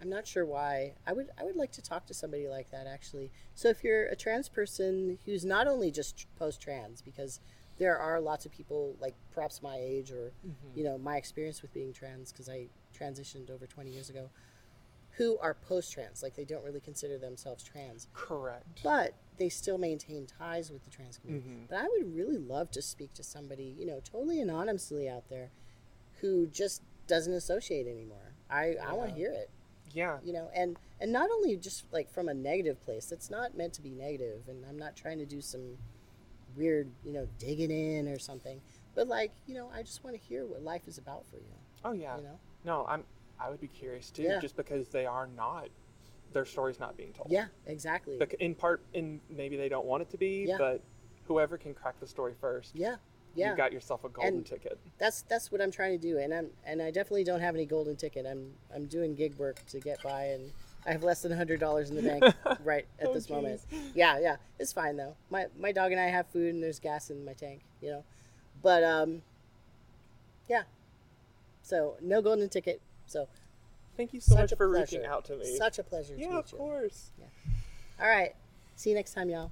i'm 0.00 0.08
not 0.08 0.26
sure 0.26 0.44
why 0.46 0.92
i 1.06 1.12
would 1.12 1.28
i 1.38 1.44
would 1.44 1.56
like 1.56 1.70
to 1.72 1.82
talk 1.82 2.06
to 2.06 2.14
somebody 2.14 2.48
like 2.48 2.70
that 2.70 2.86
actually 2.86 3.30
so 3.54 3.68
if 3.68 3.82
you're 3.84 4.06
a 4.06 4.16
trans 4.16 4.48
person 4.48 5.18
who's 5.24 5.44
not 5.44 5.66
only 5.66 5.90
just 5.90 6.26
post 6.38 6.60
trans 6.60 7.00
because 7.02 7.40
there 7.78 7.98
are 7.98 8.20
lots 8.20 8.44
of 8.46 8.52
people 8.52 8.94
like 9.00 9.14
perhaps 9.32 9.62
my 9.62 9.76
age 9.78 10.10
or 10.10 10.32
Mhm. 10.46 10.76
you 10.76 10.84
know 10.84 10.98
my 10.98 11.16
experience 11.16 11.62
with 11.62 11.72
being 11.72 11.92
trans 11.92 12.32
because 12.32 12.48
i 12.48 12.68
transitioned 12.98 13.50
over 13.50 13.66
20 13.66 13.90
years 13.90 14.10
ago 14.10 14.30
who 15.16 15.36
are 15.38 15.54
post 15.54 15.92
trans 15.92 16.22
like 16.22 16.34
they 16.34 16.44
don't 16.44 16.64
really 16.64 16.80
consider 16.80 17.18
themselves 17.18 17.62
trans 17.64 18.06
Correct. 18.14 18.80
but 18.82 19.14
they 19.38 19.48
still 19.48 19.78
maintain 19.78 20.26
ties 20.26 20.70
with 20.70 20.84
the 20.84 20.90
trans 20.90 21.16
community. 21.16 21.48
Mhm. 21.48 21.68
But 21.68 21.78
I 21.78 21.88
would 21.88 22.14
really 22.14 22.36
love 22.36 22.70
to 22.72 22.82
speak 22.82 23.14
to 23.14 23.22
somebody, 23.22 23.74
you 23.78 23.86
know, 23.86 23.98
totally 24.04 24.38
anonymously 24.38 25.08
out 25.08 25.30
there 25.30 25.50
who 26.20 26.46
just 26.46 26.82
doesn't 27.06 27.32
associate 27.32 27.86
anymore. 27.86 28.34
I, 28.50 28.74
I 28.74 28.92
want 28.92 29.08
to 29.10 29.14
hear 29.16 29.30
it, 29.32 29.48
Yeah. 29.92 30.18
you 30.22 30.32
know, 30.32 30.48
and, 30.54 30.76
and 31.00 31.12
not 31.12 31.30
only 31.30 31.56
just 31.56 31.84
like 31.92 32.10
from 32.10 32.28
a 32.28 32.34
negative 32.34 32.82
place, 32.84 33.12
it's 33.12 33.30
not 33.30 33.56
meant 33.56 33.72
to 33.74 33.82
be 33.82 33.90
negative, 33.90 34.42
and 34.48 34.64
I'm 34.68 34.78
not 34.78 34.96
trying 34.96 35.18
to 35.18 35.26
do 35.26 35.40
some 35.40 35.76
weird, 36.56 36.90
you 37.04 37.12
know, 37.12 37.26
digging 37.38 37.70
in 37.70 38.08
or 38.08 38.18
something, 38.18 38.60
but 38.94 39.08
like, 39.08 39.32
you 39.46 39.54
know, 39.54 39.70
I 39.74 39.82
just 39.82 40.02
want 40.04 40.16
to 40.16 40.22
hear 40.22 40.46
what 40.46 40.62
life 40.62 40.82
is 40.88 40.98
about 40.98 41.26
for 41.28 41.36
you, 41.36 41.54
Oh 41.84 41.92
yeah. 41.92 42.16
you 42.16 42.22
know? 42.24 42.38
No, 42.64 42.86
I'm. 42.88 43.04
I 43.42 43.48
would 43.48 43.60
be 43.60 43.68
curious 43.68 44.10
too, 44.10 44.22
Yeah. 44.24 44.38
just 44.38 44.54
because 44.56 44.88
they 44.90 45.06
are 45.06 45.26
not, 45.26 45.68
their 46.34 46.44
story's 46.44 46.78
not 46.78 46.94
being 46.96 47.12
told. 47.14 47.28
Yeah, 47.30 47.46
exactly. 47.66 48.20
In 48.38 48.54
part, 48.54 48.82
in 48.92 49.18
maybe 49.30 49.56
they 49.56 49.70
don't 49.70 49.86
want 49.86 50.02
it 50.02 50.10
to 50.10 50.18
be, 50.18 50.44
Yeah. 50.46 50.58
but 50.58 50.82
whoever 51.24 51.56
can 51.56 51.72
crack 51.72 51.98
the 52.00 52.06
story 52.06 52.34
first, 52.38 52.74
Yeah, 52.76 52.96
yeah. 53.34 53.50
you 53.50 53.56
got 53.56 53.72
yourself 53.72 54.04
a 54.04 54.08
golden 54.08 54.34
And- 54.36 54.46
ticket. 54.46 54.78
that's 54.98 55.22
that's 55.22 55.50
what 55.52 55.60
I'm 55.60 55.70
trying 55.70 55.98
to 55.98 56.08
do, 56.08 56.18
and 56.18 56.32
I'm 56.34 56.50
and 56.64 56.80
I 56.82 56.90
definitely 56.90 57.24
don't 57.24 57.40
have 57.40 57.54
any 57.54 57.66
golden 57.66 57.96
ticket. 57.96 58.26
I'm 58.26 58.52
I'm 58.74 58.86
doing 58.86 59.14
gig 59.14 59.34
work 59.36 59.64
to 59.68 59.80
get 59.80 60.02
by, 60.02 60.24
and 60.26 60.52
I 60.86 60.92
have 60.92 61.02
less 61.02 61.22
than 61.22 61.32
hundred 61.32 61.60
dollars 61.60 61.90
in 61.90 61.96
the 61.96 62.02
bank 62.02 62.24
right 62.64 62.86
at 63.00 63.08
Oh, 63.08 63.14
this 63.14 63.28
moment. 63.30 63.60
Yeah, 63.94 64.18
yeah, 64.20 64.36
it's 64.58 64.72
fine 64.72 64.96
though. 64.96 65.14
My 65.30 65.46
my 65.58 65.72
dog 65.72 65.92
and 65.92 66.00
I 66.00 66.06
have 66.06 66.26
food, 66.28 66.54
and 66.54 66.62
there's 66.62 66.78
gas 66.80 67.10
in 67.10 67.24
my 67.24 67.32
tank, 67.34 67.60
you 67.80 67.90
know. 67.90 68.04
But 68.62 68.82
um, 68.84 69.22
yeah. 70.48 70.62
So 71.62 71.96
no 72.00 72.20
golden 72.22 72.48
ticket. 72.48 72.80
So 73.06 73.28
Thank 73.96 74.14
you 74.14 74.20
so 74.20 74.34
much 74.34 74.50
for 74.56 74.68
pleasure. 74.68 74.96
reaching 74.96 75.04
out 75.06 75.24
to 75.26 75.36
me. 75.36 75.56
such 75.56 75.78
a 75.78 75.82
pleasure 75.82 76.14
to 76.14 76.20
yeah, 76.20 76.38
of 76.38 76.50
course. 76.50 77.10
All 78.00 78.08
right, 78.08 78.34
see 78.76 78.90
you 78.90 78.96
next 78.96 79.12
time, 79.12 79.28
y'all. 79.28 79.50